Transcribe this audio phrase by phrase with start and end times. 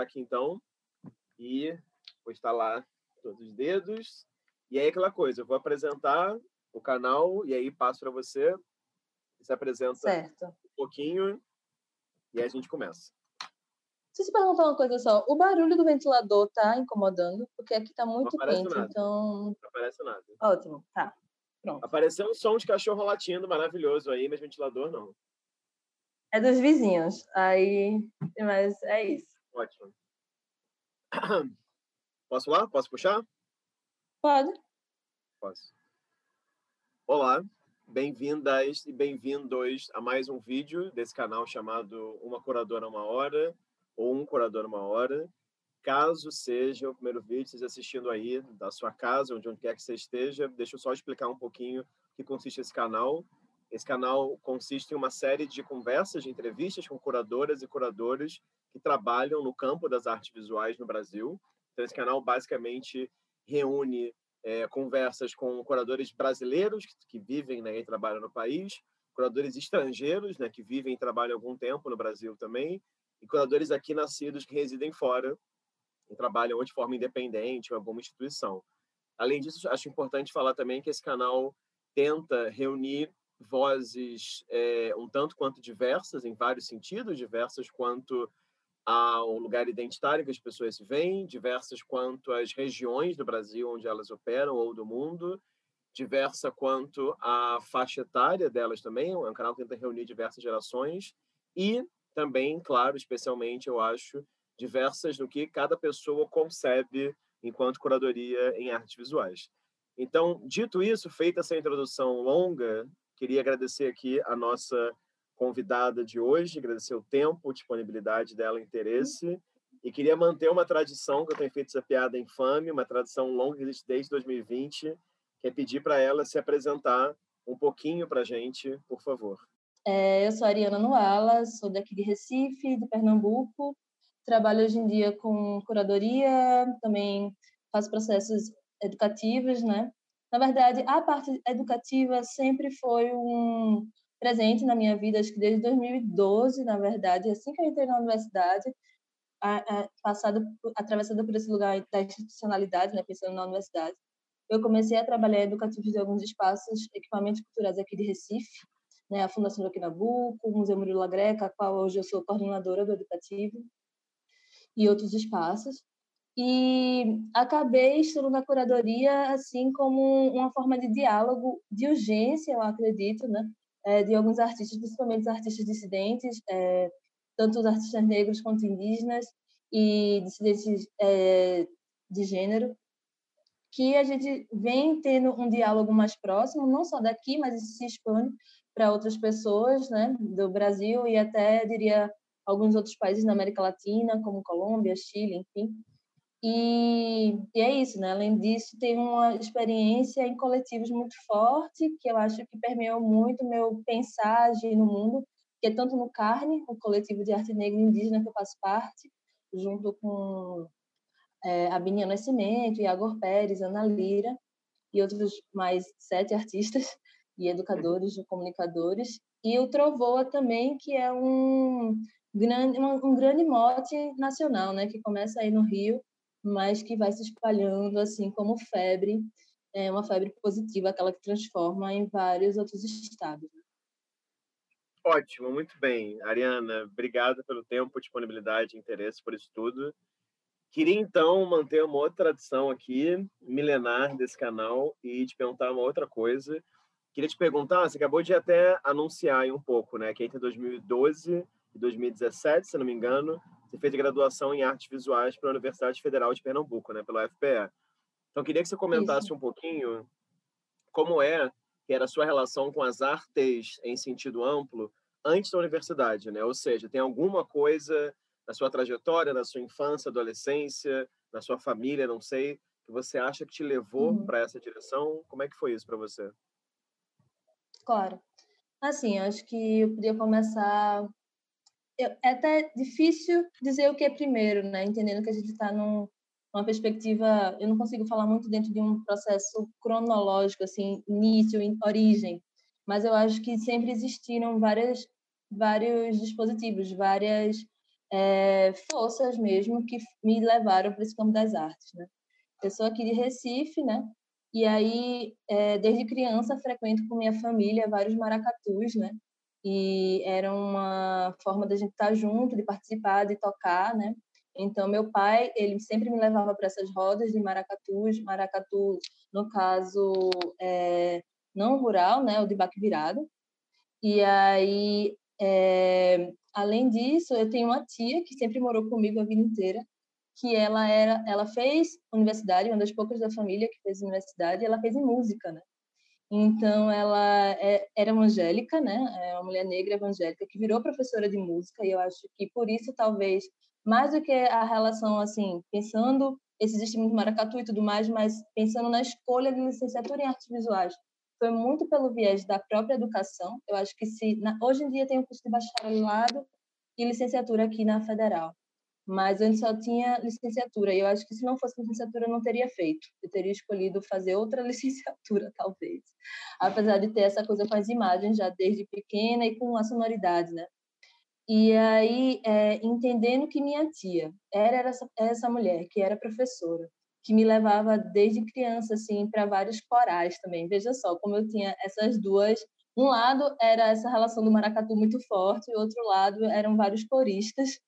[0.00, 0.60] aqui então.
[1.38, 1.76] E
[2.24, 2.86] vou instalar
[3.22, 4.26] todos os dedos.
[4.70, 6.38] E aí aquela coisa, eu vou apresentar
[6.72, 8.54] o canal e aí passo para você.
[9.42, 10.46] Se apresenta certo.
[10.46, 11.42] um pouquinho
[12.32, 13.12] e aí a gente começa.
[14.14, 15.24] Deixa eu te perguntar uma coisa só.
[15.26, 17.48] O barulho do ventilador tá incomodando?
[17.56, 18.86] Porque aqui tá muito quente, nada.
[18.90, 19.56] então.
[19.60, 20.24] Não aparece nada.
[20.40, 21.14] Ótimo, tá.
[21.62, 21.84] Pronto.
[21.84, 25.14] Apareceu um som de cachorro latindo maravilhoso aí, mas ventilador não.
[26.32, 27.26] É dos vizinhos.
[27.34, 28.06] Aí.
[28.38, 29.31] Mas é isso.
[29.54, 29.92] Ótimo.
[32.28, 32.66] Posso lá?
[32.66, 33.22] Posso puxar?
[34.22, 34.50] Pode.
[35.38, 35.74] Posso.
[37.06, 37.44] Olá,
[37.86, 43.54] bem-vindas e bem-vindos a mais um vídeo desse canal chamado Uma Curadora Uma Hora
[43.94, 45.28] ou Um Curador Uma Hora.
[45.82, 49.82] Caso seja o primeiro vídeo, esteja assistindo aí da sua casa, onde, onde quer que
[49.82, 53.22] você esteja, deixa eu só explicar um pouquinho o que consiste esse canal.
[53.70, 58.40] Esse canal consiste em uma série de conversas, de entrevistas com curadoras e curadores
[58.72, 61.40] que trabalham no campo das artes visuais no Brasil.
[61.72, 63.10] Então, esse canal basicamente
[63.46, 68.80] reúne é, conversas com curadores brasileiros que, que vivem né, e trabalham no país,
[69.14, 72.82] curadores estrangeiros né, que vivem e trabalham algum tempo no Brasil também,
[73.20, 75.38] e curadores aqui nascidos que residem fora
[76.10, 78.62] e trabalham ou de forma independente ou em alguma instituição.
[79.16, 81.54] Além disso, acho importante falar também que esse canal
[81.94, 88.30] tenta reunir vozes é, um tanto quanto diversas, em vários sentidos, diversas quanto
[88.84, 94.10] ao lugar identitário que as pessoas vêm, diversas quanto às regiões do Brasil onde elas
[94.10, 95.40] operam ou do mundo,
[95.94, 101.14] diversa quanto à faixa etária delas também, é um canal que tenta reunir diversas gerações
[101.54, 104.24] e também, claro, especialmente, eu acho,
[104.58, 109.50] diversas no que cada pessoa concebe enquanto curadoria em artes visuais.
[109.96, 114.92] Então, dito isso, feita essa introdução longa, queria agradecer aqui a nossa
[115.36, 119.40] convidada de hoje, agradecer o tempo, disponibilidade dela, interesse,
[119.82, 123.56] e queria manter uma tradição que eu tenho feito essa piada infame, uma tradição longa
[123.56, 124.96] que existe desde 2020,
[125.40, 127.14] que é pedir para ela se apresentar
[127.46, 129.38] um pouquinho para a gente, por favor.
[129.84, 133.76] É, eu sou Ariana Noala, sou daqui de Recife, de Pernambuco.
[134.24, 137.34] Trabalho hoje em dia com curadoria, também
[137.72, 139.90] faço processos educativos, né?
[140.32, 143.86] Na verdade, a parte educativa sempre foi um
[144.22, 147.98] presente na minha vida, acho que desde 2012, na verdade, assim que eu entrei na
[147.98, 148.72] universidade,
[149.42, 150.44] a, a, passado,
[150.76, 153.96] atravessando por esse lugar da institucionalidade, né, pensando na universidade,
[154.48, 158.60] eu comecei a trabalhar educativos de alguns espaços, equipamentos culturais aqui de Recife,
[159.10, 162.86] né, a Fundação do Nabuco, o Museu Murilo Greca, a qual hoje eu sou coordenadora
[162.86, 163.58] do educativo,
[164.76, 165.82] e outros espaços.
[166.36, 173.26] E acabei estando na curadoria assim como uma forma de diálogo de urgência, eu acredito,
[173.28, 173.42] né,
[173.84, 176.90] é, de alguns artistas, principalmente os artistas dissidentes, é,
[177.36, 179.26] tanto os artistas negros quanto indígenas
[179.72, 181.66] e dissidentes é,
[182.10, 182.76] de gênero,
[183.72, 187.86] que a gente vem tendo um diálogo mais próximo, não só daqui, mas isso se
[187.86, 188.34] expande
[188.74, 192.12] para outras pessoas, né, do Brasil e até diria
[192.44, 195.74] alguns outros países da América Latina, como Colômbia, Chile, enfim.
[196.42, 198.10] E, e, é isso, né?
[198.12, 203.48] Além disso, tem uma experiência em coletivos muito forte, que eu acho que permeou muito
[203.48, 205.24] meu pensar, no mundo,
[205.60, 208.56] que é tanto no Carne, o coletivo de arte negra e indígena que eu faço
[208.60, 209.10] parte,
[209.54, 210.66] junto com
[211.44, 214.36] é, a Bininha Nascimento, Iagor Pérez, Ana Lira
[214.92, 216.86] e outros mais sete artistas
[217.38, 219.20] e educadores e comunicadores.
[219.44, 221.94] E o Trovoa também, que é um
[222.34, 224.88] grande, um grande mote nacional, né?
[224.88, 226.02] Que começa aí no Rio
[226.42, 229.20] mas que vai se espalhando assim como febre,
[229.74, 233.48] é uma febre positiva, aquela que transforma em vários outros estados.
[233.52, 233.62] Né?
[235.04, 236.20] Ótimo, muito bem.
[236.22, 239.94] Ariana, obrigada pelo tempo, disponibilidade, interesse por isso tudo.
[240.70, 246.06] Queria então manter uma outra tradição aqui, milenar desse canal, e te perguntar uma outra
[246.06, 246.62] coisa.
[247.12, 251.78] Queria te perguntar, você acabou de até anunciar um pouco, né, que entre 2012 e
[251.78, 253.38] 2017, se não me engano,
[253.72, 257.72] você fez a graduação em artes visuais pela Universidade Federal de Pernambuco, né, pela UFPE.
[258.30, 259.34] Então, queria que você comentasse Isso.
[259.34, 260.06] um pouquinho
[260.90, 261.50] como é
[261.86, 264.92] que era a sua relação com as artes em sentido amplo
[265.24, 266.44] antes da universidade, né?
[266.44, 268.14] Ou seja, tem alguma coisa
[268.46, 273.46] na sua trajetória, na sua infância, adolescência, na sua família, não sei, que você acha
[273.46, 274.26] que te levou uhum.
[274.26, 275.24] para essa direção?
[275.28, 276.30] Como é que foi isso para você?
[277.84, 278.20] Claro.
[278.80, 281.08] Assim, acho que eu podia começar
[281.98, 284.84] é até difícil dizer o que é primeiro, né?
[284.84, 286.08] Entendendo que a gente está num,
[286.54, 292.42] numa perspectiva, eu não consigo falar muito dentro de um processo cronológico, assim, início, origem,
[292.86, 295.06] mas eu acho que sempre existiram várias,
[295.50, 297.56] vários dispositivos, várias
[298.12, 302.06] é, forças mesmo que me levaram para esse campo das artes, né?
[302.62, 304.02] Eu sou aqui de Recife, né?
[304.54, 309.10] E aí, é, desde criança, frequento com minha família vários maracatus, né?
[309.64, 314.14] E era uma forma da gente estar junto, de participar, de tocar, né?
[314.56, 318.98] Então, meu pai, ele sempre me levava para essas rodas de maracatus, maracatu,
[319.32, 320.30] no caso,
[320.60, 321.22] é,
[321.54, 322.40] não rural, né?
[322.40, 323.26] O de baque virado.
[324.02, 329.40] E aí, é, além disso, eu tenho uma tia que sempre morou comigo a vida
[329.40, 329.80] inteira,
[330.36, 334.80] que ela era, ela fez universidade, uma das poucas da família que fez universidade, ela
[334.80, 335.60] fez em música, né?
[336.34, 338.96] Então ela é, era evangélica, né?
[339.22, 342.70] É uma mulher negra evangélica que virou professora de música e eu acho que por
[342.70, 343.44] isso talvez
[343.84, 348.88] mais do que a relação assim, pensando esses estímulos maracatu e tudo mais, mas pensando
[348.88, 350.94] na escolha de licenciatura em artes visuais,
[351.38, 353.58] foi muito pelo viés da própria educação.
[353.68, 356.46] Eu acho que se na, hoje em dia tem o curso de bacharelado
[356.96, 358.54] e licenciatura aqui na Federal
[359.06, 360.94] mas antes só tinha licenciatura.
[360.94, 363.06] E eu acho que se não fosse licenciatura, eu não teria feito.
[363.22, 366.02] Eu teria escolhido fazer outra licenciatura, talvez.
[366.60, 370.52] Apesar de ter essa coisa com as imagens já desde pequena e com a sonoridade,
[370.52, 370.66] né?
[371.48, 376.88] E aí, é, entendendo que minha tia era essa, essa mulher, que era professora,
[377.24, 380.68] que me levava desde criança, assim, para vários corais também.
[380.68, 382.60] Veja só, como eu tinha essas duas
[382.96, 387.04] um lado era essa relação do maracatu muito forte, e o outro lado eram vários
[387.04, 387.78] coristas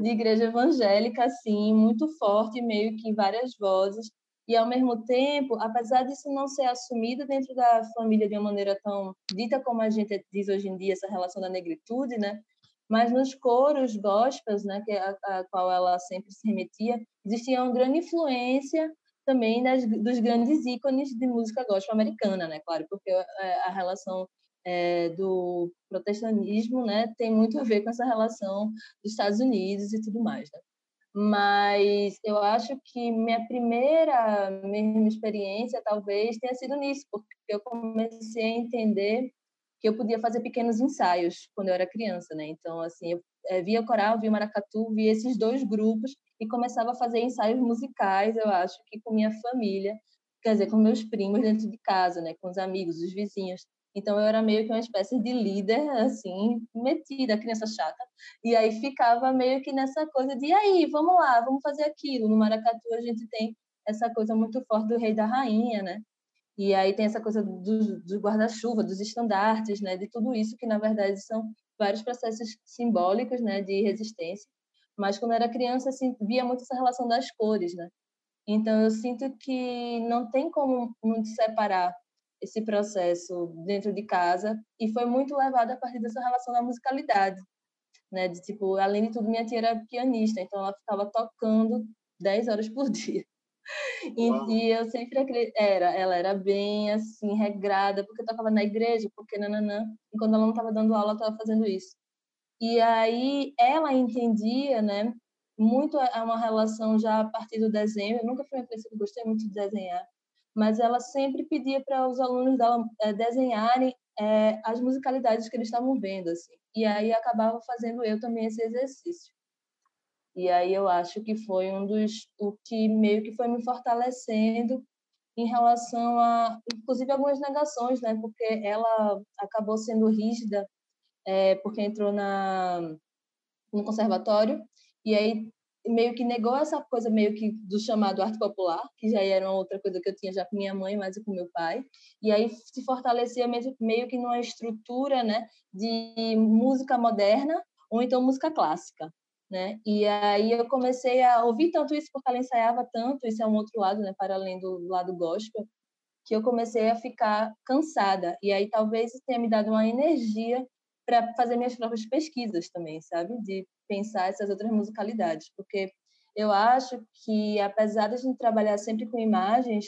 [0.00, 4.10] de igreja evangélica, assim, muito forte, meio que várias vozes.
[4.48, 8.78] E, ao mesmo tempo, apesar disso não ser assumido dentro da família de uma maneira
[8.82, 12.40] tão dita como a gente diz hoje em dia, essa relação da negritude, né?
[12.88, 17.62] Mas nos coros gospels, né, que é a, a qual ela sempre se remetia, existia
[17.62, 18.90] uma grande influência
[19.24, 22.60] também das, dos grandes ícones de música gospel americana, né?
[22.66, 24.28] Claro, porque é, a relação
[24.64, 28.70] é, do protestantismo, né, tem muito a ver com essa relação
[29.02, 30.60] dos Estados Unidos e tudo mais, né?
[31.14, 38.44] Mas eu acho que minha primeira mesma experiência talvez tenha sido nisso, porque eu comecei
[38.44, 39.30] a entender
[39.80, 42.46] que eu podia fazer pequenos ensaios quando eu era criança, né?
[42.46, 46.94] Então, assim, eu é, via coral, via maracatu, via esses dois grupos e começava a
[46.94, 49.94] fazer ensaios musicais, eu acho que com minha família,
[50.42, 52.34] quer dizer, com meus primos dentro de casa, né?
[52.40, 53.66] Com os amigos, os vizinhos.
[53.94, 58.04] Então eu era meio que uma espécie de líder, assim, metida, criança chata.
[58.44, 62.28] E aí ficava meio que nessa coisa de, e aí, vamos lá, vamos fazer aquilo.
[62.28, 63.56] No Maracatu a gente tem
[63.86, 66.00] essa coisa muito forte do rei da rainha, né?
[66.56, 69.96] E aí tem essa coisa do, do guarda-chuva, dos estandartes, né?
[69.96, 73.62] De tudo isso que, na verdade, são vários processos simbólicos, né?
[73.62, 74.48] De resistência.
[74.96, 77.88] Mas quando era criança, assim, via muito essa relação das cores, né?
[78.46, 81.94] Então eu sinto que não tem como muito separar
[82.42, 87.40] esse processo dentro de casa e foi muito levado a partir dessa relação da musicalidade,
[88.10, 88.28] né?
[88.28, 91.84] De tipo, além de tudo, minha tia era pianista, então ela ficava tocando
[92.20, 93.24] 10 horas por dia.
[94.16, 99.08] E, e, eu sempre era, ela era bem assim regrada, porque eu tocava na igreja,
[99.14, 101.94] porque nananã, e quando ela não estava dando aula, ela estava fazendo isso.
[102.60, 105.14] E aí ela entendia, né,
[105.58, 108.18] muito é uma relação já a partir do desenho.
[108.18, 110.04] Eu nunca fui uma criança que gostei muito de desenhar,
[110.54, 115.68] mas ela sempre pedia para os alunos dela é, desenharem é, as musicalidades que eles
[115.68, 116.52] estavam vendo, assim.
[116.74, 119.32] E aí acabava fazendo eu também esse exercício.
[120.34, 124.82] E aí eu acho que foi um dos o que meio que foi me fortalecendo
[125.36, 128.18] em relação a, inclusive algumas negações, né?
[128.20, 130.66] Porque ela acabou sendo rígida
[131.26, 132.80] é, porque entrou na
[133.72, 134.62] no conservatório
[135.04, 135.50] e aí
[135.86, 139.56] meio que negou essa coisa meio que do chamado arte popular, que já era uma
[139.58, 141.82] outra coisa que eu tinha já com minha mãe, mas com meu pai.
[142.22, 143.48] E aí se fortalecia
[143.80, 149.12] meio, que numa estrutura, né, de música moderna ou então música clássica,
[149.50, 149.78] né?
[149.86, 153.54] E aí eu comecei a ouvir tanto isso porque ela ensaiava tanto, isso é um
[153.54, 155.66] outro lado, né, para além do lado gospel,
[156.26, 158.36] que eu comecei a ficar cansada.
[158.42, 160.66] E aí talvez tenha me dado uma energia
[161.06, 163.34] para fazer minhas próprias pesquisas também, sabe?
[163.42, 165.90] De pensar essas outras musicalidades, porque
[166.34, 169.84] eu acho que apesar de a gente trabalhar sempre com imagens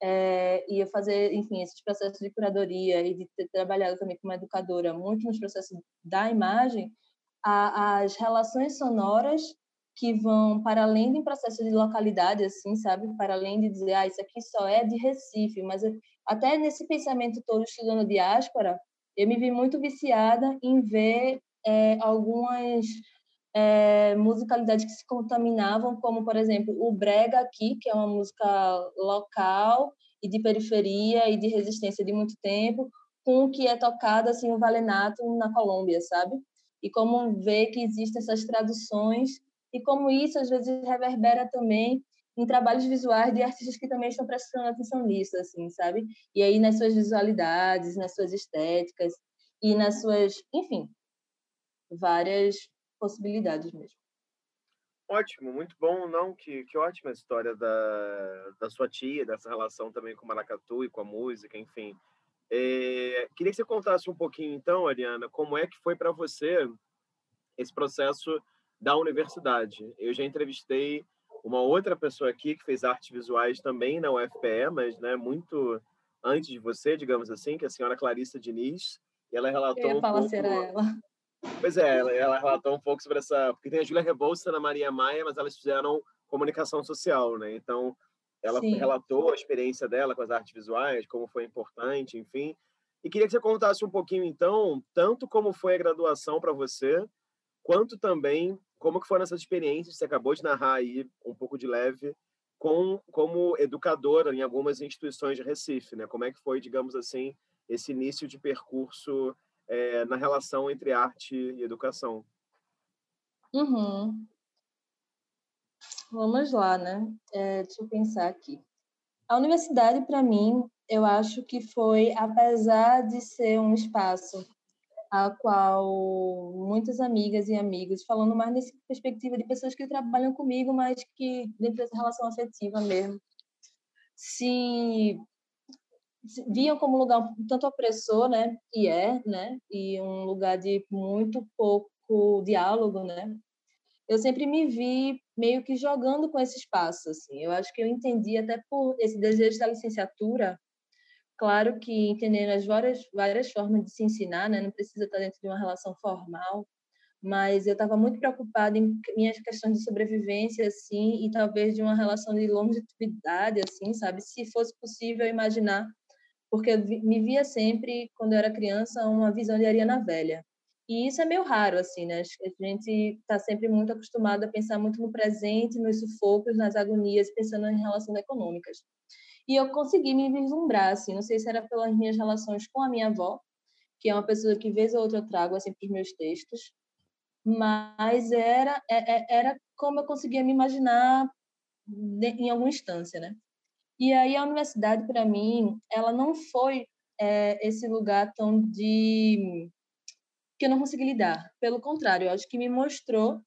[0.00, 4.32] é, e eu fazer, enfim, esses processos de curadoria e de ter trabalhado também como
[4.32, 6.92] educadora muito nos processos da imagem,
[7.44, 9.42] a, as relações sonoras
[9.96, 13.08] que vão para além um processo de localidade, assim, sabe?
[13.16, 15.92] Para além de dizer, ah, isso aqui só é de Recife, mas eu,
[16.26, 18.78] até nesse pensamento todo estudando diáspora,
[19.16, 22.86] eu me vi muito viciada em ver é, algumas
[23.54, 28.46] é, musicalidades que se contaminavam, como, por exemplo, o brega aqui, que é uma música
[28.96, 29.92] local
[30.22, 32.90] e de periferia e de resistência de muito tempo,
[33.24, 36.36] com o que é tocado, assim, o valenato na Colômbia, sabe?
[36.82, 39.30] E como ver que existem essas traduções
[39.72, 42.02] e como isso às vezes reverbera também
[42.36, 46.06] em trabalhos visuais de artistas que também estão prestando atenção nisso, assim, sabe?
[46.34, 49.12] E aí nas suas visualidades, nas suas estéticas
[49.62, 50.88] e nas suas, enfim,
[51.90, 52.56] várias
[53.00, 53.98] possibilidades mesmo.
[55.08, 56.34] Ótimo, muito bom, não?
[56.36, 60.88] Que, que ótima história da, da sua tia, dessa relação também com o maracatu e
[60.88, 61.96] com a música, enfim.
[62.48, 66.68] É, queria que você contasse um pouquinho, então, Ariana, como é que foi para você
[67.58, 68.40] esse processo
[68.80, 69.92] da universidade.
[69.98, 71.04] Eu já entrevistei
[71.44, 75.80] uma outra pessoa aqui que fez artes visuais também na UFPE, mas né, muito
[76.24, 78.98] antes de você, digamos assim, que é a senhora Clarissa Diniz.
[79.32, 80.46] E ela relatou Eu ia falar um pouco...
[80.46, 80.82] ela.
[81.60, 83.52] Pois é, ela, ela relatou um pouco sobre essa...
[83.54, 87.54] Porque tem a Júlia Rebouça na Maria Maia, mas elas fizeram comunicação social, né?
[87.54, 87.96] Então,
[88.42, 88.74] ela Sim.
[88.76, 92.56] relatou a experiência dela com as artes visuais, como foi importante, enfim.
[93.02, 97.04] E queria que você contasse um pouquinho, então, tanto como foi a graduação para você,
[97.62, 99.96] quanto também como que foram essas experiências?
[99.96, 102.16] Você acabou de narrar aí um pouco de leve
[102.58, 106.06] com como educadora em algumas instituições de Recife, né?
[106.06, 107.36] Como é que foi, digamos assim,
[107.68, 109.36] esse início de percurso
[109.70, 112.24] é, na relação entre arte e educação?
[113.54, 114.26] Uhum.
[116.10, 117.06] Vamos lá, né?
[117.32, 118.60] É, deixa eu pensar aqui.
[119.28, 124.44] A universidade, para mim, eu acho que foi, apesar de ser um espaço
[125.08, 130.72] a qual muitas amigas e amigos, falando mais nessa perspectiva de pessoas que trabalham comigo,
[130.72, 133.20] mas que dentro dessa relação afetiva mesmo,
[134.16, 135.16] se,
[136.52, 141.46] viam como lugar um tanto opressor, né, e é, né, e um lugar de muito
[141.56, 143.34] pouco diálogo, né,
[144.08, 147.44] eu sempre me vi meio que jogando com esse espaço, assim.
[147.44, 150.58] Eu acho que eu entendi até por esse desejo da licenciatura
[151.38, 154.60] Claro que entendendo as várias, várias formas de se ensinar, né?
[154.60, 156.68] não precisa estar dentro de uma relação formal,
[157.22, 161.96] mas eu estava muito preocupada em minhas questões de sobrevivência, assim, e talvez de uma
[161.96, 164.22] relação de longevidade, assim, sabe?
[164.22, 165.86] Se fosse possível imaginar,
[166.50, 170.44] porque eu me via sempre, quando eu era criança, uma visão de Ariana Velha.
[170.88, 172.20] E isso é meio raro, assim, né?
[172.20, 177.32] A gente está sempre muito acostumado a pensar muito no presente, nos sufocos, nas agonias,
[177.32, 178.82] pensando em relações econômicas.
[179.46, 182.88] E eu consegui me vislumbrar, assim, não sei se era pelas minhas relações com a
[182.88, 183.40] minha avó,
[184.00, 186.72] que é uma pessoa que vez ou outra eu trago assim para os meus textos,
[187.44, 191.28] mas era é, é, era como eu conseguia me imaginar
[191.88, 193.34] em alguma instância, né?
[194.00, 196.86] E aí a universidade para mim, ela não foi
[197.20, 199.68] é, esse lugar tão de
[200.58, 201.50] que eu não consegui lidar.
[201.60, 203.40] Pelo contrário, eu acho que me mostrou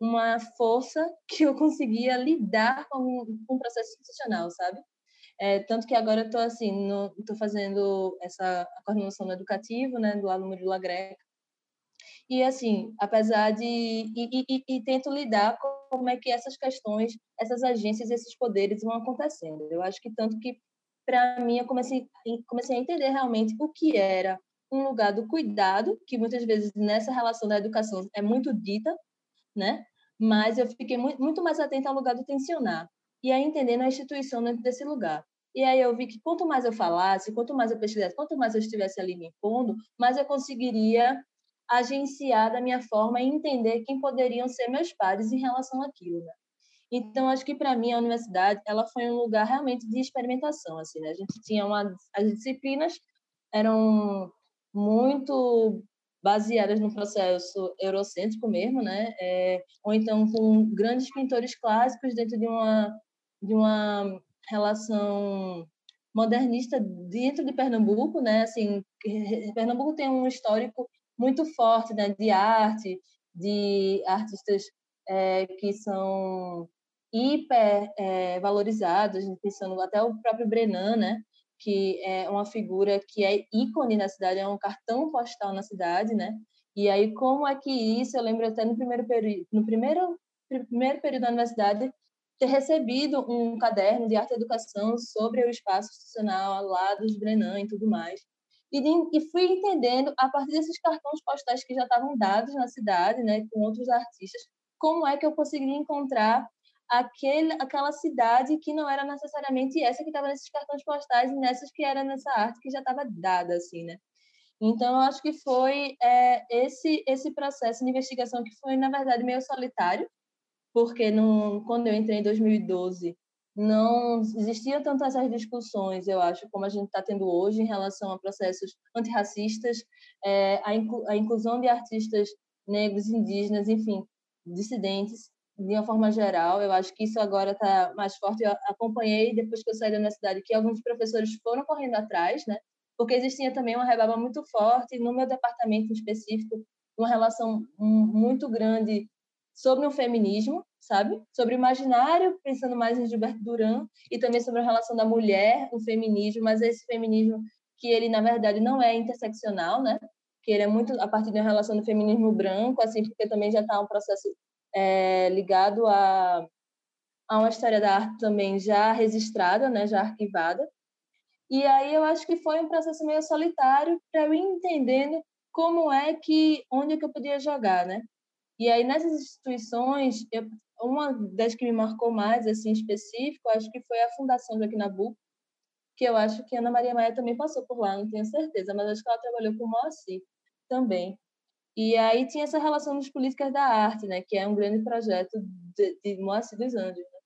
[0.00, 4.80] uma força que eu conseguia lidar com, com o processo institucional, sabe?
[5.40, 10.28] É, tanto que agora eu estou assim, estou fazendo essa coordenação no educativo, né, do
[10.28, 11.24] aluno de Lagreca.
[12.28, 17.12] E assim, apesar de e, e, e, tento lidar com como é que essas questões,
[17.38, 19.66] essas agências, esses poderes vão acontecendo.
[19.70, 20.58] Eu acho que tanto que
[21.06, 22.06] para mim eu comecei
[22.46, 24.38] comecei a entender realmente o que era
[24.72, 28.94] um lugar do cuidado, que muitas vezes nessa relação da educação é muito dita,
[29.56, 29.84] né?
[30.18, 32.88] Mas eu fiquei muito, mais atenta ao lugar do tensionar
[33.22, 35.24] e a entender a instituição dentro desse lugar.
[35.54, 38.54] E aí eu vi que quanto mais eu falasse, quanto mais eu pesquisasse, quanto mais
[38.54, 41.20] eu estivesse ali me impondo, mais eu conseguiria
[41.70, 46.32] agenciar da minha forma e entender quem poderiam ser meus pares em relação àquilo, né?
[46.92, 51.00] Então acho que para mim a universidade ela foi um lugar realmente de experimentação, assim,
[51.00, 51.10] né?
[51.10, 52.94] A gente tinha uma as disciplinas
[53.54, 54.30] eram
[54.74, 55.82] muito
[56.22, 59.14] baseadas no processo eurocêntrico mesmo, né?
[59.20, 62.92] É, ou então com grandes pintores clássicos dentro de uma
[63.42, 65.66] de uma relação
[66.14, 68.42] modernista dentro de Pernambuco, né?
[68.42, 68.82] Assim,
[69.54, 70.88] Pernambuco tem um histórico
[71.20, 72.14] muito forte, né?
[72.18, 73.00] De arte,
[73.34, 74.64] de artistas
[75.08, 76.68] é, que são
[77.12, 81.20] hiper é, valorizados, pensando até o próprio Brenan, né?
[81.58, 86.14] Que é uma figura que é ícone na cidade, é um cartão postal na cidade,
[86.14, 86.32] né?
[86.74, 88.16] E aí como é que isso?
[88.16, 91.92] Eu lembro até no primeiro período, no primeiro primeiro período da universidade
[92.38, 97.60] ter recebido um caderno de arte e educação sobre o espaço institucional lá dos Brenan
[97.60, 98.20] e tudo mais.
[98.72, 103.44] E, fui entendendo, a partir desses cartões postais que já estavam dados na cidade, né,
[103.50, 104.42] com outros artistas,
[104.78, 106.48] como é que eu conseguiria encontrar
[106.88, 111.70] aquele, aquela cidade que não era necessariamente essa que estava nesses cartões postais e nessas
[111.72, 113.96] que era nessa arte que já estava dada, assim, né?
[114.60, 119.24] Então, eu acho que foi é, esse esse processo de investigação que foi, na verdade,
[119.24, 120.08] meio solitário,
[120.74, 123.16] porque não, quando eu entrei em 2012
[123.56, 128.12] não existiam tantas essas discussões, eu acho, como a gente está tendo hoje em relação
[128.12, 129.78] a processos antirracistas,
[130.24, 132.28] é, a, inclu a inclusão de artistas
[132.66, 134.04] negros, indígenas, enfim,
[134.46, 136.62] dissidentes, de uma forma geral.
[136.62, 138.44] Eu acho que isso agora está mais forte.
[138.44, 142.56] Eu acompanhei, depois que eu saí da universidade, que alguns professores foram correndo atrás, né?
[143.00, 146.62] porque existia também uma rebaba muito forte no meu departamento em específico,
[146.98, 149.08] uma relação muito grande
[149.54, 151.20] sobre o feminismo, sabe?
[151.32, 155.68] Sobre o imaginário, pensando mais em Gilberto Duran, e também sobre a relação da mulher,
[155.72, 157.42] o feminismo, mas esse feminismo
[157.78, 159.98] que ele, na verdade, não é interseccional, né?
[160.42, 163.60] Que ele é muito a partir da relação do feminismo branco, assim, porque também já
[163.60, 164.28] está um processo
[164.74, 166.46] é, ligado a,
[167.28, 169.86] a uma história da arte também já registrada, né?
[169.86, 170.66] Já arquivada.
[171.50, 175.22] E aí eu acho que foi um processo meio solitário para eu ir entendendo
[175.52, 178.02] como é que, onde é que eu podia jogar, né?
[178.60, 180.46] E aí, nessas instituições, eu,
[180.82, 185.18] uma das que me marcou mais, assim, específico, acho que foi a Fundação Joaquim Nabuco,
[185.96, 188.88] que eu acho que Ana Maria Maia também passou por lá, não tenho certeza, mas
[188.88, 190.22] acho que ela trabalhou com Moacir
[190.68, 191.18] também.
[191.76, 195.38] E aí tinha essa relação dos políticas da arte, né, que é um grande projeto
[195.76, 196.96] de, de Moacir dos Anjos.
[196.96, 197.20] Né?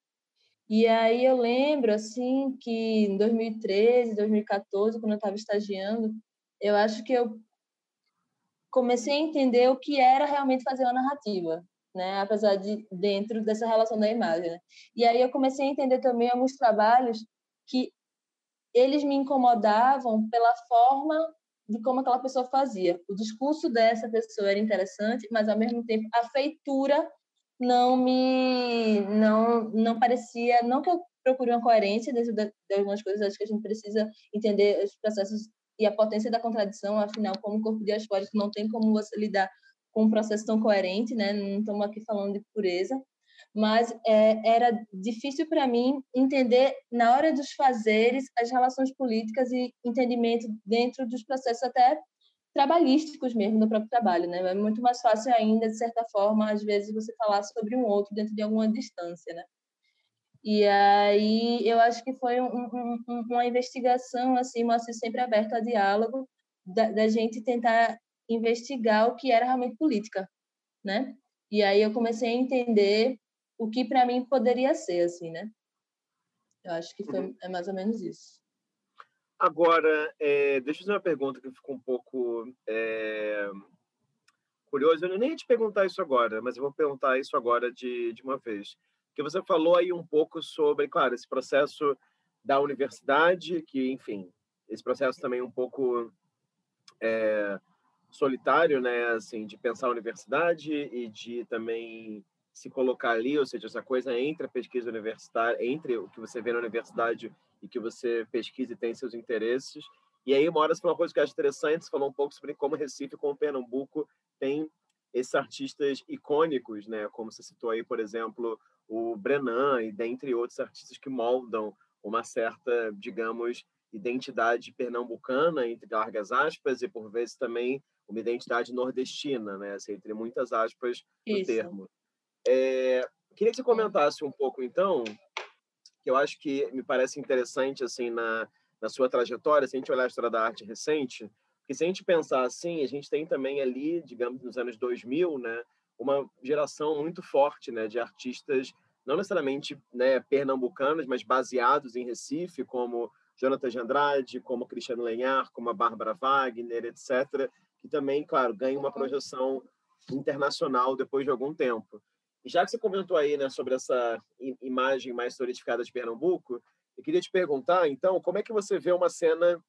[0.69, 6.13] E aí eu lembro, assim, que em 2013, 2014, quando eu estava estagiando,
[6.61, 7.39] eu acho que eu
[8.71, 12.21] comecei a entender o que era realmente fazer uma narrativa, né?
[12.21, 14.51] Apesar de dentro dessa relação da imagem.
[14.51, 14.59] Né?
[14.97, 17.19] E aí eu comecei a entender também alguns trabalhos
[17.67, 17.93] que
[18.75, 21.17] eles me incomodavam pela forma
[21.69, 23.01] de como aquela pessoa fazia.
[23.09, 27.09] O discurso dessa pessoa era interessante, mas ao mesmo tempo a feitura
[27.61, 33.23] não me não não parecia, não que eu procure uma coerência dentro de, algumas coisas,
[33.27, 35.49] acho que a gente precisa entender os processos
[35.79, 39.51] e a potência da contradição, afinal, como corpo diaspórico, não tem como você lidar
[39.95, 41.33] com um processo tão coerente, né?
[41.33, 43.01] Não estamos aqui falando de pureza,
[43.55, 49.73] mas é, era difícil para mim entender, na hora dos fazeres, as relações políticas e
[49.85, 51.99] entendimento dentro dos processos até
[52.53, 54.39] trabalhísticos mesmo do próprio trabalho, né?
[54.51, 58.15] É muito mais fácil ainda, de certa forma, às vezes você falar sobre um outro
[58.15, 59.45] dentro de alguma distância, né?
[60.45, 62.99] E aí eu acho que foi um, um,
[63.31, 66.29] uma investigação, assim, mas sempre aberta a diálogo,
[66.67, 70.29] da, da, gente tentar investigar o que era realmente política,
[70.85, 71.17] né?
[71.51, 73.19] E aí eu comecei a entender
[73.59, 75.51] o que para mim poderia ser, assim, né?
[76.65, 77.37] Eu acho que foi uhum.
[77.43, 78.41] é mais ou menos isso.
[79.39, 83.51] Agora, é, deixa eu fazer uma pergunta que ficou um pouco é,
[84.67, 85.07] curiosa.
[85.07, 88.23] Eu nem ia te perguntar isso agora, mas eu vou perguntar isso agora de, de
[88.23, 88.77] uma vez
[89.15, 91.97] que você falou aí um pouco sobre, claro, esse processo
[92.45, 94.31] da universidade, que, enfim,
[94.69, 96.13] esse processo também um pouco
[97.01, 97.59] é,
[98.15, 103.67] solitário, né, assim, de pensar a universidade e de também se colocar ali, ou seja,
[103.67, 107.81] essa coisa entre a pesquisa universitária, entre o que você vê na universidade e que
[107.81, 109.85] você pesquisa e tem seus interesses.
[110.25, 112.13] E aí, uma hora você falou uma coisa que eu acho interessante, você falou um
[112.13, 114.71] pouco sobre como Recife, como Pernambuco, tem
[115.13, 117.09] esses artistas icônicos, né?
[117.09, 122.23] Como você citou aí, por exemplo, o Brenan e dentre outros artistas que moldam uma
[122.23, 129.75] certa, digamos, identidade pernambucana, entre largas aspas, e por vezes também uma identidade nordestina, né?
[129.75, 131.47] Assim, entre muitas aspas no Isso.
[131.47, 131.91] termo.
[132.47, 135.05] É, queria que você comentasse um pouco, então,
[136.03, 138.49] que eu acho que me parece interessante, assim, na,
[138.81, 141.87] na sua trajetória, se a gente olhar a história da arte recente, porque se a
[141.87, 145.65] gente pensar assim, a gente tem também ali, digamos, nos anos 2000, né,
[145.99, 148.73] uma geração muito forte né, de artistas,
[149.07, 155.51] não necessariamente né, pernambucanos, mas baseados em Recife, como Jonathan de Andrade, como Cristiano Lenhar,
[155.53, 159.63] como a Bárbara Wagner, etc., que também, claro, ganham uma projeção
[160.11, 162.03] internacional depois de algum tempo.
[162.45, 164.23] E já que você comentou aí né, sobre essa
[164.61, 166.63] imagem mais solidificada de Pernambuco,
[166.97, 169.63] eu queria te perguntar, então, como é que você vê uma cena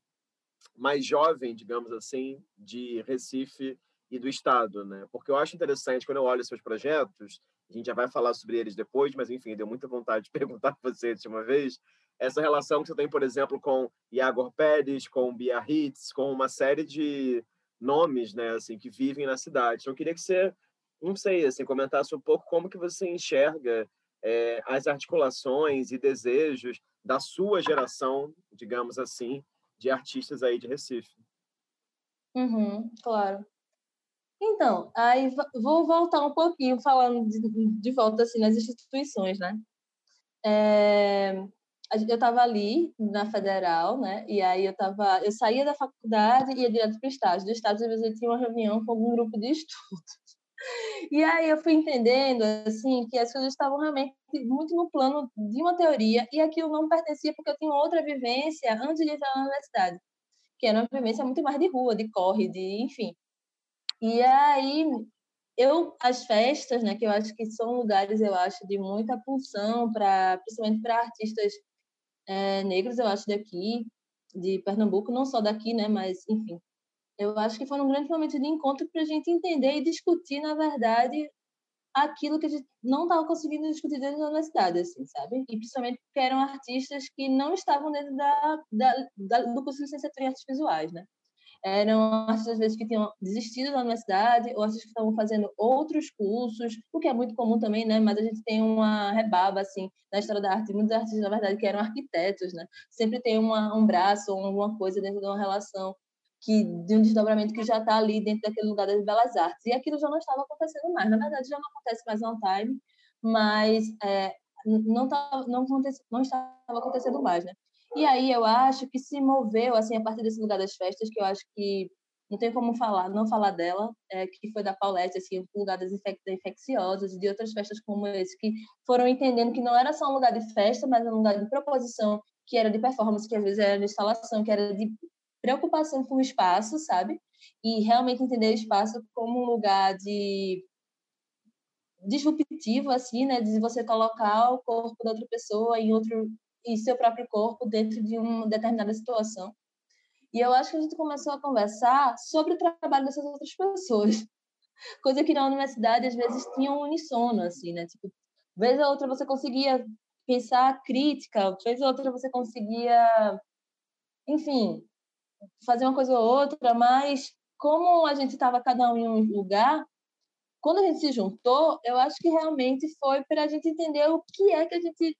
[0.76, 3.80] mais jovem, digamos assim, de Recife
[4.12, 5.08] e do Estado, né?
[5.12, 8.58] Porque eu acho interessante quando eu olho seus projetos, a gente já vai falar sobre
[8.58, 11.80] eles depois, mas enfim, deu muita vontade de perguntar para você de uma vez,
[12.20, 16.84] essa relação que você tem, por exemplo, com Iago Pérez, com Biarritz, com uma série
[16.86, 17.44] de
[17.80, 19.82] nomes, né, assim, que vivem na cidade.
[19.82, 20.54] Então, eu queria que você,
[21.02, 23.88] não sei, assim, comentasse um pouco como que você enxerga
[24.24, 29.44] é, as articulações e desejos da sua geração, digamos assim,
[29.78, 31.16] de artistas aí de Recife.
[32.34, 33.46] Uhum, claro.
[34.42, 35.30] Então, aí
[35.62, 37.40] vou voltar um pouquinho falando de,
[37.80, 39.58] de volta assim nas instituições, né?
[40.46, 41.48] É,
[42.04, 44.26] eu estava ali na federal, né?
[44.28, 47.46] E aí eu tava, eu saía da faculdade e ia direto para o estágio.
[47.46, 50.02] Do estágio às vezes eu tinha uma reunião com algum grupo de estudo.
[51.12, 55.62] E aí eu fui entendendo assim que as coisas estavam realmente muito no plano de
[55.62, 59.44] uma teoria e aquilo não pertencia porque eu tinha outra vivência antes de entrar na
[59.44, 60.00] universidade,
[60.60, 63.16] que era uma vivência muito mais de rua, de corre, de enfim.
[64.02, 64.86] E aí
[65.58, 69.92] eu as festas, né, que eu acho que são lugares, eu acho, de muita pulsão
[69.92, 71.54] para, principalmente para artistas
[72.28, 73.86] é, negros, eu acho daqui,
[74.34, 76.60] de Pernambuco, não só daqui, né, mas enfim,
[77.18, 80.42] eu acho que foi um grande momento de encontro para a gente entender e discutir,
[80.42, 81.30] na verdade,
[81.94, 85.46] aquilo que a gente não estava conseguindo discutir dentro da universidade, assim, sabe?
[85.50, 89.84] E principalmente porque eram artistas que não estavam dentro da, da, da do curso de
[89.86, 91.06] licenciatura em artes visuais, né?
[91.66, 96.12] Eram artistas, às vezes, que tinham desistido da universidade, ou artistas que estavam fazendo outros
[96.12, 98.00] cursos, o que é muito comum também, né?
[98.00, 100.74] Mas a gente tem uma rebaba, assim, na história da arte.
[100.74, 102.66] Muitos artistas, na verdade, que eram arquitetos, né?
[102.92, 105.96] Sempre tem uma, um braço ou alguma coisa dentro de uma relação
[106.42, 109.66] que de um desdobramento que já está ali dentro daquele lugar das belas artes.
[109.66, 111.10] E aquilo já não estava acontecendo mais.
[111.10, 112.80] Na verdade, já não acontece mais on time,
[113.24, 114.32] mas é,
[114.66, 115.66] não, tá, não,
[116.12, 117.54] não estava acontecendo mais, né?
[117.96, 121.20] E aí eu acho que se moveu assim a partir desse lugar das festas, que
[121.20, 121.90] eu acho que
[122.30, 125.78] não tem como falar, não falar dela, é, que foi da Paulette, assim, o lugar
[125.78, 125.92] das
[126.28, 128.52] infecciosas e de outras festas como esse, que
[128.86, 132.20] foram entendendo que não era só um lugar de festa, mas um lugar de proposição,
[132.48, 134.92] que era de performance, que às vezes era de instalação, que era de
[135.42, 137.20] preocupação com o espaço, sabe?
[137.64, 140.64] E realmente entender o espaço como um lugar de
[142.08, 143.42] disruptivo, assim, né?
[143.42, 146.28] De você colocar o corpo da outra pessoa em outro
[146.66, 149.54] e seu próprio corpo dentro de uma determinada situação.
[150.34, 154.16] E eu acho que a gente começou a conversar sobre o trabalho dessas outras pessoas.
[155.02, 157.86] Coisa que na universidade, às vezes, tinha um unissono, assim, né?
[157.88, 158.12] Tipo,
[158.56, 159.86] vez ou outra você conseguia
[160.28, 163.40] pensar crítica, vez ou outra você conseguia,
[164.28, 164.84] enfim,
[165.66, 169.86] fazer uma coisa ou outra, mas como a gente estava cada um em um lugar,
[170.62, 174.24] quando a gente se juntou, eu acho que realmente foi para a gente entender o
[174.34, 175.18] que é que a gente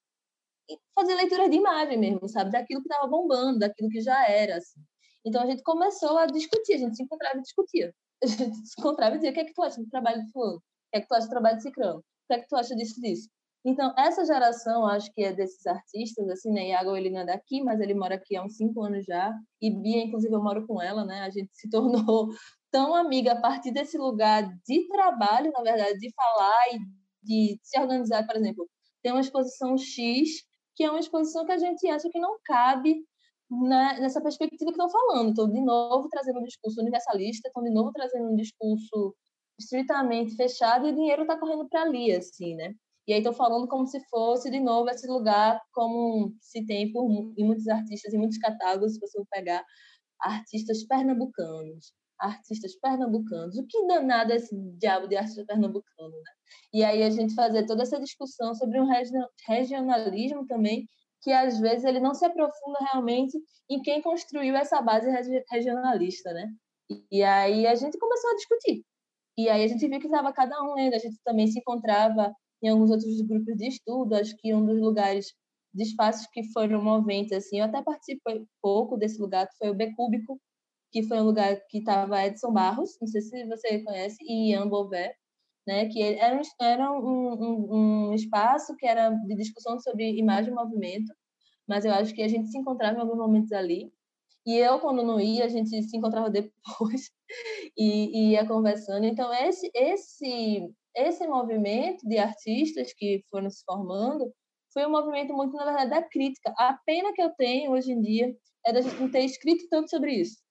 [0.94, 2.52] fazer leitura de imagem mesmo, sabe?
[2.52, 4.80] Daquilo que estava bombando, daquilo que já era, assim.
[5.26, 7.94] Então a gente começou a discutir, a gente se encontrava e discutia.
[8.24, 10.32] A gente se encontrava e dizia: o que é que tu acha do trabalho de
[10.32, 10.58] Fulano?
[10.58, 12.00] O que é que tu acha do trabalho de Cicrano?
[12.00, 13.30] O que é que tu acha disso, disso?
[13.66, 16.70] Então, essa geração, acho que é desses artistas, assim, né?
[16.70, 19.34] Iago, ele não é daqui, mas ele mora aqui há uns cinco anos já.
[19.60, 21.22] E Bia, inclusive, eu moro com ela, né?
[21.22, 22.30] A gente se tornou
[22.72, 26.80] tão amiga a partir desse lugar de trabalho, na verdade, de falar e
[27.24, 28.26] de se organizar.
[28.28, 28.70] Por exemplo,
[29.02, 30.30] tem uma exposição X
[30.76, 33.04] que é uma exposição que a gente acha que não cabe
[33.50, 35.30] na, nessa perspectiva que estão falando.
[35.30, 39.16] Estão, de novo, trazendo um discurso universalista, estão, de novo, trazendo um discurso
[39.60, 42.74] estritamente fechado e o dinheiro está correndo para ali, assim, né?
[43.08, 47.06] E aí estão falando como se fosse, de novo, esse lugar como se tem por,
[47.38, 49.64] em muitos artistas, em muitos catálogos, se você pegar
[50.20, 53.58] artistas pernambucanos, artistas pernambucanos.
[53.58, 56.32] O que danado é esse diabo de artista pernambucano, né?
[56.74, 58.88] E aí a gente fazer toda essa discussão sobre um
[59.48, 60.88] regionalismo também,
[61.22, 63.38] que às vezes ele não se aprofunda realmente
[63.70, 65.10] em quem construiu essa base
[65.52, 66.48] regionalista, né?
[67.12, 68.84] E aí a gente começou a discutir.
[69.38, 72.34] E aí a gente viu que estava cada um lendo, a gente também se encontrava
[72.64, 75.34] em alguns outros grupos de estudo, acho que um dos lugares
[75.74, 79.76] de espaços que foram moventes, assim, eu até participei pouco desse lugar, que foi o
[79.76, 80.40] Becúbico,
[80.96, 84.70] que foi um lugar que estava Edson Barros, não sei se você conhece, e Ian
[84.70, 85.14] Bové,
[85.68, 90.54] né, que era, um, era um, um, um, espaço que era de discussão sobre imagem
[90.54, 91.14] e movimento,
[91.68, 93.92] mas eu acho que a gente se encontrava em alguns momentos ali,
[94.46, 97.12] e eu, quando não ia, a gente se encontrava depois
[97.78, 99.06] e, e ia conversando.
[99.06, 104.32] Então, esse, esse, esse movimento de artistas que foram se formando
[104.72, 106.54] foi um movimento muito, na verdade, da crítica.
[106.58, 108.34] A pena que eu tenho hoje em dia
[108.66, 110.45] é da gente não ter escrito tanto sobre isso.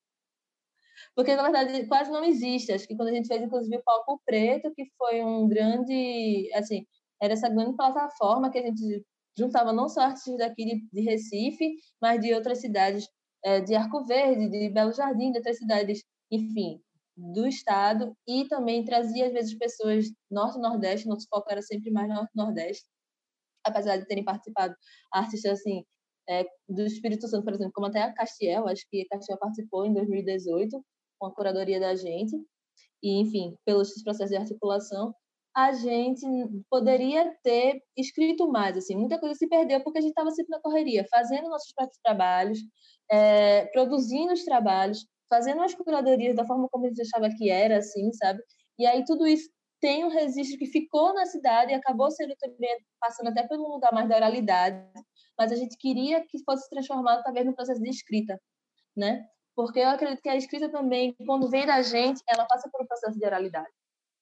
[1.14, 2.72] Porque, na verdade, quase não existe.
[2.72, 6.50] Acho que quando a gente fez, inclusive, o Palco Preto, que foi um grande...
[6.54, 6.86] Assim,
[7.22, 9.04] era essa grande plataforma que a gente
[9.36, 13.08] juntava não só artistas daqui de, de Recife, mas de outras cidades,
[13.44, 16.80] é, de Arco Verde, de Belo Jardim, de outras cidades, enfim,
[17.16, 22.08] do estado, e também trazia, às vezes, pessoas norte nordeste, nosso foco era sempre mais
[22.08, 22.84] norte nordeste,
[23.64, 24.74] apesar de terem participado
[25.12, 25.84] artistas, assim,
[26.28, 29.84] é, do Espírito Santo, por exemplo, como até a Castiel, acho que a Castiel participou
[29.86, 30.84] em 2018
[31.24, 32.36] com a curadoria da gente,
[33.02, 35.14] e enfim, pelos processos de articulação,
[35.56, 36.26] a gente
[36.68, 40.60] poderia ter escrito mais, assim, muita coisa se perdeu porque a gente estava sempre na
[40.60, 42.58] correria, fazendo nossos próprios trabalhos,
[43.10, 47.78] é, produzindo os trabalhos, fazendo as curadorias da forma como a gente achava que era,
[47.78, 48.42] assim, sabe?
[48.78, 49.48] E aí tudo isso
[49.80, 53.92] tem um registro que ficou na cidade e acabou sendo também passando até pelo lugar
[53.92, 54.82] mais da oralidade,
[55.38, 58.40] mas a gente queria que fosse transformado talvez no processo de escrita,
[58.96, 59.24] né?
[59.54, 62.86] Porque eu acredito que a escrita também, quando vem da gente, ela passa por um
[62.86, 63.70] processo de oralidade.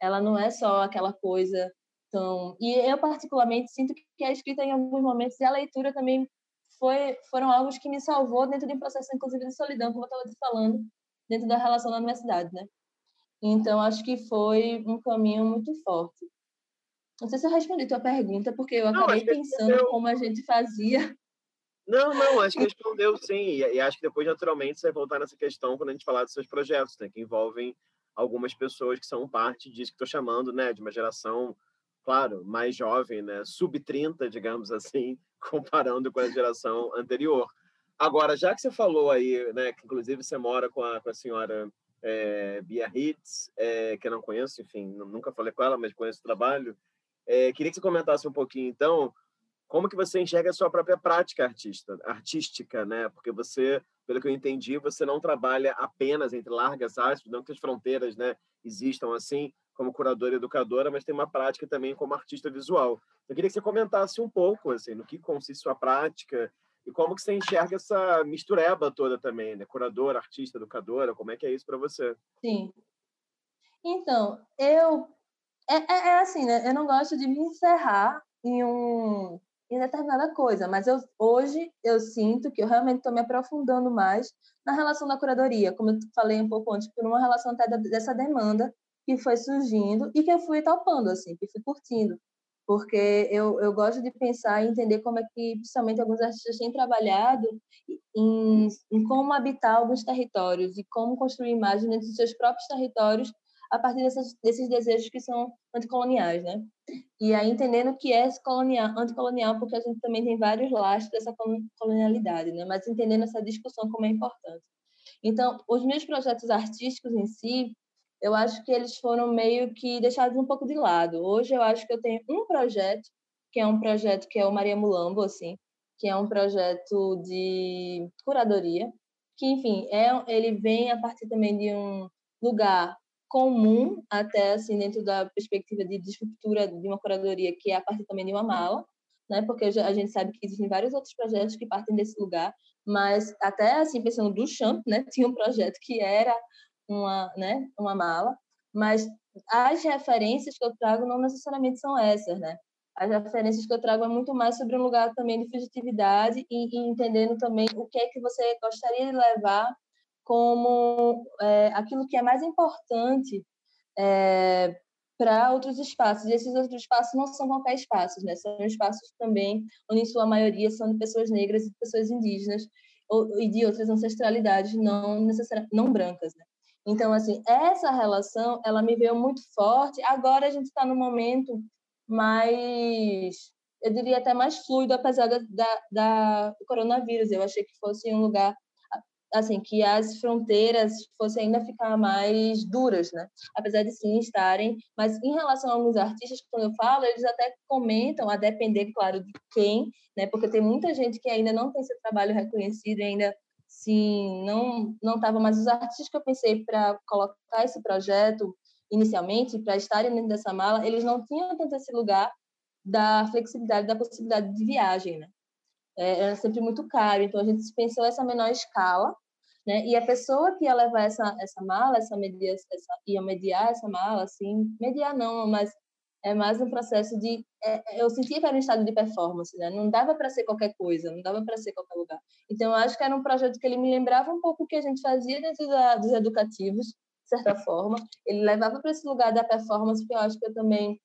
[0.00, 1.72] Ela não é só aquela coisa
[2.10, 2.56] tão...
[2.60, 6.28] E eu, particularmente, sinto que a escrita, em alguns momentos, e a leitura também
[6.78, 10.08] foi, foram algo que me salvou dentro de um processo, inclusive, de solidão, como eu
[10.08, 10.84] estava te falando,
[11.28, 12.66] dentro da relação na universidade, né?
[13.42, 16.26] Então, acho que foi um caminho muito forte.
[17.20, 20.14] Não sei se eu respondi a tua pergunta, porque eu acabei não, pensando como a
[20.14, 21.16] gente fazia.
[21.86, 23.34] Não, não, acho que respondeu sim.
[23.34, 26.24] E, e, acho que depois, naturalmente, você vai voltar nessa questão quando a gente falar
[26.24, 27.08] dos seus projetos, né?
[27.08, 27.76] Que envolvem
[28.14, 30.72] algumas pessoas que são parte disso que estou chamando, né?
[30.72, 31.56] De uma geração,
[32.04, 33.42] claro, mais jovem, né?
[33.44, 37.48] Sub-30, digamos assim, comparando com a geração anterior.
[37.98, 39.72] Agora, já que você falou aí, né?
[39.72, 41.68] Que inclusive você mora com a, com a senhora
[42.02, 46.20] é, Bia Hitz, é, que eu não conheço, enfim, nunca falei com ela, mas conheço
[46.20, 46.76] o trabalho.
[47.26, 49.14] É, queria que você comentasse um pouquinho, então,
[49.72, 53.08] como que você enxerga a sua própria prática artista, artística, né?
[53.08, 57.52] Porque você, pelo que eu entendi, você não trabalha apenas entre largas aspas, não que
[57.52, 62.12] as fronteiras, né, existam assim, como curadora e educadora, mas tem uma prática também como
[62.12, 63.00] artista visual.
[63.26, 66.52] Eu queria que você comentasse um pouco, assim, no que consiste sua prática
[66.84, 69.64] e como que você enxerga essa mistureba toda também, né?
[69.64, 72.14] Curadora, artista, educadora, como é que é isso para você?
[72.42, 72.70] Sim.
[73.82, 75.08] Então, eu...
[75.66, 76.68] É, é, é, assim, né?
[76.68, 79.40] Eu não gosto de me encerrar em um
[79.74, 84.32] em determinada coisa, mas eu, hoje eu sinto que eu realmente estou me aprofundando mais
[84.66, 88.14] na relação da curadoria, como eu falei um pouco antes, por uma relação até dessa
[88.14, 88.72] demanda
[89.06, 92.18] que foi surgindo e que eu fui topando, assim, que fui curtindo.
[92.66, 96.70] Porque eu, eu gosto de pensar e entender como é que, principalmente, alguns artistas têm
[96.70, 97.48] trabalhado
[98.16, 103.32] em, em como habitar alguns territórios e como construir imagens dentro dos seus próprios territórios
[103.72, 106.62] a partir dessas, desses desejos que são anticoloniais, né?
[107.18, 111.34] E aí entendendo que é colonial, anticolonial, porque a gente também tem vários lastros dessa
[111.78, 112.66] colonialidade, né?
[112.66, 114.62] Mas entendendo essa discussão como é importante.
[115.24, 117.72] Então, os meus projetos artísticos em si,
[118.20, 121.24] eu acho que eles foram meio que deixados um pouco de lado.
[121.24, 123.08] Hoje eu acho que eu tenho um projeto,
[123.52, 125.56] que é um projeto que é o Maria Mulambo, assim,
[125.98, 128.92] que é um projeto de curadoria,
[129.38, 132.08] que, enfim, é, ele vem a partir também de um
[132.42, 132.96] lugar
[133.32, 138.04] comum, até assim, dentro da perspectiva de estrutura de uma curadoria, que é a partir
[138.04, 138.84] também de uma mala,
[139.28, 139.40] né?
[139.40, 142.54] Porque a gente sabe que existem vários outros projetos que partem desse lugar,
[142.86, 145.02] mas até assim pensando do Champ, né?
[145.10, 146.36] Tinha um projeto que era
[146.86, 148.36] uma, né, uma mala,
[148.74, 149.08] mas
[149.50, 152.58] as referências que eu trago não necessariamente são essas, né?
[152.98, 156.76] As referências que eu trago é muito mais sobre um lugar também de fugitividade e,
[156.76, 159.74] e entendendo também o que é que você gostaria de levar
[160.24, 163.44] como é, aquilo que é mais importante
[163.98, 164.74] é,
[165.18, 166.28] para outros espaços.
[166.28, 168.34] E esses outros espaços não são qualquer espaços, né?
[168.36, 172.62] São espaços também onde, em sua maioria, são de pessoas negras e pessoas indígenas
[173.08, 176.44] ou, e de outras ancestralidades não necessariamente não brancas, né?
[176.86, 180.02] Então, assim, essa relação, ela me veio muito forte.
[180.02, 181.62] Agora a gente está num momento
[182.08, 187.30] mais, eu diria até mais fluido, apesar da, da, da, do coronavírus.
[187.30, 188.56] Eu achei que fosse um lugar,
[189.32, 193.26] assim, que as fronteiras fossem ainda ficar mais duras, né?
[193.56, 194.76] Apesar de sim estarem.
[194.96, 199.22] Mas em relação a alguns artistas, quando eu falo, eles até comentam, a depender, claro,
[199.22, 200.26] de quem, né?
[200.26, 203.34] Porque tem muita gente que ainda não tem seu trabalho reconhecido ainda
[203.72, 208.54] se não não estava mais os artistas que eu pensei para colocar esse projeto
[208.90, 212.30] inicialmente para estarem dentro dessa mala eles não tinham tanto esse lugar
[212.84, 215.28] da flexibilidade da possibilidade de viagem né
[215.98, 219.14] é, era sempre muito caro então a gente pensou essa menor escala
[219.66, 219.84] né?
[219.86, 222.66] E a pessoa que ia levar essa essa mala essa media essa
[223.06, 225.70] ia mediar essa mala assim mediar não mas
[226.24, 229.70] é mais um processo de é, eu sentia que era um estado de performance né?
[229.70, 232.18] Não dava para ser qualquer coisa não dava para ser qualquer lugar.
[232.50, 234.76] Então eu acho que era um projeto que ele me lembrava um pouco o que
[234.76, 237.96] a gente fazia dentro da, dos educativos de certa forma.
[238.26, 241.00] Ele levava para esse lugar da performance que eu acho que eu também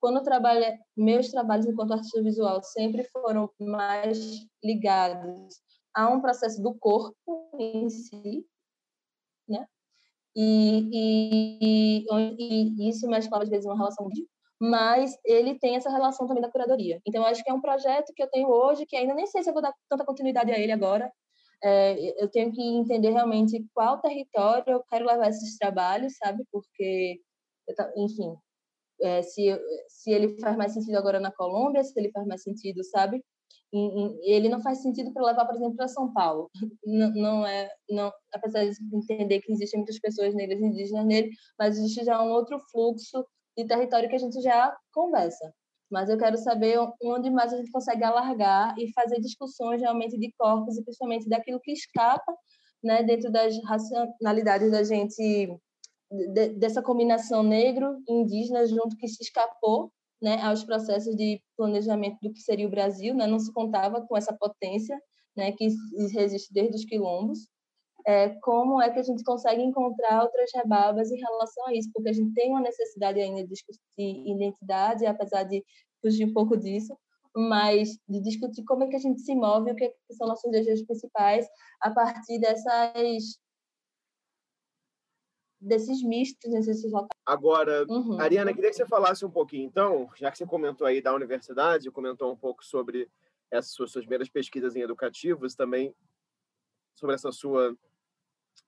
[0.00, 0.64] quando eu trabalho
[0.96, 4.18] meus trabalhos enquanto artista visual sempre foram mais
[4.62, 5.54] ligados
[5.94, 8.46] a um processo do corpo em si
[9.48, 9.66] né
[10.34, 14.26] e, e, e, e isso mexe às vezes uma relação de
[14.62, 17.00] mas ele tem essa relação também da curadoria.
[17.04, 19.50] Então, acho que é um projeto que eu tenho hoje, que ainda nem sei se
[19.50, 21.12] eu vou dar tanta continuidade a ele agora.
[21.64, 26.44] É, eu tenho que entender realmente qual território eu quero levar esses trabalhos, sabe?
[26.52, 27.20] Porque,
[27.96, 28.36] enfim,
[29.00, 29.42] é, se,
[29.88, 33.20] se ele faz mais sentido agora na Colômbia, se ele faz mais sentido, sabe?
[33.72, 36.50] Ele não faz sentido para levar, por exemplo, para São Paulo.
[36.84, 41.30] Não, não, é, não, apesar de entender que existem muitas pessoas negras e indígenas nele,
[41.58, 43.24] mas existe já um outro fluxo
[43.56, 45.52] de território que a gente já conversa.
[45.90, 50.32] Mas eu quero saber onde mais a gente consegue alargar e fazer discussões realmente de
[50.38, 52.34] corpos e principalmente daquilo que escapa
[52.82, 55.58] né, dentro das racionalidades da gente,
[56.10, 59.90] de, dessa combinação negro-indígena junto que se escapou
[60.22, 64.16] né, aos processos de planejamento do que seria o Brasil, né, não se contava com
[64.16, 64.96] essa potência
[65.36, 67.48] né, que existe desde os quilombos.
[68.06, 72.10] é, como é que a gente consegue encontrar outras rebarbas em relação a isso, porque
[72.10, 75.64] a gente tem uma necessidade ainda de discutir identidade, apesar de
[76.00, 76.96] fugir um pouco disso,
[77.34, 80.26] mas de discutir como é que a gente se move, o que, é que são
[80.26, 81.46] nossos desejos principais
[81.80, 83.38] a partir dessas
[85.62, 87.08] desses mistos nesses locais.
[87.24, 88.20] Agora, uhum.
[88.20, 91.90] Ariana, queria que você falasse um pouquinho, então, já que você comentou aí da universidade,
[91.90, 93.08] comentou um pouco sobre
[93.50, 95.94] essas suas, suas primeiras pesquisas em educativos, também
[96.94, 97.76] sobre essa sua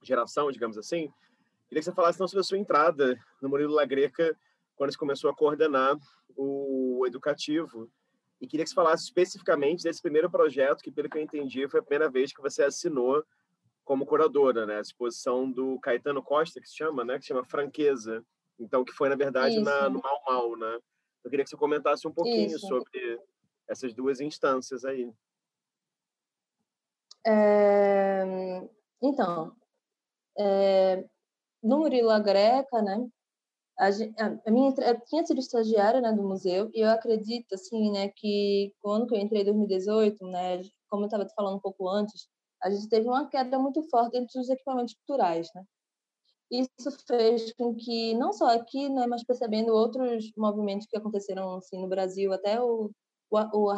[0.02, 1.12] geração, digamos assim.
[1.68, 4.36] Queria que você falasse então sobre a sua entrada no Murilo La Greca,
[4.76, 5.96] quando você começou a coordenar
[6.36, 7.90] o educativo.
[8.40, 11.80] E queria que você falasse especificamente desse primeiro projeto, que, pelo que eu entendi, foi
[11.80, 13.24] a primeira vez que você assinou
[13.84, 14.78] como curadora, né?
[14.78, 17.16] A exposição do Caetano Costa, que se chama, né?
[17.16, 18.24] Que se chama Franqueza.
[18.58, 20.78] Então, que foi, na verdade, na, no Mal Mal, né?
[21.24, 22.66] Eu queria que você comentasse um pouquinho Isso.
[22.66, 23.20] sobre
[23.68, 25.10] essas duas instâncias aí.
[27.26, 28.24] É...
[29.02, 29.54] Então,
[30.38, 31.04] é...
[31.62, 33.06] no Murilo Greca, né?
[33.76, 33.88] A,
[34.46, 38.72] a minha eu tinha sido estagiária né, do museu e eu acredito assim né que
[38.80, 42.28] quando eu entrei em 2018 né como eu estava te falando um pouco antes
[42.64, 45.64] a gente teve uma queda muito forte entre os equipamentos culturais, né?
[46.50, 51.80] Isso fez com que, não só aqui, né, mas percebendo outros movimentos que aconteceram assim,
[51.80, 52.90] no Brasil, até o,
[53.30, 53.72] o, o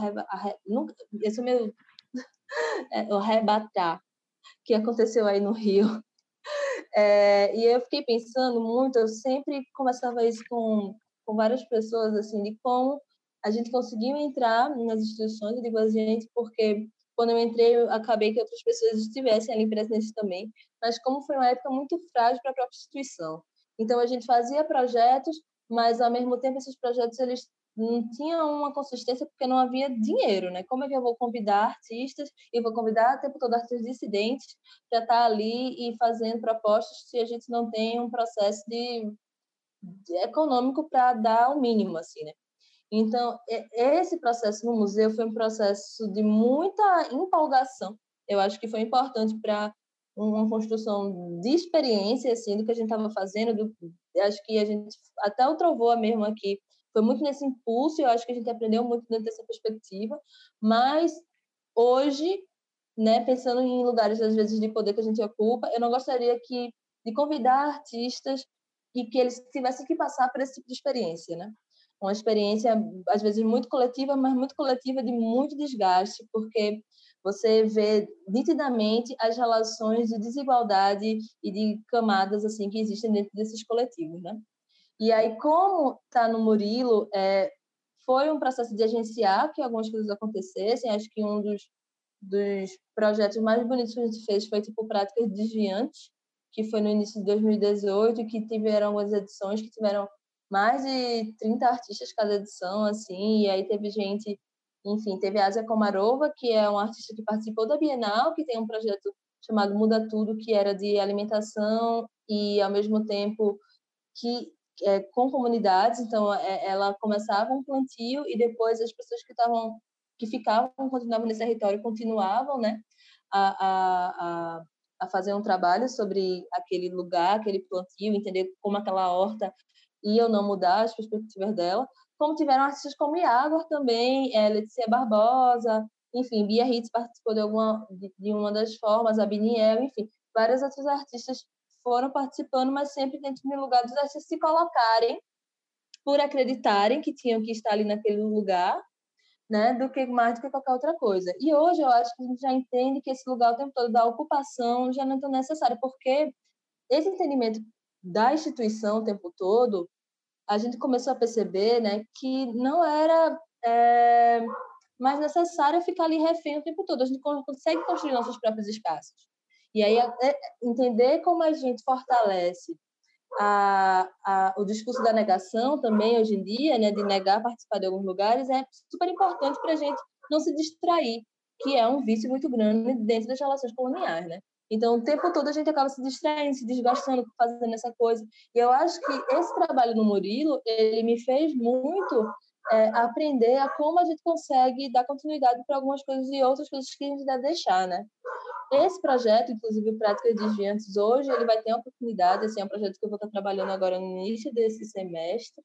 [0.67, 1.75] nunca, esse é meu
[2.93, 4.01] é, o arrebatar
[4.65, 5.87] que aconteceu aí no Rio.
[6.95, 10.95] É, e eu fiquei pensando muito, eu sempre conversava isso com,
[11.25, 13.01] com várias pessoas, assim, de como
[13.45, 17.91] a gente conseguiu entrar nas instituições, eu digo a gente, porque quando eu entrei, eu
[17.91, 22.41] acabei que outras pessoas estivessem ali presentes também, mas como foi uma época muito frágil
[22.43, 23.43] para a própria instituição.
[23.79, 25.37] Então, a gente fazia projetos,
[25.69, 30.51] mas, ao mesmo tempo, esses projetos eles não tinham uma consistência porque não havia dinheiro,
[30.51, 30.63] né?
[30.65, 34.57] Como é que eu vou convidar artistas e vou convidar o tempo todo artistas dissidentes
[34.89, 39.13] para estar ali e fazendo propostas se a gente não tem um processo de,
[39.83, 42.33] de econômico para dar o mínimo, assim, né?
[42.91, 43.39] Então,
[43.73, 47.99] esse processo no museu foi um processo de muita empolgação.
[48.29, 49.73] Eu acho que foi importante para
[50.17, 53.55] uma construção de experiência assim do que a gente estava fazendo.
[53.55, 53.75] Do,
[54.23, 56.59] acho que a gente até o Trovoa mesmo aqui
[56.93, 58.01] foi muito nesse impulso.
[58.01, 60.19] Eu acho que a gente aprendeu muito dentro dessa perspectiva.
[60.61, 61.13] Mas
[61.75, 62.43] hoje,
[62.97, 66.39] né, pensando em lugares às vezes de poder que a gente ocupa, eu não gostaria
[66.41, 66.73] que
[67.05, 68.45] de convidar artistas
[68.95, 71.53] e que eles tivessem que passar por esse tipo de experiência, né?
[72.01, 76.83] Uma experiência às vezes muito coletiva, mas muito coletiva de muito desgaste, porque
[77.25, 83.65] você vê nitidamente as relações de desigualdade e de camadas assim que existem dentro desses
[83.65, 84.39] coletivos, né?
[85.01, 87.51] E aí como está no Murilo, é,
[88.07, 90.91] foi um processo de agenciar que algumas coisas acontecessem.
[90.91, 91.69] Acho que um dos,
[92.23, 96.11] dos projetos mais bonitos que a gente fez foi tipo práticas desviantes,
[96.53, 100.09] que foi no início de 2018, que tiveram algumas edições que tiveram
[100.51, 104.39] mais de 30 artistas cada edição, assim, e aí teve gente,
[104.85, 108.59] enfim, teve a Asia Komarova, que é uma artista que participou da Bienal, que tem
[108.59, 113.59] um projeto chamado Muda Tudo, que era de alimentação e, ao mesmo tempo,
[114.17, 119.33] que é, com comunidades, então é, ela começava um plantio e depois as pessoas que
[119.33, 119.79] estavam
[120.19, 122.81] que ficavam, continuavam nesse território, continuavam, né,
[123.31, 124.65] a, a, a,
[125.01, 129.53] a fazer um trabalho sobre aquele lugar, aquele plantio, entender como aquela horta
[130.07, 131.87] iam não mudar as perspectivas dela,
[132.19, 137.87] como tiveram artistas como Iagor também, é, Letícia Barbosa, enfim, Bia Hitz participou de, alguma,
[137.91, 141.45] de, de uma das formas, a Biniel, enfim, vários outros artistas
[141.83, 145.21] foram participando, mas sempre dentro de um lugar dos artistas se colocarem
[146.05, 148.81] por acreditarem que tinham que estar ali naquele lugar,
[149.49, 151.33] né, do que mais do que qualquer outra coisa.
[151.41, 153.93] E hoje eu acho que a gente já entende que esse lugar o tempo todo
[153.93, 156.33] da ocupação já não é tão necessário, porque
[156.91, 157.61] esse entendimento
[158.03, 159.89] da instituição o tempo todo,
[160.49, 164.45] a gente começou a perceber né, que não era é,
[164.99, 167.03] mais necessário ficar ali refém o tempo todo.
[167.03, 169.27] A gente consegue construir nossos próprios espaços.
[169.75, 172.75] E aí, é, entender como a gente fortalece
[173.39, 177.87] a, a, o discurso da negação também, hoje em dia, né, de negar participar de
[177.87, 181.23] alguns lugares, é super importante para a gente não se distrair,
[181.61, 184.41] que é um vício muito grande dentro das relações coloniais, né?
[184.71, 188.27] Então, o tempo todo a gente acaba se distraindo, se desgastando, fazendo essa coisa.
[188.55, 192.29] E eu acho que esse trabalho no Murilo, ele me fez muito
[192.73, 196.93] é, aprender a como a gente consegue dar continuidade para algumas coisas e outras coisas
[196.95, 198.05] que a gente deve deixar, né?
[198.73, 202.99] Esse projeto, inclusive Práticas Desviantes, hoje ele vai ter uma oportunidade, assim, é um projeto
[202.99, 205.63] que eu vou estar trabalhando agora no início desse semestre,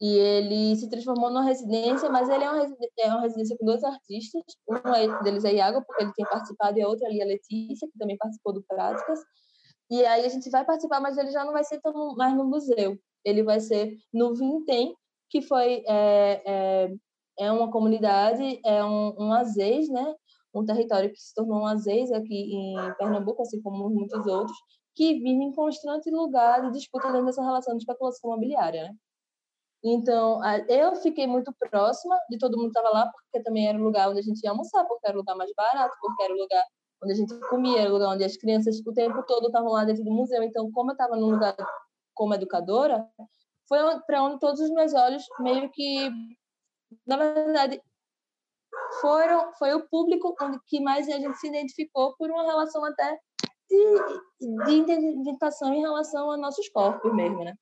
[0.00, 3.84] e ele se transformou numa residência, mas ele é uma, é uma residência com dois
[3.84, 7.26] artistas, um deles é Iago, porque ele tem participado, e a outra ali é a
[7.26, 9.20] Letícia, que também participou do Práticas,
[9.90, 12.44] e aí a gente vai participar, mas ele já não vai ser tão mais no
[12.44, 14.94] museu, ele vai ser no Vintém,
[15.28, 16.94] que foi é, é,
[17.38, 20.14] é uma comunidade, é um, um azeis, né?
[20.54, 24.56] um território que se tornou um azeis aqui em Pernambuco, assim como muitos outros,
[24.94, 28.94] que vive em constante lugar de disputa dentro dessa relação de especulação imobiliária, né?
[29.82, 33.82] Então, eu fiquei muito próxima de todo mundo que estava lá, porque também era o
[33.82, 36.36] lugar onde a gente ia almoçar, porque era o lugar mais barato, porque era o
[36.36, 36.64] lugar
[37.02, 39.84] onde a gente comia, era o lugar onde as crianças o tempo todo estavam lá
[39.84, 40.42] dentro do museu.
[40.42, 41.56] Então, como eu estava num lugar
[42.14, 43.08] como educadora,
[43.66, 46.10] foi para onde todos os meus olhos meio que,
[47.06, 47.80] na verdade,
[49.00, 53.18] foram foi o público onde que mais a gente se identificou por uma relação até
[53.68, 57.54] de, de identificação em relação a nossos corpos mesmo, né?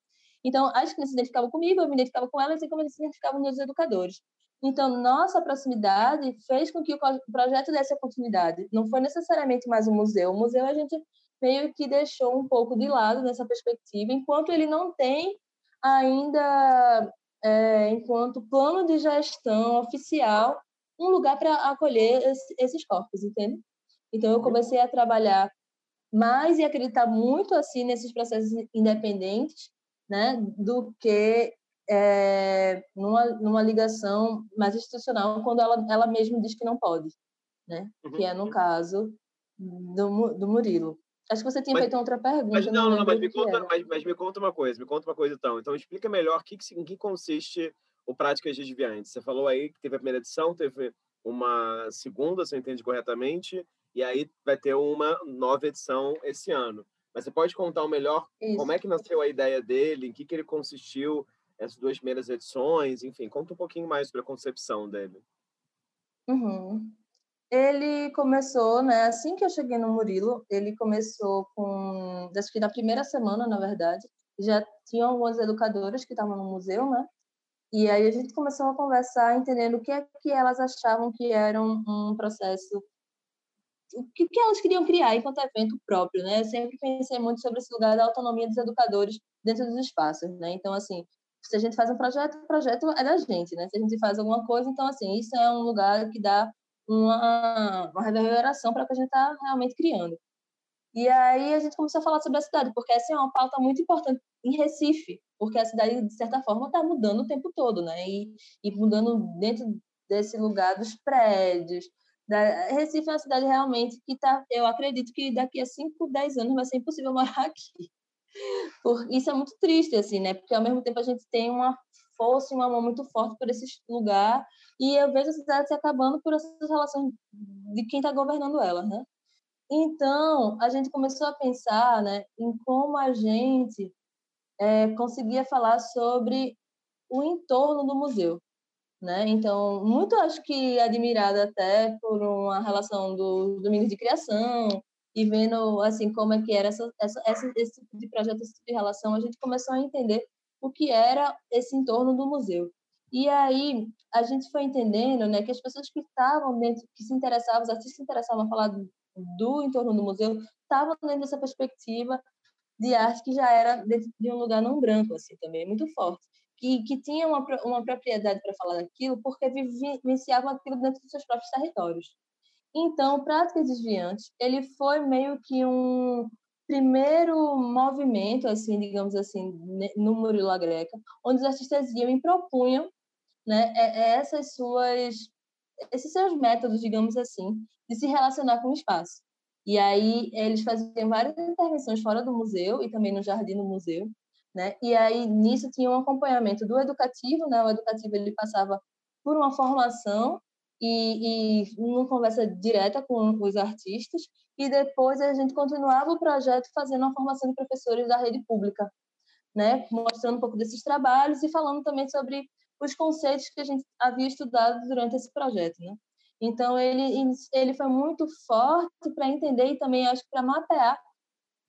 [0.48, 3.02] Então, as crianças se identificavam comigo, eu me identificava com elas, assim como eles se
[3.02, 4.22] identificavam com os educadores.
[4.62, 6.98] Então, nossa proximidade fez com que o
[7.30, 8.66] projeto desse a continuidade.
[8.72, 10.30] Não foi necessariamente mais um museu.
[10.30, 10.96] O museu a gente
[11.40, 15.36] meio que deixou um pouco de lado nessa perspectiva, enquanto ele não tem
[15.82, 17.12] ainda,
[17.44, 20.58] é, enquanto plano de gestão oficial,
[20.98, 22.22] um lugar para acolher
[22.58, 23.60] esses corpos, entende?
[24.12, 25.52] Então, eu comecei a trabalhar
[26.10, 29.70] mais e acreditar muito assim nesses processos independentes,
[30.08, 31.52] né, do que
[31.90, 37.08] é, numa, numa ligação mais institucional quando ela, ela mesma diz que não pode,
[37.66, 37.90] né?
[38.04, 38.12] Uhum.
[38.12, 39.12] Que é no caso
[39.58, 40.98] do, do Murilo.
[41.30, 42.52] Acho que você tinha mas, feito outra pergunta.
[42.52, 45.08] Mas não, não, não mas, me conta, mas, mas, me conta uma coisa, me conta
[45.08, 45.58] uma coisa então.
[45.58, 47.74] Então explica melhor que, em que consiste
[48.06, 49.12] o Práticas Desviantes.
[49.12, 50.92] Você falou aí que teve a primeira edição, teve
[51.22, 56.86] uma segunda, se eu entendi corretamente, e aí vai ter uma nova edição esse ano.
[57.18, 58.56] Mas você pode contar o melhor Isso.
[58.56, 61.26] como é que nasceu a ideia dele, em que, que ele consistiu,
[61.58, 65.20] essas duas primeiras edições, enfim, conta um pouquinho mais sobre a concepção dele.
[66.28, 66.92] Uhum.
[67.50, 72.70] Ele começou, né, assim que eu cheguei no Murilo, ele começou com, acho que na
[72.70, 74.08] primeira semana, na verdade,
[74.38, 77.04] já tinham algumas educadoras que estavam no museu, né,
[77.72, 81.32] e aí a gente começou a conversar, entendendo o que é que elas achavam que
[81.32, 82.80] era um, um processo
[83.94, 86.40] o que, que elas queriam criar enquanto evento próprio, né?
[86.40, 90.52] Eu sempre pensei muito sobre esse lugar da autonomia dos educadores dentro dos espaços, né?
[90.52, 91.04] Então, assim,
[91.42, 93.68] se a gente faz um projeto, o projeto é da gente, né?
[93.70, 96.50] Se a gente faz alguma coisa, então, assim, isso é um lugar que dá
[96.88, 100.18] uma, uma reverberação para o que a gente está realmente criando.
[100.94, 103.60] E aí a gente começou a falar sobre a cidade, porque essa é uma pauta
[103.60, 107.82] muito importante em Recife, porque a cidade, de certa forma, está mudando o tempo todo,
[107.82, 108.08] né?
[108.08, 108.34] E,
[108.64, 109.64] e mudando dentro
[110.08, 111.84] desse lugar dos prédios,
[112.28, 116.36] da, Recife é uma cidade realmente que tá, eu acredito que daqui a 5, 10
[116.36, 117.90] anos vai ser impossível morar aqui.
[118.82, 120.34] Por, isso é muito triste, assim, né?
[120.34, 121.76] Porque ao mesmo tempo a gente tem uma
[122.16, 124.46] força e uma mão muito forte por esse lugar
[124.78, 127.12] e eu vejo a cidade se acabando por essas relações
[127.74, 129.04] de quem está governando ela, né?
[129.70, 133.92] Então, a gente começou a pensar né, em como a gente
[134.58, 136.56] é, conseguia falar sobre
[137.10, 138.40] o entorno do museu
[139.00, 139.28] né?
[139.28, 144.82] Então, muito acho que admirada até por uma relação dos domingos de criação
[145.14, 148.66] e vendo assim como é que era essa, essa, esse tipo de projeto, esse tipo
[148.66, 150.24] de relação, a gente começou a entender
[150.60, 152.70] o que era esse entorno do museu.
[153.12, 157.14] E aí a gente foi entendendo, né, que as pessoas que estavam dentro, que se
[157.14, 158.88] interessavam, os artistas se interessavam a falar do,
[159.38, 162.20] do entorno do museu, estavam dentro dessa perspectiva
[162.78, 166.26] de arte que já era dentro de um lugar não branco assim também muito forte
[166.58, 171.24] que, que tinha uma, uma propriedade para falar daquilo porque vivenciavam aquilo dentro dos seus
[171.24, 172.16] próprios territórios.
[172.74, 176.28] Então, Práticas Desviantes, ele foi meio que um
[176.66, 179.52] primeiro movimento, assim, digamos assim,
[179.96, 182.90] no Murilo Greca, onde os artistas iam e propunham
[183.46, 185.30] né, essas suas,
[185.90, 189.22] esses seus métodos, digamos assim, de se relacionar com o espaço.
[189.66, 194.10] E aí eles faziam várias intervenções fora do museu e também no jardim do museu,
[194.58, 194.74] né?
[194.82, 197.62] E aí nisso tinha um acompanhamento do educativo, né?
[197.62, 198.80] O educativo ele passava
[199.22, 200.40] por uma formação
[200.80, 204.22] e, e uma conversa direta com os artistas
[204.58, 208.90] e depois a gente continuava o projeto fazendo a formação de professores da rede pública,
[209.54, 209.86] né?
[209.92, 212.44] Mostrando um pouco desses trabalhos e falando também sobre
[212.80, 215.94] os conceitos que a gente havia estudado durante esse projeto, né?
[216.40, 220.98] Então ele ele foi muito forte para entender e também acho para mapear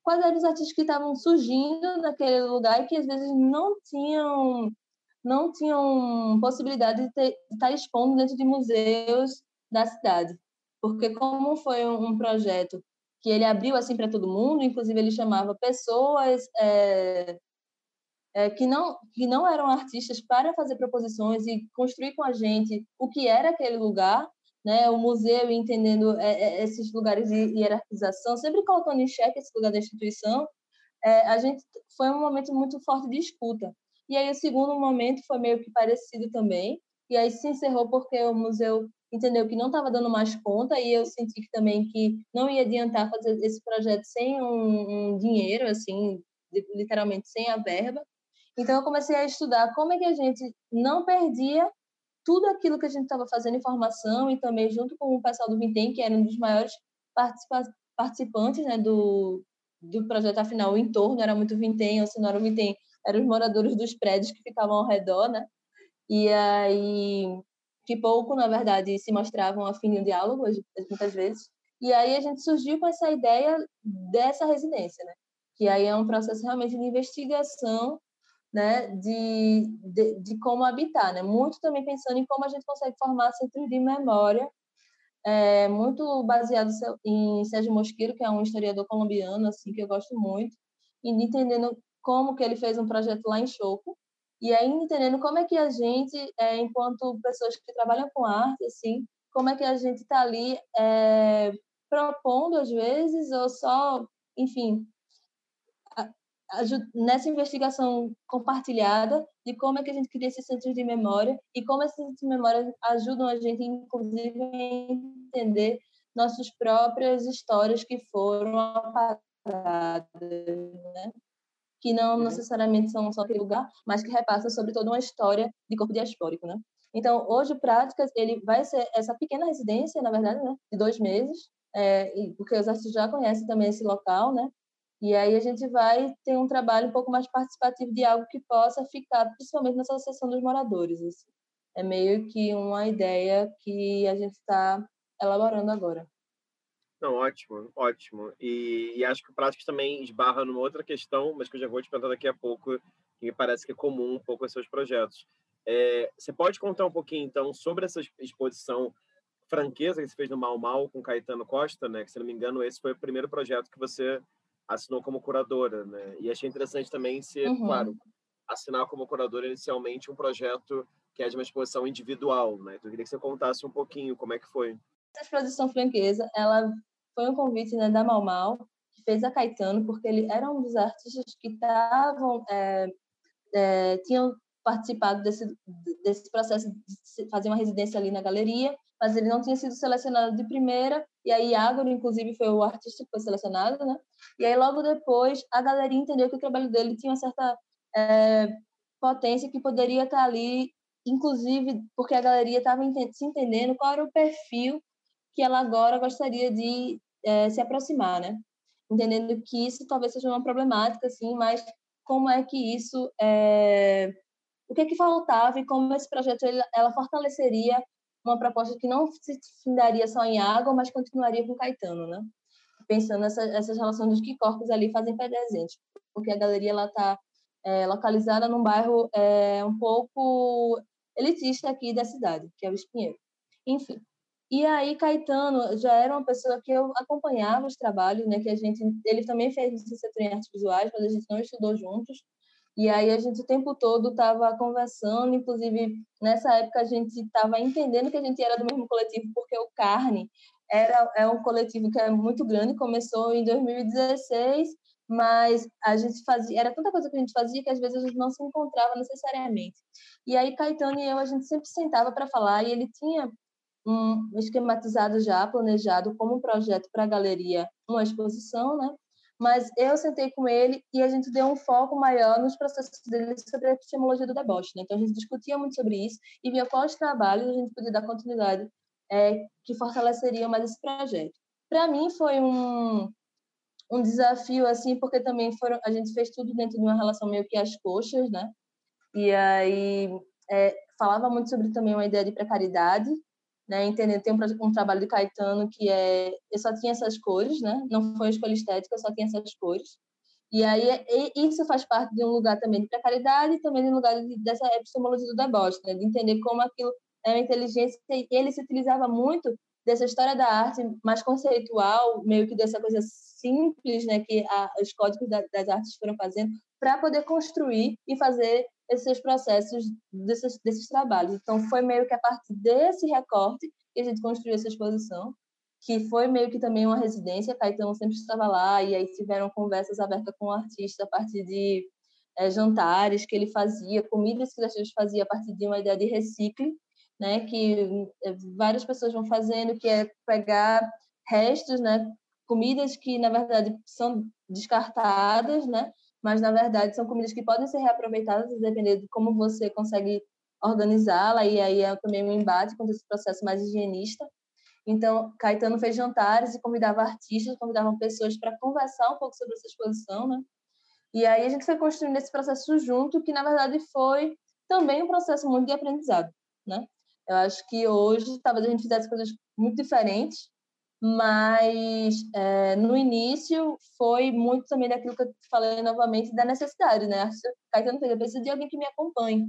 [0.10, 4.72] quais eram os artistas que estavam surgindo naquele lugar e que às vezes não tinham
[5.24, 10.36] não tinham possibilidade de, ter, de estar expondo dentro de museus da cidade.
[10.82, 12.84] Porque como foi um projeto
[13.22, 17.38] que ele abriu assim para todo mundo, inclusive ele chamava pessoas é,
[18.34, 22.84] é, que não que não eram artistas para fazer proposições e construir com a gente
[22.98, 24.28] o que era aquele lugar,
[24.66, 24.90] né?
[24.90, 29.72] O museu entendendo é, é, esses lugares de hierarquização, sempre colocando em xeque esse lugar
[29.72, 30.48] da instituição.
[31.04, 31.64] É, a gente
[31.96, 33.74] foi um momento muito forte de escuta.
[34.10, 36.80] E aí o segundo momento foi meio que parecido também.
[37.10, 40.94] E aí se encerrou porque o museu entendeu que não estava dando mais conta e
[40.94, 45.68] eu senti que também que não ia adiantar fazer esse projeto sem um, um dinheiro,
[45.68, 46.22] assim,
[46.76, 48.02] literalmente sem a verba.
[48.58, 51.70] Então eu comecei a estudar como é que a gente não perdia
[52.30, 55.50] tudo aquilo que a gente estava fazendo em formação e também junto com o pessoal
[55.50, 56.72] do Vintem, que era um dos maiores
[57.98, 59.44] participantes né, do,
[59.82, 63.22] do projeto, afinal, o entorno era muito Vintem, ou se não era o Vintem, eram
[63.22, 65.44] os moradores dos prédios que ficavam ao redor, né?
[66.08, 67.26] E aí
[67.84, 70.44] que pouco, na verdade, se mostravam afim no diálogo,
[70.88, 71.50] muitas vezes.
[71.82, 73.58] E aí a gente surgiu com essa ideia
[74.12, 75.14] dessa residência, né?
[75.56, 78.00] Que aí é um processo realmente de investigação,
[78.54, 78.88] né?
[78.96, 81.22] De, de, de como habitar, né?
[81.22, 84.48] Muito também pensando em como a gente consegue formar centros de memória,
[85.26, 86.70] é, muito baseado
[87.06, 90.56] em Sérgio Mosqueiro, que é um historiador colombiano, assim, que eu gosto muito,
[91.04, 93.98] e entendendo como que ele fez um projeto lá em Choco,
[94.42, 98.66] e aí entendendo como é que a gente, é, enquanto pessoas que trabalham com arte,
[98.66, 101.52] assim, como é que a gente está ali é,
[101.90, 104.06] propondo às vezes ou só,
[104.38, 104.86] enfim,
[106.96, 111.64] nessa investigação compartilhada de como é que a gente cria esses centros de memória e
[111.64, 114.92] como esses centros de memória ajudam a gente, inclusive, a
[115.28, 115.80] entender
[116.16, 121.12] nossas próprias histórias que foram apagadas, né?
[121.82, 122.24] que não uhum.
[122.24, 126.46] necessariamente são só aquele lugar, mas que repassam sobre toda uma história de corpo diaspórico,
[126.46, 126.58] né?
[126.94, 131.50] Então, hoje, Práticas, ele vai ser essa pequena residência, na verdade, né, de dois meses,
[131.76, 134.50] é, porque os artistas já conhecem também esse local, né?
[135.02, 138.40] E aí a gente vai ter um trabalho um pouco mais participativo de algo que
[138.42, 141.02] possa ficar, principalmente nessa associação dos moradores.
[141.02, 141.28] Assim.
[141.78, 144.86] É meio que uma ideia que a gente está
[145.22, 146.06] elaborando agora.
[147.02, 148.34] Não, ótimo, ótimo.
[148.40, 151.68] E, e, acho que o Práticos também esbarra numa outra questão, mas que eu já
[151.68, 152.78] vou te perguntar daqui a pouco,
[153.18, 155.26] que me parece que é comum um pouco aos seus projetos.
[155.66, 158.94] É, você pode contar um pouquinho, então, sobre essa exposição
[159.50, 162.04] franqueza que você fez no Mal Mal com Caetano Costa, né?
[162.04, 164.22] Que, se não me engano, esse foi o primeiro projeto que você
[164.70, 166.16] assinou como curadora, né?
[166.20, 167.66] E achei interessante também ser, uhum.
[167.66, 167.98] claro,
[168.48, 172.76] assinar como curadora inicialmente um projeto que é de uma exposição individual, né?
[172.76, 174.78] Então, eu queria que você contasse um pouquinho como é que foi.
[175.14, 176.72] Essa exposição franqueza, ela
[177.16, 178.58] foi um convite né, da Mal Mal,
[178.94, 182.88] que fez a Caetano, porque ele era um dos artistas que estavam, é,
[183.54, 184.34] é, tinham
[184.64, 185.46] participado desse,
[186.04, 190.36] desse processo de fazer uma residência ali na galeria, mas ele não tinha sido selecionado
[190.36, 193.98] de primeira, e aí Ágoro, inclusive, foi o artista que foi selecionado, né?
[194.38, 197.58] E aí, logo depois, a galeria entendeu que o trabalho dele tinha uma certa
[197.96, 198.48] é,
[199.00, 200.72] potência que poderia estar ali,
[201.06, 202.84] inclusive porque a galeria estava
[203.14, 204.82] se entendendo qual era o perfil
[205.34, 208.38] que ela agora gostaria de é, se aproximar, né?
[208.92, 211.64] Entendendo que isso talvez seja uma problemática, assim, mas
[212.04, 214.12] como é que isso, é...
[214.70, 217.84] o que é que faltava e como esse projeto ele, ela fortaleceria
[218.24, 222.22] uma proposta que não se findaria só em água, mas continuaria com Caetano, né?
[222.88, 225.78] Pensando nessa, essas relações dos que corpos ali fazem presente,
[226.14, 227.20] porque a galeria ela está
[227.66, 230.80] é, localizada num bairro é, um pouco
[231.18, 233.18] elitista aqui da cidade, que é o Espinheiro.
[233.66, 234.02] Enfim,
[234.52, 238.40] e aí Caetano já era uma pessoa que eu acompanhava os trabalhos, né?
[238.40, 241.76] Que a gente, ele também fez licenciatura em artes visuais, mas a gente não estudou
[241.76, 242.24] juntos.
[242.80, 247.60] E aí a gente o tempo todo estava conversando, inclusive nessa época a gente estava
[247.60, 250.30] entendendo que a gente era do mesmo coletivo, porque o Carne
[250.72, 254.70] era é um coletivo que é muito grande, começou em 2016,
[255.10, 258.08] mas a gente fazia, era tanta coisa que a gente fazia que às vezes a
[258.08, 259.76] gente não se encontrava necessariamente.
[260.26, 263.30] E aí Caetano e eu a gente sempre sentava para falar e ele tinha
[263.86, 268.90] um esquematizado já, planejado como um projeto para a galeria, uma exposição, né?
[269.40, 273.36] Mas eu sentei com ele e a gente deu um foco maior nos processos dele
[273.38, 274.84] sobre a epistemologia do deboche, né?
[274.84, 278.06] Então a gente discutia muito sobre isso e via quais trabalhos a gente podia dar
[278.06, 278.70] continuidade
[279.10, 281.34] é, que fortaleceriam mais esse projeto.
[281.70, 283.10] Para mim foi um
[283.92, 287.48] um desafio assim, porque também foram a gente fez tudo dentro de uma relação meio
[287.48, 288.52] que às coxas, né?
[289.16, 290.10] E aí
[290.52, 293.10] é, falava muito sobre também uma ideia de precariedade
[293.70, 297.62] né, entendendo, tem um, um, trabalho de Caetano que é, eu só tinha essas cores,
[297.62, 299.98] né, não foi escolha estética, eu só tinha essas cores,
[300.52, 300.82] e aí
[301.36, 304.20] e isso faz parte de um lugar também de precariedade e também de um lugar
[304.20, 306.92] de, dessa epistemologia do deboche, né, de entender como aquilo
[307.26, 309.54] é uma inteligência, e ele se utilizava muito
[309.86, 314.92] dessa história da arte mais conceitual, meio que dessa coisa simples, né, que a, os
[314.94, 320.88] códigos da, das artes foram fazendo, para poder construir e fazer esses processos desses, desses
[320.88, 321.36] trabalhos.
[321.36, 325.34] Então, foi meio que a partir desse recorte que a gente construiu essa exposição,
[325.82, 327.56] que foi meio que também uma residência.
[327.56, 331.88] Caetano sempre estava lá, e aí tiveram conversas abertas com o artista a partir de
[332.38, 336.06] é, jantares que ele fazia, comidas que ele fazia a partir de uma ideia de
[336.06, 336.74] recicle,
[337.20, 340.82] né, que eh, várias pessoas vão fazendo, que é pegar
[341.28, 342.10] restos, né,
[342.48, 345.92] comidas que na verdade são descartadas, né,
[346.24, 350.22] mas na verdade são comidas que podem ser reaproveitadas dependendo de como você consegue
[350.62, 354.28] organizá-la e aí é também um embate com esse processo mais higienista.
[354.86, 359.68] Então, Caetano fez jantares e convidava artistas, convidava pessoas para conversar um pouco sobre essa
[359.68, 360.42] exposição, né?
[361.14, 364.36] E aí a gente foi construindo esse processo junto, que na verdade foi
[364.68, 366.30] também um processo muito de aprendizado,
[366.66, 366.86] né?
[367.28, 370.50] Eu acho que hoje talvez a gente fizesse coisas muito diferentes,
[371.02, 377.30] mas é, no início foi muito também daquilo que eu falei novamente da necessidade, né?
[377.72, 379.48] Caetano fez, eu preciso de alguém que me acompanhe.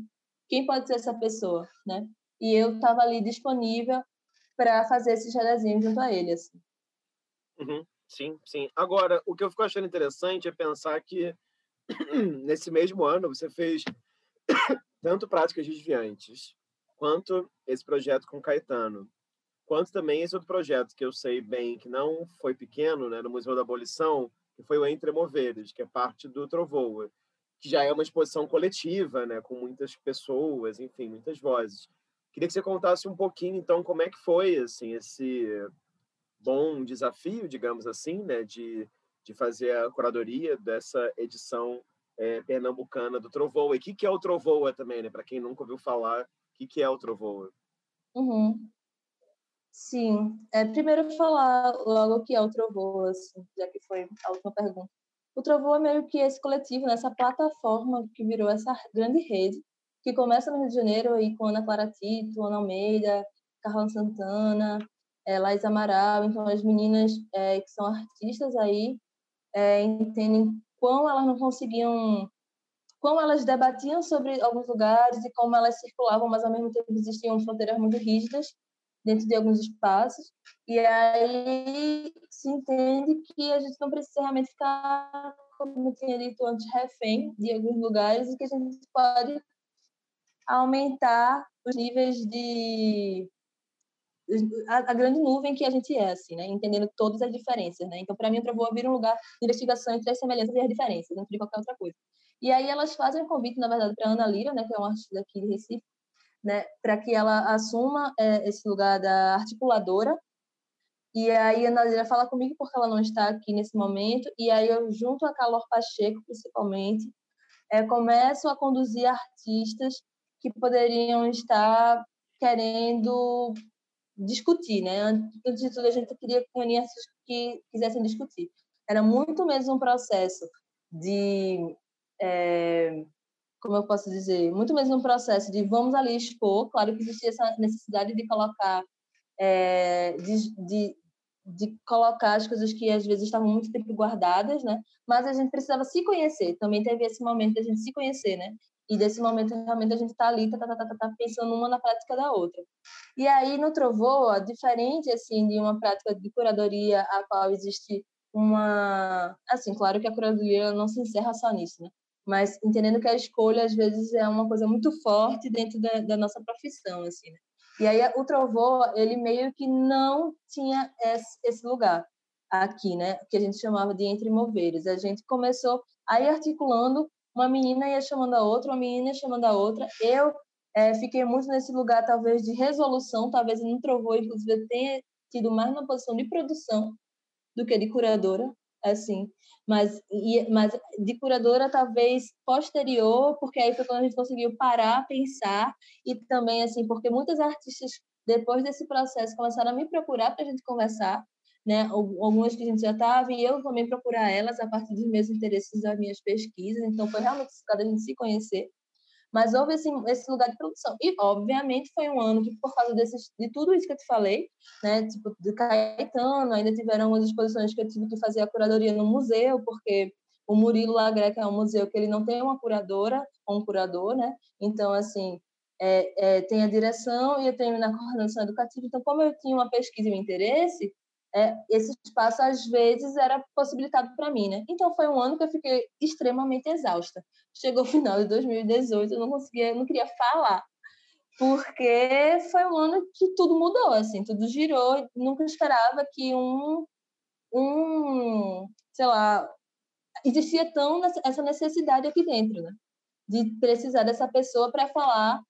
[0.48, 2.06] Quem pode ser essa pessoa, né?
[2.40, 4.02] E eu estava ali disponível
[4.56, 6.60] para fazer esses redesenhos junto a ele, assim.
[7.58, 7.84] Uhum.
[8.06, 8.68] Sim, sim.
[8.74, 11.34] Agora, o que eu fico achando interessante é pensar que
[12.44, 13.84] nesse mesmo ano você fez
[15.00, 16.54] tanto práticas desviantes
[16.96, 19.08] quanto esse projeto com Caetano,
[19.70, 23.30] quanto também esse outro projeto que eu sei bem que não foi pequeno, né, no
[23.30, 27.08] Museu da Abolição, que foi o Entre Moveres, que é parte do Trovoa,
[27.60, 31.88] que já é uma exposição coletiva, né, com muitas pessoas, enfim, muitas vozes.
[32.32, 35.46] Queria que você contasse um pouquinho, então, como é que foi assim esse
[36.40, 38.88] bom desafio, digamos assim, né, de,
[39.22, 41.80] de fazer a curadoria dessa edição
[42.18, 43.76] é, pernambucana do Trovoa.
[43.76, 45.10] E o que, que é o Trovoa também, né?
[45.10, 47.52] Para quem nunca ouviu falar, que, que é o Trovoa?
[48.16, 48.68] Uhum.
[49.72, 50.38] Sim.
[50.52, 54.52] É, primeiro falar logo o que é o Trovoa, assim, já que foi a última
[54.52, 54.90] pergunta.
[55.34, 59.62] O Trovoa é meio que esse coletivo, né, essa plataforma que virou essa grande rede,
[60.02, 63.24] que começa no Rio de Janeiro aí com Ana Clara Tito, Ana Almeida,
[63.62, 64.78] Carla Santana,
[65.26, 66.24] é, Laís Amaral.
[66.24, 68.98] Então, as meninas é, que são artistas aí
[69.54, 72.28] é, entendem quão elas não conseguiam
[73.00, 77.40] como elas debatiam sobre alguns lugares e como elas circulavam, mas ao mesmo tempo existiam
[77.40, 78.54] fronteiras muito rígidas
[79.04, 80.32] dentro de alguns espaços.
[80.68, 86.44] E aí se entende que a gente não precisa realmente ficar, como eu tinha dito
[86.46, 89.40] antes, refém de alguns lugares e que a gente pode
[90.46, 93.28] aumentar os níveis de
[94.68, 96.46] a, a, grande nuvem que a gente é, assim, né?
[96.46, 97.98] Entendendo todas as diferenças, né?
[97.98, 100.68] Então, para mim, o Travou vir um lugar de investigação entre as semelhanças e as
[100.68, 101.96] diferenças, dentro de qualquer outra coisa.
[102.40, 104.88] E aí elas fazem um convite, na verdade, para Ana Lira, né, que é uma
[104.88, 105.82] artista daqui de Recife,
[106.42, 110.16] né, para que ela assuma é, esse lugar da articuladora.
[111.14, 114.50] E aí a Ana Lira fala comigo porque ela não está aqui nesse momento, e
[114.50, 117.10] aí eu, junto a Calor Pacheco, principalmente,
[117.72, 120.02] é, começo a conduzir artistas
[120.40, 122.04] que poderiam estar
[122.38, 123.54] querendo
[124.16, 125.00] discutir, né?
[125.00, 126.44] Antes de tudo, a gente queria
[126.78, 128.50] artistas que quisessem discutir.
[128.88, 130.44] Era muito mesmo um processo
[130.90, 131.76] de
[132.20, 133.04] é,
[133.60, 137.30] como eu posso dizer, muito mesmo um processo de vamos ali expor, claro que existia
[137.30, 138.82] essa necessidade de colocar,
[139.38, 140.96] é, de, de,
[141.44, 144.80] de, colocar as coisas que às vezes estavam muito tempo guardadas, né?
[145.06, 148.36] Mas a gente precisava se conhecer, também teve esse momento de a gente se conhecer,
[148.36, 148.54] né?
[148.88, 151.78] E desse momento realmente a gente está ali, tá, tá, tá, tá, pensando uma na
[151.78, 152.60] prática da outra.
[153.16, 159.36] E aí no Trovoa, diferente assim de uma prática de curadoria a qual existe uma,
[159.48, 161.88] assim, claro que a curadoria não se encerra só nisso, né?
[162.30, 166.16] Mas entendendo que a escolha às vezes é uma coisa muito forte dentro da, da
[166.16, 167.38] nossa profissão assim né?
[167.80, 172.06] e aí o trovô ele meio que não tinha esse, lugar
[172.48, 173.18] aqui né?
[173.28, 178.00] Que a gente chamava de entre moveres a gente começou aí articulando uma menina ia
[178.00, 179.86] chamando a outra uma menina ia chamando a outra.
[180.00, 180.32] Eu
[180.76, 185.00] é, fiquei muito nesse lugar talvez de resolução talvez no trovô inclusive eu tenha
[185.32, 186.94] tido mais uma posição de produção
[187.56, 188.48] do que de curadora
[188.84, 189.30] assim
[189.70, 195.06] mas, e, mas de curadora talvez posterior, porque aí foi quando a gente conseguiu parar,
[195.06, 195.72] pensar,
[196.04, 197.92] e também, assim, porque muitas artistas,
[198.26, 201.24] depois desse processo, começaram a me procurar para a gente conversar,
[201.64, 201.82] né?
[201.82, 205.30] Algumas que a gente já estava, e eu também procurar elas a partir dos meus
[205.30, 208.68] interesses das minhas pesquisas, então foi realmente cada a gente se conhecer.
[209.32, 210.96] Mas houve esse, esse lugar de produção.
[211.00, 214.06] E, obviamente, foi um ano que, por causa desses, de tudo isso que eu te
[214.06, 214.48] falei,
[214.82, 218.92] né, tipo, de Caetano, ainda tiveram umas exposições que eu tive que fazer a curadoria
[218.92, 220.12] no museu, porque
[220.46, 224.16] o Murilo Lagreca é um museu que ele não tem uma curadora ou um curador,
[224.16, 224.34] né?
[224.60, 225.40] Então, assim,
[225.80, 228.86] é, é, tem a direção e eu tenho na coordenação educativa.
[228.86, 230.92] Então, como eu tinha uma pesquisa e um interesse,
[231.34, 234.64] é, esse espaço às vezes era possibilitado para mim, né?
[234.68, 237.24] Então foi um ano que eu fiquei extremamente exausta.
[237.54, 240.62] Chegou o final de 2018, eu não conseguia, não queria falar,
[241.38, 245.08] porque foi um ano que tudo mudou, assim, tudo girou.
[245.16, 246.84] Nunca esperava que um,
[247.54, 249.48] um, sei lá,
[250.24, 252.72] existia tão essa necessidade aqui dentro, né?
[253.28, 255.40] De precisar dessa pessoa para falar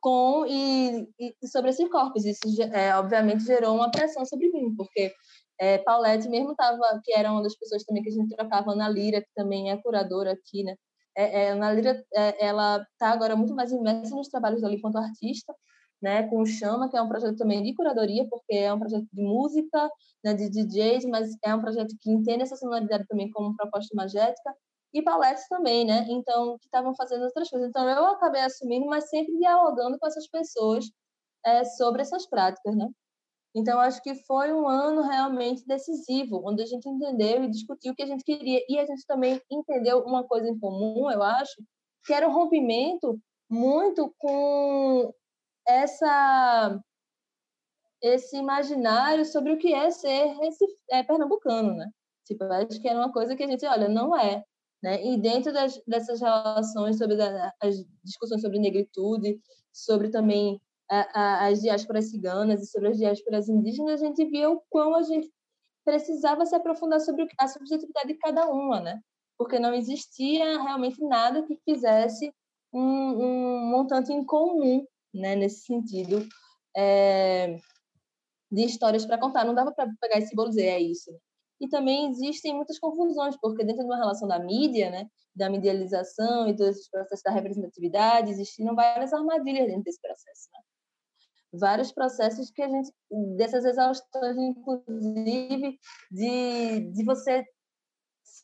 [0.00, 2.24] com e, e, sobre esses corpos.
[2.24, 2.40] Isso,
[2.72, 5.12] é, obviamente, gerou uma pressão sobre mim, porque
[5.60, 8.88] é, Paulette mesmo estava, que era uma das pessoas também que a gente trocava, Ana
[8.88, 10.74] Lira, que também é curadora aqui, né?
[11.16, 14.96] É, é, Ana Lira, é, ela está agora muito mais imersa nos trabalhos dela enquanto
[14.96, 15.54] artista,
[16.00, 19.06] né, com o Chama, que é um projeto também de curadoria, porque é um projeto
[19.12, 19.90] de música,
[20.24, 24.54] né, de DJs, mas é um projeto que entende essa sonoridade também como proposta magética,
[24.92, 26.06] e paletes também, né?
[26.08, 27.68] Então, que estavam fazendo outras coisas.
[27.68, 30.84] Então, eu acabei assumindo, mas sempre dialogando com essas pessoas
[31.44, 32.88] é, sobre essas práticas, né?
[33.54, 37.94] Então, acho que foi um ano realmente decisivo, onde a gente entendeu e discutiu o
[37.96, 38.60] que a gente queria.
[38.68, 41.54] E a gente também entendeu uma coisa em comum, eu acho,
[42.04, 43.18] que era o um rompimento
[43.48, 45.12] muito com
[45.66, 46.80] essa
[48.02, 51.90] esse imaginário sobre o que é ser esse é, pernambucano, né?
[52.24, 54.42] Tipo, acho que era uma coisa que a gente, olha, não é.
[54.82, 55.04] Né?
[55.04, 57.16] E dentro das, dessas relações sobre
[57.60, 59.38] as discussões sobre negritude,
[59.72, 60.60] sobre também
[60.90, 64.94] a, a, as diásporas ciganas e sobre as diásporas indígenas, a gente via o quão
[64.94, 65.30] a gente
[65.84, 69.00] precisava se aprofundar sobre a subjetividade de cada uma, né?
[69.38, 72.32] Porque não existia realmente nada que fizesse
[72.72, 75.34] um, um montante em comum, né?
[75.36, 76.26] Nesse sentido
[76.76, 77.56] é,
[78.50, 79.44] de histórias para contar.
[79.44, 81.10] Não dava para pegar esse bolo e dizer é isso.
[81.60, 86.48] E também existem muitas confusões, porque dentro de uma relação da mídia, né, da medialização
[86.48, 90.48] e dos processos da representatividade, existiram várias armadilhas dentro desse processo.
[90.52, 90.60] Né?
[91.52, 92.90] Vários processos que a gente,
[93.36, 95.78] dessas exaustões, inclusive,
[96.10, 97.44] de, de você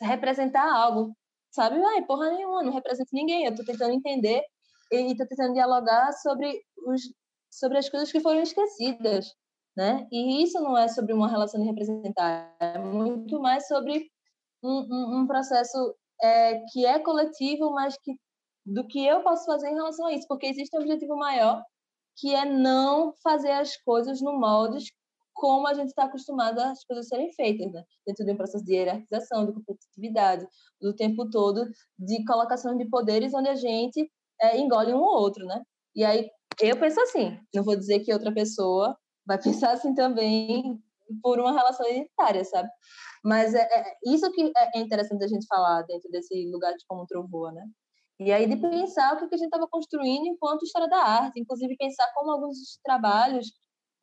[0.02, 1.16] representar algo,
[1.50, 1.82] sabe?
[1.82, 4.42] Ai, porra nenhuma, não represento ninguém, eu estou tentando entender
[4.92, 7.02] e estou tentando dialogar sobre, os,
[7.50, 9.32] sobre as coisas que foram esquecidas,
[9.77, 10.07] né?
[10.11, 14.09] E isso não é sobre uma relação de representar, é muito mais sobre
[14.62, 18.12] um, um, um processo é, que é coletivo, mas que
[18.64, 21.62] do que eu posso fazer em relação a isso, porque existe um objetivo maior
[22.16, 24.91] que é não fazer as coisas no moldes
[25.37, 27.85] como a gente está acostumado as coisas serem feitas, né?
[28.07, 30.47] Dentro de um processo de hierarquização, de competitividade,
[30.81, 31.68] do tempo todo
[31.99, 34.11] de colocação de poderes onde a gente
[34.41, 35.62] é, engole um ou outro, né?
[35.95, 36.29] E aí
[36.61, 38.97] eu penso assim, não vou dizer que outra pessoa
[39.27, 40.81] vai pensar assim também
[41.22, 42.68] por uma relação identitária, sabe?
[43.24, 47.07] Mas é, é, isso que é interessante a gente falar dentro desse lugar de como
[47.07, 47.64] trovoa, né?
[48.18, 51.77] E aí de pensar o que a gente estava construindo enquanto história da arte, inclusive
[51.77, 53.53] pensar como alguns trabalhos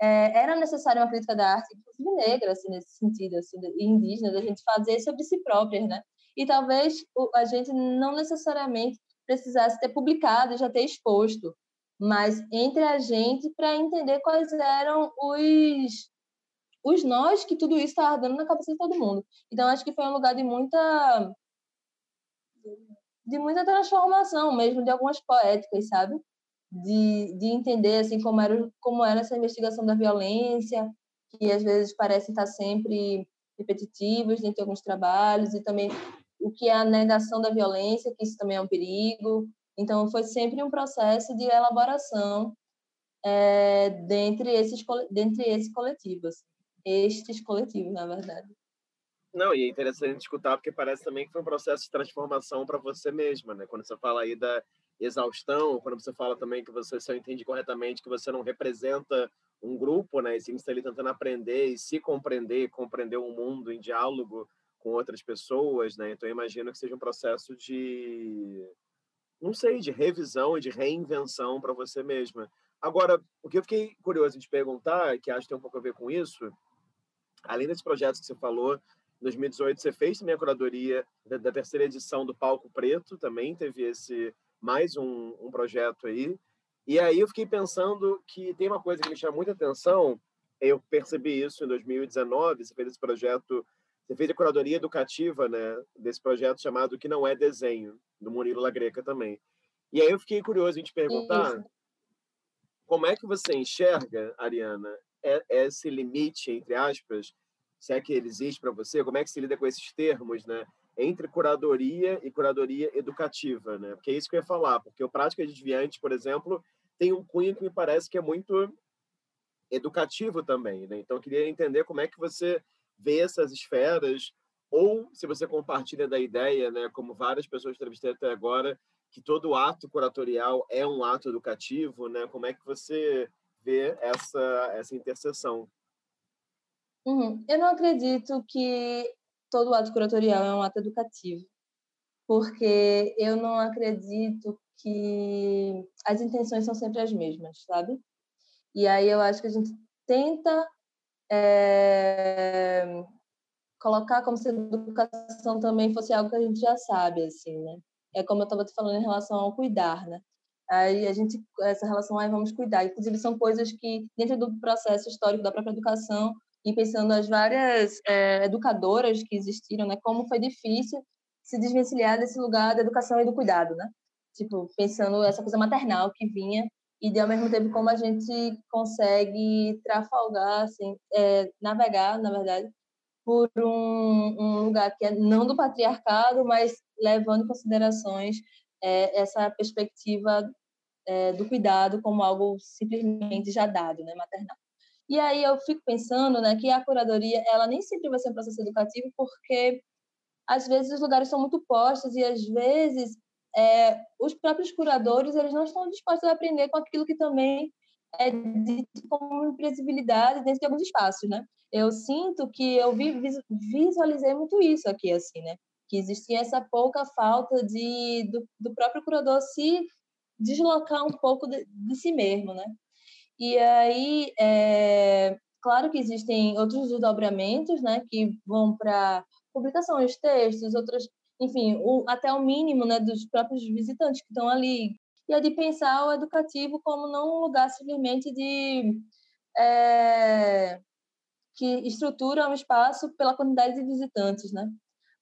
[0.02, 4.34] é, era necessária uma crítica da arte, inclusive negra, assim, nesse sentido, assim, e indígena,
[4.34, 6.02] da gente fazer sobre si próprias, né?
[6.36, 6.96] E talvez
[7.36, 11.56] a gente não necessariamente precisasse ter publicado já ter exposto,
[12.00, 16.12] mas entre a gente para entender quais eram os
[16.86, 19.26] os nós que tudo isso estava dando na cabeça de todo mundo.
[19.52, 21.34] Então acho que foi um lugar de muita
[23.26, 26.16] de muita transformação mesmo de algumas poéticas, sabe?
[26.72, 30.92] De, de entender assim como era como era essa investigação da violência
[31.38, 33.28] que às vezes parece estar sempre
[33.58, 35.90] repetitivos dentro de alguns trabalhos e também
[36.40, 39.48] o que é a negação da violência, que isso também é um perigo,
[39.78, 42.56] então, foi sempre um processo de elaboração
[43.26, 46.44] é, dentre, esses, dentre esses coletivos,
[46.86, 48.50] estes coletivos, na verdade.
[49.34, 52.78] Não, e é interessante escutar, porque parece também que foi um processo de transformação para
[52.78, 53.66] você mesma, né?
[53.66, 54.64] Quando você fala aí da
[55.00, 59.76] exaustão, quando você fala também que você só entende corretamente que você não representa um
[59.76, 60.36] grupo, né?
[60.38, 64.48] E sim está ali tentando aprender e se compreender, compreender o um mundo em diálogo
[64.78, 66.12] com outras pessoas, né?
[66.12, 68.64] Então, eu imagino que seja um processo de
[69.44, 72.50] não sei, de revisão e de reinvenção para você mesma.
[72.82, 75.82] Agora, o que eu fiquei curioso de perguntar, que acho que tem um pouco a
[75.82, 76.50] ver com isso,
[77.44, 81.52] além desses projetos que você falou, em 2018 você fez também a curadoria da, da
[81.52, 86.40] terceira edição do Palco Preto, também teve esse mais um, um projeto aí.
[86.88, 90.18] E aí eu fiquei pensando que tem uma coisa que me chama muita atenção,
[90.62, 93.66] eu percebi isso em 2019, você fez esse projeto
[94.16, 99.04] fez a curadoria educativa né, desse projeto chamado Que Não É Desenho, do Murilo Lagreca
[99.04, 99.40] também.
[99.92, 101.66] E aí eu fiquei curioso em te perguntar Isso.
[102.86, 104.92] como é que você enxerga, Ariana,
[105.50, 107.34] esse limite, entre aspas,
[107.80, 110.46] se é que ele existe para você, como é que se lida com esses termos,
[110.46, 110.66] né?
[110.98, 113.96] entre curadoria e curadoria educativa, né?
[113.96, 116.64] Porque é isso que eu ia falar, porque o Prática Desviante, por exemplo,
[116.98, 118.72] tem um cunho que me parece que é muito
[119.72, 121.00] educativo também, né?
[121.00, 122.64] Então, eu queria entender como é que você
[122.98, 124.34] vê essas esferas,
[124.72, 128.80] ou se você compartilha da ideia, né, como várias pessoas entrevistei até agora,
[129.12, 132.28] que todo ato curatorial é um ato educativo, né?
[132.28, 133.30] Como é que você
[133.62, 135.70] vê essa essa interseção?
[137.06, 137.44] Uhum.
[137.48, 139.06] Eu não acredito que
[139.52, 141.46] todo ato curatorial é um ato educativo,
[142.28, 148.00] porque eu não acredito que as intenções são sempre as mesmas, sabe?
[148.76, 149.72] E aí eu acho que a gente
[150.08, 150.68] tenta
[151.34, 153.04] é,
[153.80, 157.78] colocar como se educação também fosse algo que a gente já sabe, assim, né?
[158.16, 160.20] É como eu estava te falando em relação ao cuidar, né?
[160.70, 162.86] Aí a gente, essa relação, aí vamos cuidar.
[162.86, 166.34] Inclusive, são coisas que, dentro do processo histórico da própria educação,
[166.66, 169.98] e pensando as várias é, educadoras que existiram, né?
[170.02, 171.04] Como foi difícil
[171.44, 173.90] se desvencilhar desse lugar da educação e do cuidado, né?
[174.34, 176.66] Tipo, pensando essa coisa maternal que vinha
[177.04, 182.70] e de ao mesmo tempo como a gente consegue trafalgar, assim, é, navegar, na verdade,
[183.26, 188.38] por um, um, lugar que é não do patriarcado, mas levando em considerações
[188.82, 190.50] é, essa perspectiva
[191.06, 194.56] é, do cuidado como algo simplesmente já dado, né, maternal.
[195.10, 198.34] E aí eu fico pensando, né, que a curadoria, ela nem sempre vai ser um
[198.34, 199.82] processo educativo, porque
[200.48, 203.18] às vezes os lugares são muito postos e às vezes
[203.56, 207.72] é, os próprios curadores eles não estão dispostos a aprender com aquilo que também
[208.20, 211.44] é dito como imprevisibilidade dentro de alguns espaços, né?
[211.72, 215.56] Eu sinto que eu vi, visualizei muito isso aqui, assim, né?
[215.90, 219.82] Que existia essa pouca falta de do, do próprio curador se
[220.40, 222.66] deslocar um pouco de, de si mesmo, né?
[223.40, 231.08] E aí, é, claro que existem outros desdobramentos, né, que vão para publicações, textos, outras,
[231.44, 234.96] enfim, o, até o mínimo, né, dos próprios visitantes que estão ali.
[235.28, 239.00] E é de pensar o educativo como não um lugar simplesmente de
[239.58, 240.82] é,
[241.56, 244.70] que estrutura um espaço pela quantidade de visitantes, né?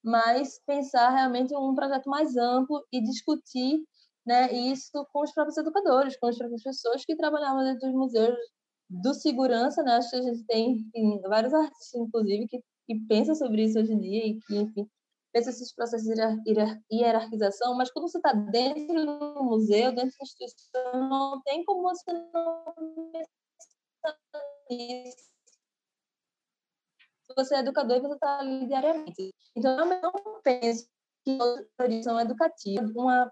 [0.03, 3.84] Mas pensar realmente um projeto mais amplo e discutir
[4.26, 8.38] né, isso com os próprios educadores, com as próprias pessoas que trabalhavam dentro dos museus
[8.89, 9.93] do segurança, né?
[9.93, 13.93] Acho que a gente tem enfim, vários artistas, inclusive, que, que pensam sobre isso hoje
[13.93, 14.88] em dia e que, enfim,
[15.32, 16.53] pensa esses processos de
[16.91, 22.11] hierarquização, mas quando você está dentro do museu, dentro da instituição, não tem como você
[22.13, 22.73] não
[23.13, 24.19] pensar
[24.69, 25.32] nisso.
[27.36, 29.34] Você é educador e você está ali diariamente.
[29.55, 30.88] Então, eu não penso
[31.23, 31.38] que
[31.77, 33.32] a orientação educativa, uma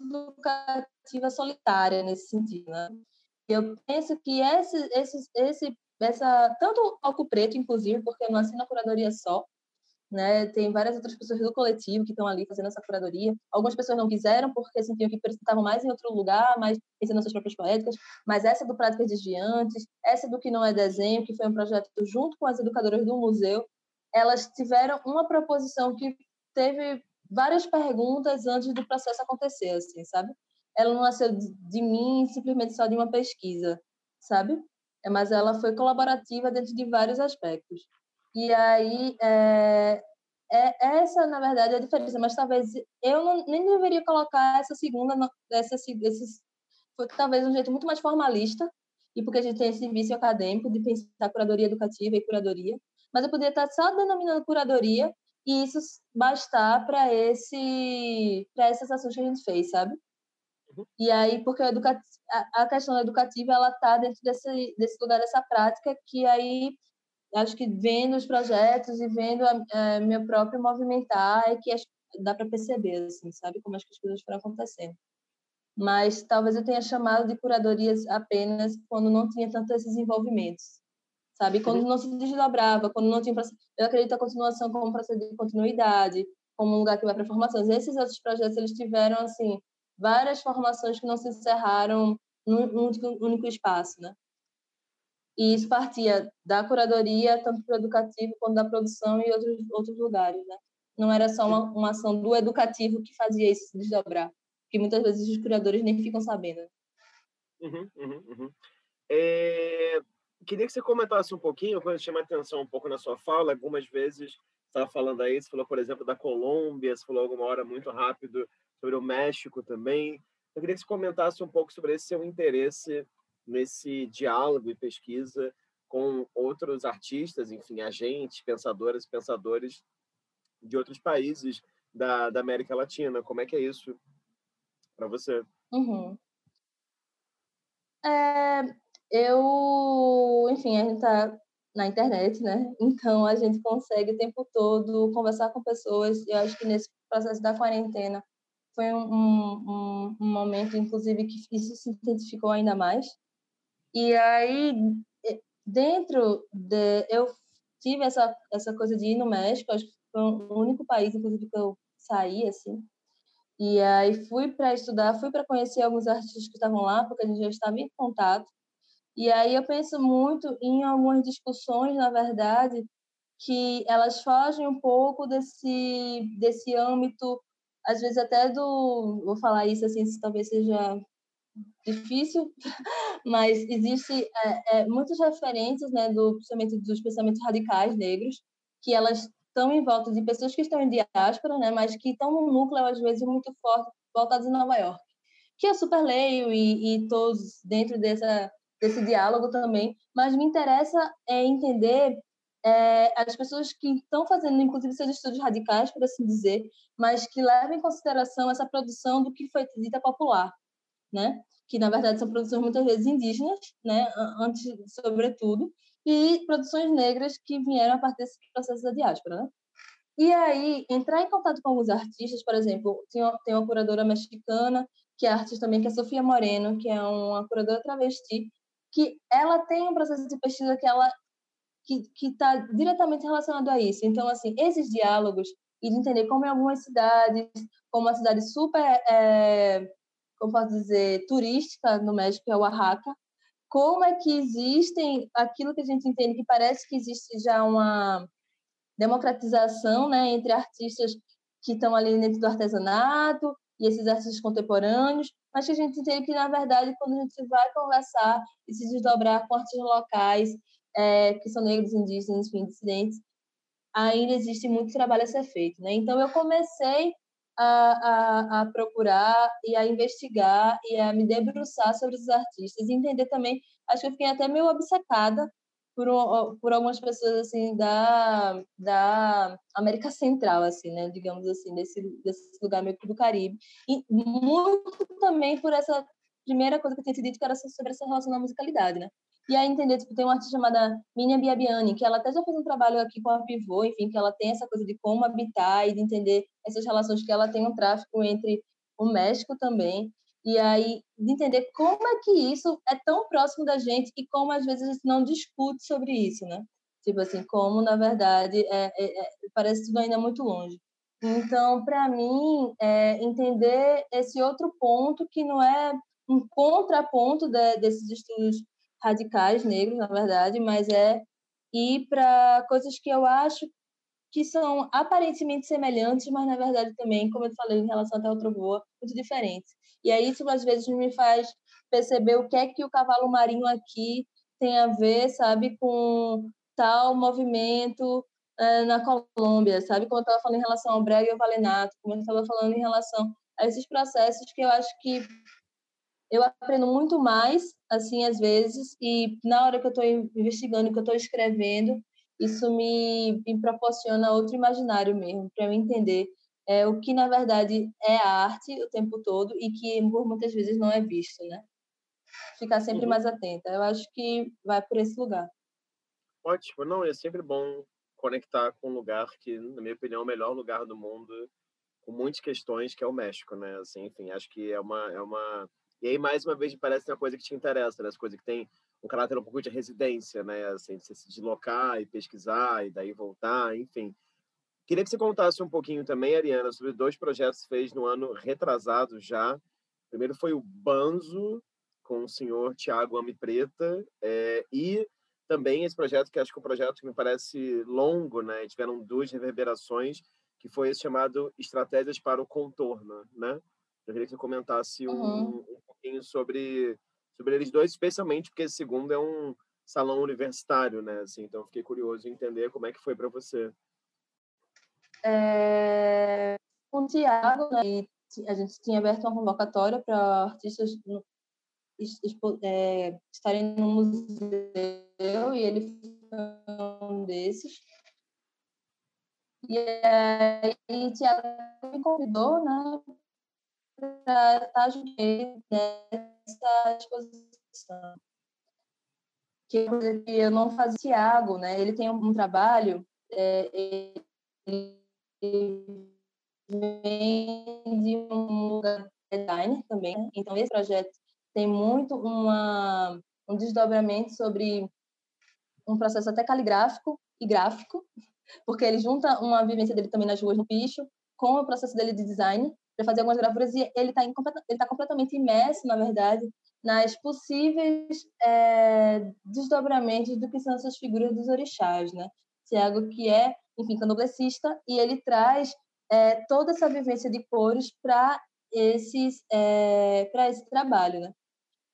[0.00, 2.70] educativa solitária nesse sentido.
[2.70, 2.88] Né?
[3.48, 8.66] Eu penso que esse, esse, esse, essa, tanto Alco Preto, inclusive, porque não assino a
[8.66, 9.44] curadoria só,
[10.12, 10.46] né?
[10.46, 13.34] Tem várias outras pessoas do coletivo que estão ali fazendo essa curadoria.
[13.50, 17.32] Algumas pessoas não quiseram porque sentiam que estavam mais em outro lugar, mais nas suas
[17.32, 17.96] próprias poéticas.
[18.26, 21.88] Mas essa do Práticas Desviantes, essa do Que Não É Desenho, que foi um projeto
[22.02, 23.64] junto com as educadoras do museu,
[24.14, 26.14] elas tiveram uma proposição que
[26.54, 30.30] teve várias perguntas antes do processo acontecer, assim, sabe?
[30.76, 33.80] Ela não nasceu de mim simplesmente só de uma pesquisa,
[34.20, 34.62] sabe?
[35.04, 37.82] É, mas ela foi colaborativa dentro de vários aspectos.
[38.34, 40.02] E aí, é,
[40.52, 42.18] é essa, na verdade, é a diferença.
[42.18, 42.68] Mas talvez
[43.02, 45.14] eu não, nem deveria colocar essa segunda,
[45.50, 46.40] essa, esses,
[46.96, 48.70] foi talvez um jeito muito mais formalista,
[49.16, 52.78] e porque a gente tem esse vício acadêmico de pensar curadoria educativa e curadoria,
[53.12, 55.12] mas eu poderia estar só denominando curadoria
[55.46, 55.78] e isso
[56.14, 59.94] bastar para esse para essas ações que a gente fez, sabe?
[60.76, 60.84] Uhum.
[60.98, 65.96] E aí, porque a, a questão educativa ela tá dentro desse desse lugar dessa prática
[66.06, 66.76] que aí
[67.34, 71.74] acho que vendo os projetos e vendo a, a meu próprio movimentar é que
[72.20, 74.94] dá para perceber assim, sabe como as coisas foram acontecendo.
[75.76, 80.82] Mas talvez eu tenha chamado de curadorias apenas quando não tinha tanto esses envolvimentos
[81.42, 81.60] sabe?
[81.60, 83.34] Quando não se desdobrava, quando não tinha...
[83.78, 86.24] Eu acredito a continuação como um processo de continuidade,
[86.56, 87.68] como um lugar que vai para formações.
[87.68, 89.58] Esses outros projetos, eles tiveram, assim,
[90.02, 92.90] várias formações que não se encerraram num
[93.20, 94.12] único espaço, né?
[95.38, 99.96] E isso partia da curadoria, tanto para o educativo quanto da produção e outros, outros
[99.96, 100.56] lugares, né?
[100.98, 104.30] Não era só uma, uma ação do educativo que fazia isso se desdobrar,
[104.68, 106.60] que muitas vezes os curadores nem ficam sabendo.
[107.60, 108.50] Uhum, uhum, uhum.
[109.08, 110.00] É,
[110.44, 113.88] queria que você comentasse um pouquinho, quando chama atenção um pouco na sua fala, algumas
[113.88, 114.32] vezes
[114.66, 118.46] estava falando aí, você falou, por exemplo, da Colômbia, você falou alguma hora muito rápido
[118.82, 120.20] sobre o México também.
[120.56, 123.06] Eu queria que você comentasse um pouco sobre esse seu interesse
[123.46, 125.54] nesse diálogo e pesquisa
[125.88, 129.84] com outros artistas, enfim, agentes, pensadoras, pensadores
[130.60, 131.62] de outros países
[131.94, 133.22] da, da América Latina.
[133.22, 133.96] Como é que é isso
[134.96, 135.44] para você?
[135.72, 136.18] Uhum.
[138.04, 138.62] É,
[139.12, 141.38] eu, enfim, a gente está
[141.74, 142.74] na internet, né?
[142.80, 146.26] Então a gente consegue o tempo todo conversar com pessoas.
[146.26, 148.24] Eu acho que nesse processo da quarentena
[148.74, 153.06] foi um, um, um momento, inclusive, que isso se intensificou ainda mais.
[153.94, 154.74] E aí,
[155.66, 157.06] dentro de.
[157.10, 157.26] Eu
[157.80, 161.48] tive essa, essa coisa de ir no México, acho que foi o único país, inclusive,
[161.50, 162.82] que eu saí, assim.
[163.58, 167.28] E aí fui para estudar, fui para conhecer alguns artistas que estavam lá, porque a
[167.28, 168.46] gente já estava em contato.
[169.16, 172.84] E aí eu penso muito em algumas discussões, na verdade,
[173.40, 177.40] que elas fogem um pouco desse desse âmbito,
[177.86, 181.00] às vezes até do, vou falar isso assim, talvez seja
[181.86, 182.50] difícil,
[183.26, 184.12] mas existe
[184.44, 188.42] é, é, muitas referências, né, do principalmente dos pensamentos radicais negros,
[188.82, 192.30] que elas estão em volta de pessoas que estão em diáspora, né, mas que estão
[192.32, 195.00] num núcleo às vezes muito forte, voltados em Nova York,
[195.58, 200.98] que eu super leio e, e todos dentro dessa desse diálogo também, mas me interessa
[201.28, 202.16] é entender
[202.64, 206.62] é, as pessoas que estão fazendo, inclusive, seus estudos radicais, por assim dizer,
[206.98, 210.52] mas que levam em consideração essa produção do que foi dita popular,
[211.12, 211.40] né?
[211.68, 214.06] Que na verdade são produções muitas vezes indígenas, né?
[214.38, 214.62] Antes,
[214.94, 215.72] sobretudo,
[216.06, 219.48] e produções negras que vieram a partir desse processo da diáspora, né?
[220.18, 224.04] E aí, entrar em contato com alguns artistas, por exemplo, tem uma, tem uma curadora
[224.04, 224.86] mexicana,
[225.18, 228.52] que é artista também, que é Sofia Moreno, que é uma curadora travesti,
[228.92, 231.10] que ela tem um processo de pesquisa que ela
[231.84, 234.00] que está diretamente relacionado a isso.
[234.04, 235.48] Então, assim, esses diálogos
[235.82, 237.48] e de entender como em algumas cidades,
[237.90, 239.90] como uma cidade super, é,
[240.38, 243.12] como posso dizer, turística no México, que é Oaxaca,
[243.68, 248.28] como é que existem aquilo que a gente entende que parece que existe já uma
[248.98, 251.12] democratização né, entre artistas
[251.62, 256.26] que estão ali dentro do artesanato e esses artistas contemporâneos, mas que a gente entende
[256.26, 260.50] que, na verdade, quando a gente vai conversar e se desdobrar com artistas locais,
[260.96, 263.20] é, que são negros, indígenas, enfim, dissidentes,
[263.94, 265.80] ainda existe muito trabalho a ser feito.
[265.82, 265.92] Né?
[265.94, 267.12] Então, eu comecei
[267.58, 272.94] a, a, a, procurar e a investigar e a me debruçar sobre esses artistas e
[272.94, 275.50] entender também, acho que eu fiquei até meio obcecada
[275.94, 282.00] por, um, por algumas pessoas assim da, da América Central assim né digamos assim desse
[282.24, 286.04] desse lugar meio que do Caribe e muito também por essa
[286.44, 289.08] primeira coisa que eu tinha te dito que era sobre essa relação da musicalidade né
[289.48, 292.56] e aí entender tipo tem uma artista chamada Minia Biabiani que ela até já fez
[292.56, 295.88] um trabalho aqui com a Pivô enfim que ela tem essa coisa de como habitar
[295.88, 298.62] e de entender essas relações que ela tem um tráfico entre
[298.98, 300.12] o México também
[300.44, 304.50] e aí, de entender como é que isso é tão próximo da gente e como
[304.50, 306.64] às vezes a gente não discute sobre isso, né?
[307.04, 310.78] Tipo assim, como na verdade é, é, é parece tudo ainda muito longe.
[311.22, 315.92] Então, para mim, é entender esse outro ponto que não é
[316.28, 318.56] um contraponto de, desses estudos
[319.02, 321.20] radicais negros, na verdade, mas é
[321.72, 323.66] ir para coisas que eu acho
[324.32, 328.50] que são aparentemente semelhantes, mas na verdade também, como eu falei em relação até outra
[328.50, 329.74] voa, muito diferentes.
[330.04, 331.48] E aí isso às vezes me faz
[331.90, 334.26] perceber o que é que o cavalo marinho aqui
[334.58, 338.24] tem a ver, sabe, com tal movimento
[338.58, 340.08] é, na Colômbia, sabe?
[340.08, 342.74] Como eu estava falando em relação ao brega e ao valenato, como eu estava falando
[342.74, 345.20] em relação a esses processos que eu acho que
[346.32, 350.98] eu aprendo muito mais, assim, às vezes, e na hora que eu estou investigando, que
[350.98, 352.02] eu estou escrevendo,
[352.40, 356.26] isso me, me proporciona outro imaginário mesmo, para eu entender
[356.66, 360.90] é, o que na verdade é arte o tempo todo e que muitas vezes não
[360.90, 361.62] é visto, né?
[362.58, 363.10] Ficar sempre uhum.
[363.10, 363.70] mais atenta.
[363.70, 365.48] Eu acho que vai por esse lugar.
[366.44, 367.84] Ótimo, não, é sempre bom
[368.16, 371.50] conectar com um lugar que, na minha opinião, é o melhor lugar do mundo,
[372.00, 373.76] com muitas questões, que é o México, né?
[373.78, 375.68] Assim, enfim, acho que é uma, é uma...
[376.02, 378.08] E aí, mais uma vez, parece uma coisa que te interessa, né?
[378.08, 378.68] As coisas que tem
[379.00, 380.66] um caráter um pouco de residência, né?
[380.66, 384.12] Assim, de se deslocar e pesquisar e daí voltar, enfim.
[384.84, 388.32] Queria que você contasse um pouquinho também, Ariana, sobre dois projetos que fez no ano
[388.32, 389.54] retrasado já.
[389.54, 391.62] O primeiro foi o Banzo,
[392.02, 395.08] com o senhor Tiago Ame Preta, é, e
[395.46, 398.66] também esse projeto, que acho que é um projeto que me parece longo, né?
[398.66, 400.20] Tiveram duas reverberações,
[400.58, 403.60] que foi esse chamado Estratégias para o Contorno, né?
[404.06, 405.64] Eu queria que você comentasse um, uhum.
[405.68, 406.98] um pouquinho sobre,
[407.36, 411.20] sobre eles dois, especialmente porque esse segundo é um salão universitário, né?
[411.20, 413.72] Assim, então, fiquei curioso em entender como é que foi para você
[415.24, 416.56] é,
[416.90, 418.06] com o Tiago, né,
[418.48, 420.90] a gente tinha aberto uma convocatória para artistas
[422.62, 425.80] é, estarem no museu e ele
[426.28, 427.82] foi um desses.
[429.68, 431.46] E aí, Tiago
[431.92, 433.00] me convidou, né,
[434.24, 435.14] para estar junto
[435.70, 438.14] nessa exposição.
[439.68, 439.86] Que
[440.26, 441.80] eu não fazia Tiago, né?
[441.80, 444.24] Ele tem um, trabalho, é, ele
[446.68, 450.28] vem de um lugar designer também, né?
[450.34, 451.10] então esse projeto
[451.54, 454.86] tem muito uma, um desdobramento sobre
[455.88, 458.04] um processo até caligráfico e gráfico,
[458.66, 462.12] porque ele junta uma vivência dele também nas ruas no picho com o processo dele
[462.12, 464.22] de design para fazer algumas gravuras e ele está
[464.78, 466.48] tá completamente imerso, na verdade,
[466.82, 472.28] nas possíveis é, desdobramentos do que são essas figuras dos orixás, né?
[472.66, 475.74] Tiago que é, enfim, candomblessista e ele traz
[476.10, 478.40] é, toda essa vivência de cores para
[478.72, 481.32] esses é, para esse trabalho, né?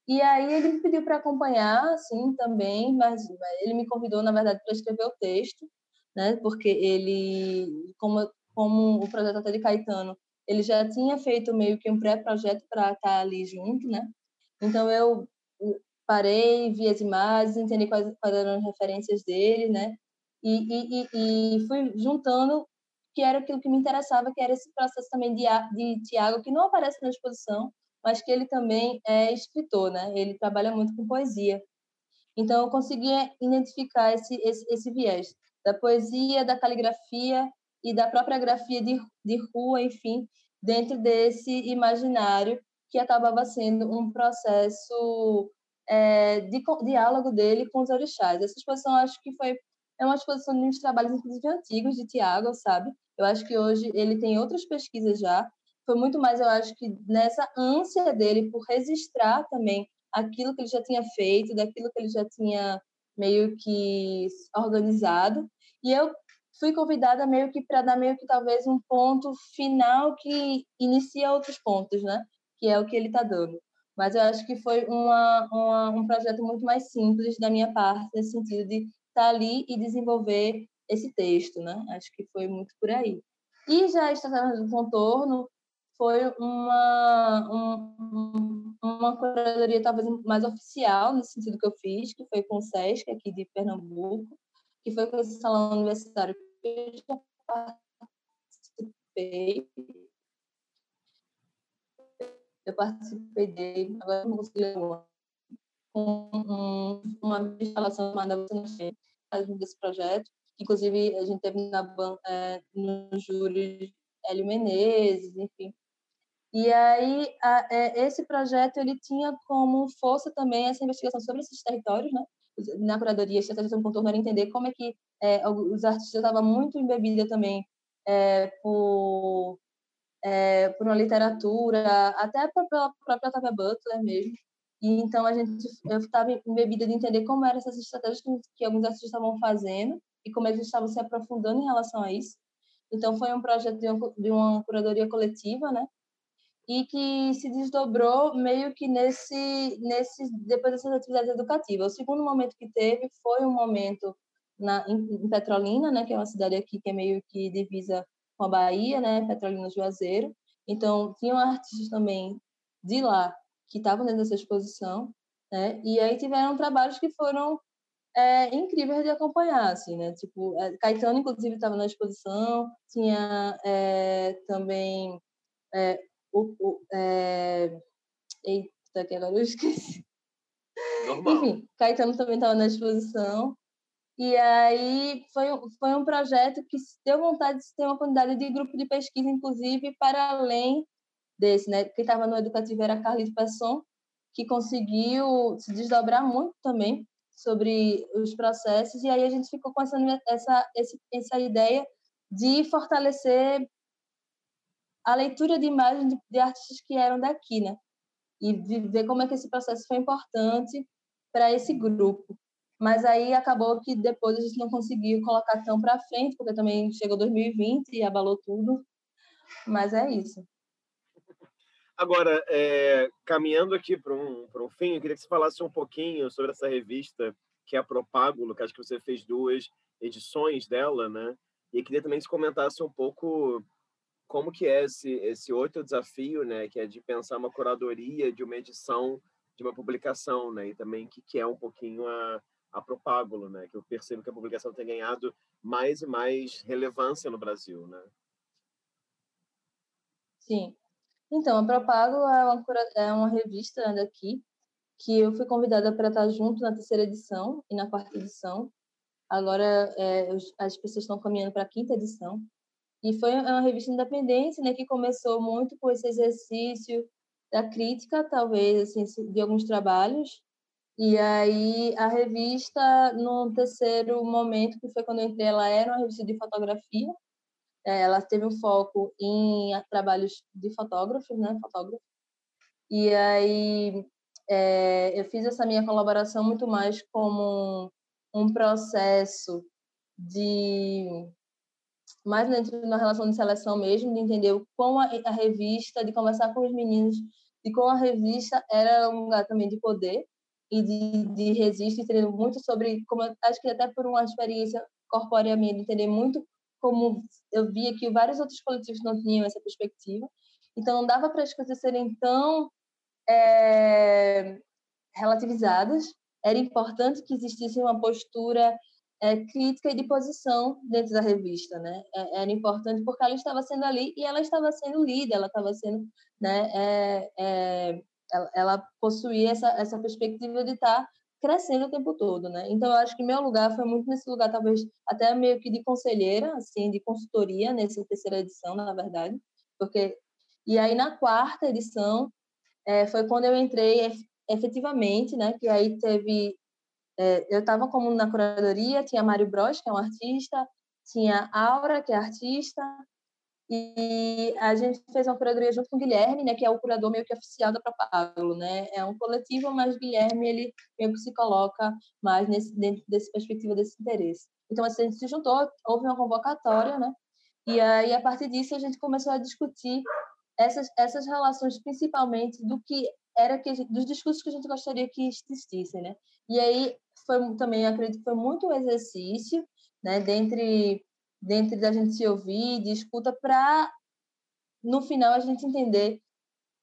[0.07, 3.23] E aí ele me pediu para acompanhar, assim, também, mas
[3.61, 5.69] ele me convidou, na verdade, para escrever o texto,
[6.17, 6.37] né?
[6.37, 8.27] Porque ele, como
[8.59, 10.19] como o projeto até de Caetano,
[10.49, 14.09] ele já tinha feito meio que um pré-projeto para estar tá ali junto, né?
[14.63, 15.29] Então eu
[16.07, 19.95] parei, vi as imagens, entendi quais, quais eram as referências dele, né?
[20.43, 22.67] E, e, e, fui juntando
[23.15, 25.45] que era aquilo que me interessava, que era esse processo também de,
[25.77, 27.71] de Tiago, que não aparece na exposição,
[28.03, 30.13] mas que ele também é escritor, né?
[30.17, 31.61] Ele trabalha muito com poesia.
[32.37, 35.35] Então, eu conseguia identificar esse, esse, esse viés
[35.65, 37.51] da poesia, da caligrafia
[37.85, 40.29] e da própria grafia de, de rua, enfim,
[40.63, 42.61] dentro desse imaginário
[42.91, 45.51] que acabava sendo um processo
[45.89, 48.43] é, de diálogo dele com os orixás.
[48.43, 49.57] Essa exposição, acho que foi
[50.01, 52.91] é uma exposição de uns trabalhos, inclusive, antigos de Tiago, sabe?
[53.19, 55.49] Eu acho que hoje ele tem outras pesquisas já.
[55.85, 60.69] Foi muito mais, eu acho que nessa ânsia dele por registrar também aquilo que ele
[60.69, 62.81] já tinha feito, daquilo que ele já tinha
[63.17, 65.49] meio que organizado.
[65.83, 66.13] E eu
[66.59, 71.59] fui convidada meio que para dar meio que talvez um ponto final que inicia outros
[71.59, 72.23] pontos, né?
[72.59, 73.61] Que é o que ele está dando.
[73.97, 78.09] Mas eu acho que foi uma, uma, um projeto muito mais simples da minha parte,
[78.15, 81.85] nesse sentido de estar tá ali e desenvolver esse texto, né?
[81.91, 83.21] Acho que foi muito por aí.
[83.69, 85.49] E já Estratégia do Contorno
[85.97, 92.43] foi uma, um, uma curadoria talvez mais oficial, nesse sentido que eu fiz, que foi
[92.45, 94.39] com o SESC, aqui de Pernambuco,
[94.85, 99.69] que foi com esse salão universitário eu já participei.
[102.67, 105.07] Eu participei dele, agora não consigo lembrar,
[105.93, 108.93] com uma instalação chamada Você
[109.59, 110.31] desse projeto.
[110.61, 111.95] Inclusive, a gente teve na,
[112.27, 113.95] é, no júri
[114.27, 115.73] Hélio Menezes, enfim.
[116.53, 121.63] E aí, a, é, esse projeto ele tinha como força também essa investigação sobre esses
[121.63, 122.23] territórios, né?
[122.79, 126.43] Na curadoria, a estratégia um contorno era entender como é que é, os artistas estavam
[126.43, 127.65] muito embebidos também
[128.07, 129.59] é, por,
[130.25, 134.33] é, por uma literatura, até pela própria Octavia Butler mesmo.
[134.81, 138.85] E então a gente, estava embebida de entender como eram essas estratégias que, que alguns
[138.85, 142.37] artistas estavam fazendo e como eles estavam se aprofundando em relação a isso.
[142.93, 145.87] Então foi um projeto de, um, de uma curadoria coletiva, né?
[146.69, 151.95] E que se desdobrou meio que nesse, nesse depois dessas atividades educativas.
[151.95, 154.15] O segundo momento que teve foi um momento
[154.59, 158.07] na, em, Petrolina, né, que é uma cidade aqui que é meio que divisa
[158.37, 160.35] com a Bahia, né, Petrolina Juazeiro.
[160.67, 162.39] Então, tinham artistas também
[162.85, 163.35] de lá
[163.71, 165.13] que estavam dentro dessa exposição,
[165.51, 167.59] né, e aí tiveram trabalhos que foram
[168.15, 174.35] é, incríveis de acompanhar, assim, né, tipo, é, Caetano, inclusive, estava na exposição, tinha é,
[174.47, 175.21] também
[175.75, 175.99] é,
[176.33, 177.81] o, o, é...
[178.45, 180.05] Eita, que agora eu esqueci.
[181.07, 181.37] Normal.
[181.37, 183.57] Enfim, Caetano também estava na exposição.
[184.19, 185.47] E aí foi,
[185.79, 189.95] foi um projeto que deu vontade de ter uma quantidade de grupo de pesquisa, inclusive,
[189.99, 190.85] para além
[191.39, 191.85] desse, né?
[191.85, 193.81] Quem estava no educativo era Carlito Pesson,
[194.35, 197.07] que conseguiu se desdobrar muito também
[197.37, 199.97] sobre os processos, e aí a gente ficou com essa,
[200.27, 200.71] essa,
[201.15, 201.87] essa ideia
[202.31, 203.65] de fortalecer
[205.09, 207.75] a leitura de imagens de, de artistas que eram daqui, né?
[208.43, 210.87] E de ver como é que esse processo foi importante
[211.33, 212.39] para esse grupo.
[212.79, 216.93] Mas aí acabou que depois a gente não conseguiu colocar tão para frente, porque também
[216.93, 218.85] chegou 2020 e abalou tudo.
[219.67, 220.45] Mas é isso.
[221.97, 226.31] Agora, é, caminhando aqui para um, um fim, eu queria que você falasse um pouquinho
[226.31, 227.35] sobre essa revista,
[227.67, 229.71] que é a Propágulo, que acho que você fez duas
[230.03, 231.35] edições dela, né?
[231.73, 233.65] E queria também que você comentasse um pouco
[234.29, 238.45] como que é esse, esse outro desafio, né, que é de pensar uma curadoria de
[238.45, 239.21] uma edição
[239.59, 240.69] de uma publicação, né?
[240.69, 242.41] E também que, que é um pouquinho a,
[242.73, 243.67] a Propágulo, né?
[243.67, 248.01] Que eu percebo que a publicação tem ganhado mais e mais relevância no Brasil, né?
[250.39, 250.77] Sim.
[251.31, 252.65] Então, a Propágulo é uma,
[252.95, 254.43] é uma revista daqui
[255.01, 258.73] que eu fui convidada para estar junto na terceira edição e na quarta edição.
[259.29, 260.29] Agora é,
[260.59, 262.41] as pessoas estão caminhando para a quinta edição.
[263.03, 267.09] E foi uma revista independente, né, que começou muito com esse exercício
[267.53, 270.43] da crítica, talvez, assim, de alguns trabalhos.
[270.99, 275.99] E aí a revista, no terceiro momento, que foi quando eu entrei, ela era uma
[276.01, 277.15] revista de fotografia.
[277.87, 282.03] É, ela teve um foco em trabalhos de fotógrafos, né, fotógrafo.
[282.91, 284.07] E aí
[284.51, 287.93] é, eu fiz essa minha colaboração muito mais como
[288.35, 289.65] um processo
[290.19, 291.29] de
[292.25, 296.53] mais dentro da relação de seleção mesmo, de entender como a, a, revista, de conversar
[296.53, 297.17] com os meninos,
[297.65, 300.25] de como a revista era um lugar também de poder
[300.71, 305.57] e de, de registro, entendendo muito sobre, como acho que até por uma experiência corpórea
[305.57, 306.45] minha, de entender muito
[306.81, 310.29] como eu via que vários outros coletivos não tinham essa perspectiva.
[310.77, 312.71] Então, não dava para as coisas serem tão
[313.29, 314.59] é,
[315.15, 316.05] relativizadas.
[316.45, 318.77] Era importante que existisse uma postura
[319.21, 322.03] é, crítica e de posição dentro da revista, né?
[322.15, 325.73] É, era importante porque ela estava sendo ali e ela estava sendo lida, ela estava
[325.75, 326.07] sendo,
[326.41, 326.71] né?
[326.75, 331.09] É, é, ela, ela, possuía essa essa perspectiva de estar tá
[331.41, 332.71] crescendo o tempo todo, né?
[332.71, 335.83] Então eu acho que meu lugar foi muito nesse lugar, talvez até meio que de
[335.83, 339.37] conselheira, assim, de consultoria nessa terceira edição, na verdade,
[339.79, 340.17] porque
[340.67, 342.31] e aí na quarta edição
[342.87, 344.13] é, foi quando eu entrei
[344.49, 345.55] efetivamente, né?
[345.59, 346.57] Que aí teve
[347.19, 350.67] é, eu estava como na curadoria, tinha Mário Bros, que é um artista,
[351.05, 352.83] tinha Aura, que é artista,
[353.71, 357.11] e a gente fez uma curadoria junto com o Guilherme, né, que é o curador
[357.11, 358.89] meio que oficial da Propaglo, né?
[358.95, 361.93] É um coletivo, mas Guilherme ele meio que se coloca
[362.23, 364.47] mais nesse dentro dessa perspectiva desse interesse.
[364.71, 367.13] Então assim, a gente se juntou, houve uma convocatória, né?
[367.67, 370.03] E aí a partir disso a gente começou a discutir
[370.59, 373.07] essas essas relações principalmente do que
[373.39, 376.17] era que gente, dos discursos que a gente gostaria que existissem, né?
[376.49, 376.97] E aí
[377.27, 379.67] foi também acredito que foi muito um exercício,
[380.03, 381.05] né, dentre
[381.41, 383.93] dentre da gente se ouvir, de escuta para
[384.83, 386.21] no final a gente entender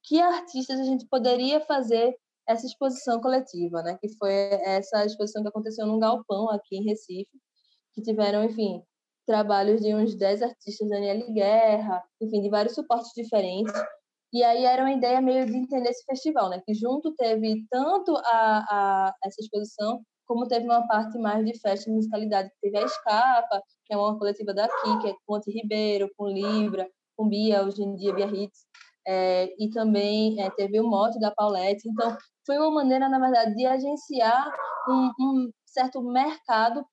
[0.04, 2.16] que artistas a gente poderia fazer
[2.48, 3.98] essa exposição coletiva, né?
[4.00, 7.42] Que foi essa exposição que aconteceu num galpão aqui em Recife,
[7.94, 8.84] que tiveram, enfim,
[9.26, 13.74] trabalhos de uns 10 artistas, Daniele Guerra, enfim, de vários suportes diferentes,
[14.34, 16.62] e aí era uma ideia meio de entender esse festival, né?
[16.66, 21.90] Que junto teve tanto a, a essa exposição, como teve uma parte mais de festa
[21.90, 25.52] e musicalidade, que teve a Escapa, que é uma coletiva daqui, que é com Monte
[25.52, 28.66] Ribeiro, com Libra, com Bia, hoje em dia Bia Hits,
[29.08, 31.88] é, e também é, teve o mote da Paulette.
[31.88, 34.52] Então, foi uma maneira, na verdade, de agenciar
[34.90, 36.86] um, um certo mercado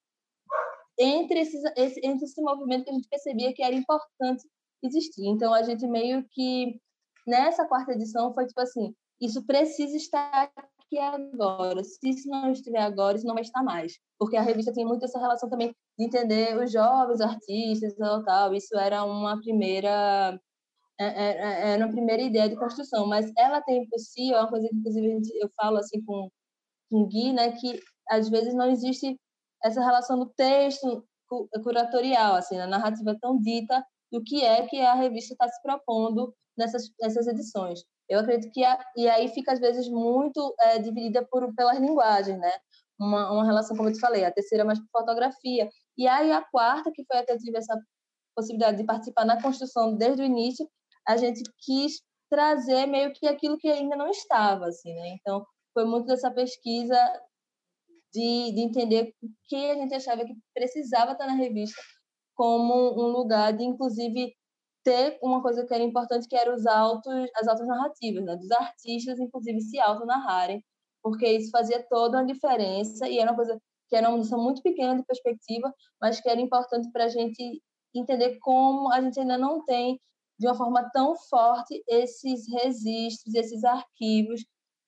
[0.98, 4.42] entre, esses, esse, entre esse movimento que a gente percebia que era importante
[4.82, 5.26] existir.
[5.26, 6.78] Então, a gente meio que
[7.26, 11.82] nessa quarta edição foi tipo assim, isso precisa estar aqui agora.
[11.84, 13.98] Se isso não estiver agora, isso não vai estar mais.
[14.18, 18.54] Porque a revista tem muito essa relação também de entender os jovens artistas e tal.
[18.54, 20.38] Isso era uma primeira
[21.00, 24.38] é, é, é, era uma primeira ideia de construção, mas ela tem por si, é
[24.38, 26.28] uma coisa que inclusive eu falo assim com,
[26.90, 29.18] com Gui, né, que às vezes não existe
[29.64, 31.04] essa relação do texto
[31.62, 36.34] curatorial, assim, a narrativa tão dita do que é que a revista está se propondo
[36.56, 37.80] nessas, nessas edições.
[38.08, 42.38] Eu acredito que a, e aí fica às vezes muito é, dividida por pelas linguagens,
[42.38, 42.52] né?
[42.98, 46.42] Uma, uma relação como eu te falei, a terceira mais por fotografia e aí a
[46.42, 47.78] quarta que foi a que eu tive essa
[48.34, 50.68] possibilidade de participar na construção desde o início,
[51.06, 52.00] a gente quis
[52.30, 55.16] trazer meio que aquilo que ainda não estava, assim, né?
[55.20, 56.96] Então foi muito dessa pesquisa
[58.12, 61.80] de, de entender o que a gente achava que precisava estar na revista
[62.34, 64.34] como um lugar de, inclusive,
[64.84, 68.36] ter uma coisa que era importante, que era os autos, as autos narrativas, né?
[68.36, 70.64] dos artistas, inclusive, se auto-narrarem,
[71.02, 74.62] porque isso fazia toda uma diferença e era uma coisa que era uma mudança muito
[74.62, 77.62] pequena de perspectiva, mas que era importante para a gente
[77.94, 80.00] entender como a gente ainda não tem,
[80.38, 84.42] de uma forma tão forte, esses registros, esses arquivos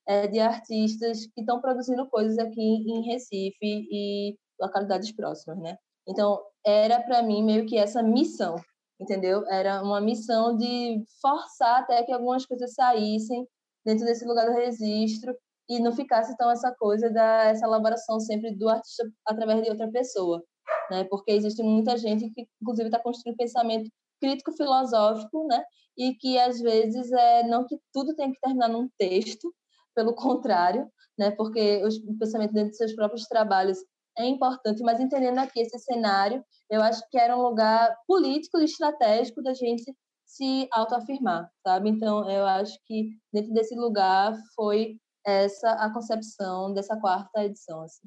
[0.06, 5.76] é, de artistas que estão produzindo coisas aqui em Recife e localidades próximas, né?
[6.08, 8.56] Então, era para mim meio que essa missão
[9.04, 9.46] entendeu?
[9.48, 13.46] Era uma missão de forçar até que algumas coisas saíssem
[13.84, 15.36] dentro desse lugar do registro
[15.68, 19.90] e não ficasse tão essa coisa da essa elaboração sempre do artista através de outra
[19.90, 20.42] pessoa,
[20.90, 21.04] né?
[21.04, 23.90] Porque existe muita gente que inclusive está construindo pensamento
[24.20, 25.62] crítico filosófico, né?
[25.96, 29.54] E que às vezes é não que tudo tem que terminar num texto,
[29.94, 31.30] pelo contrário, né?
[31.30, 33.78] Porque o pensamento dentro de seus próprios trabalhos
[34.18, 38.64] é importante, mas entendendo aqui esse cenário, eu acho que era um lugar político e
[38.64, 39.84] estratégico da gente
[40.24, 41.90] se autoafirmar, sabe?
[41.90, 44.96] Então, eu acho que dentro desse lugar foi
[45.26, 48.06] essa a concepção dessa quarta edição, assim.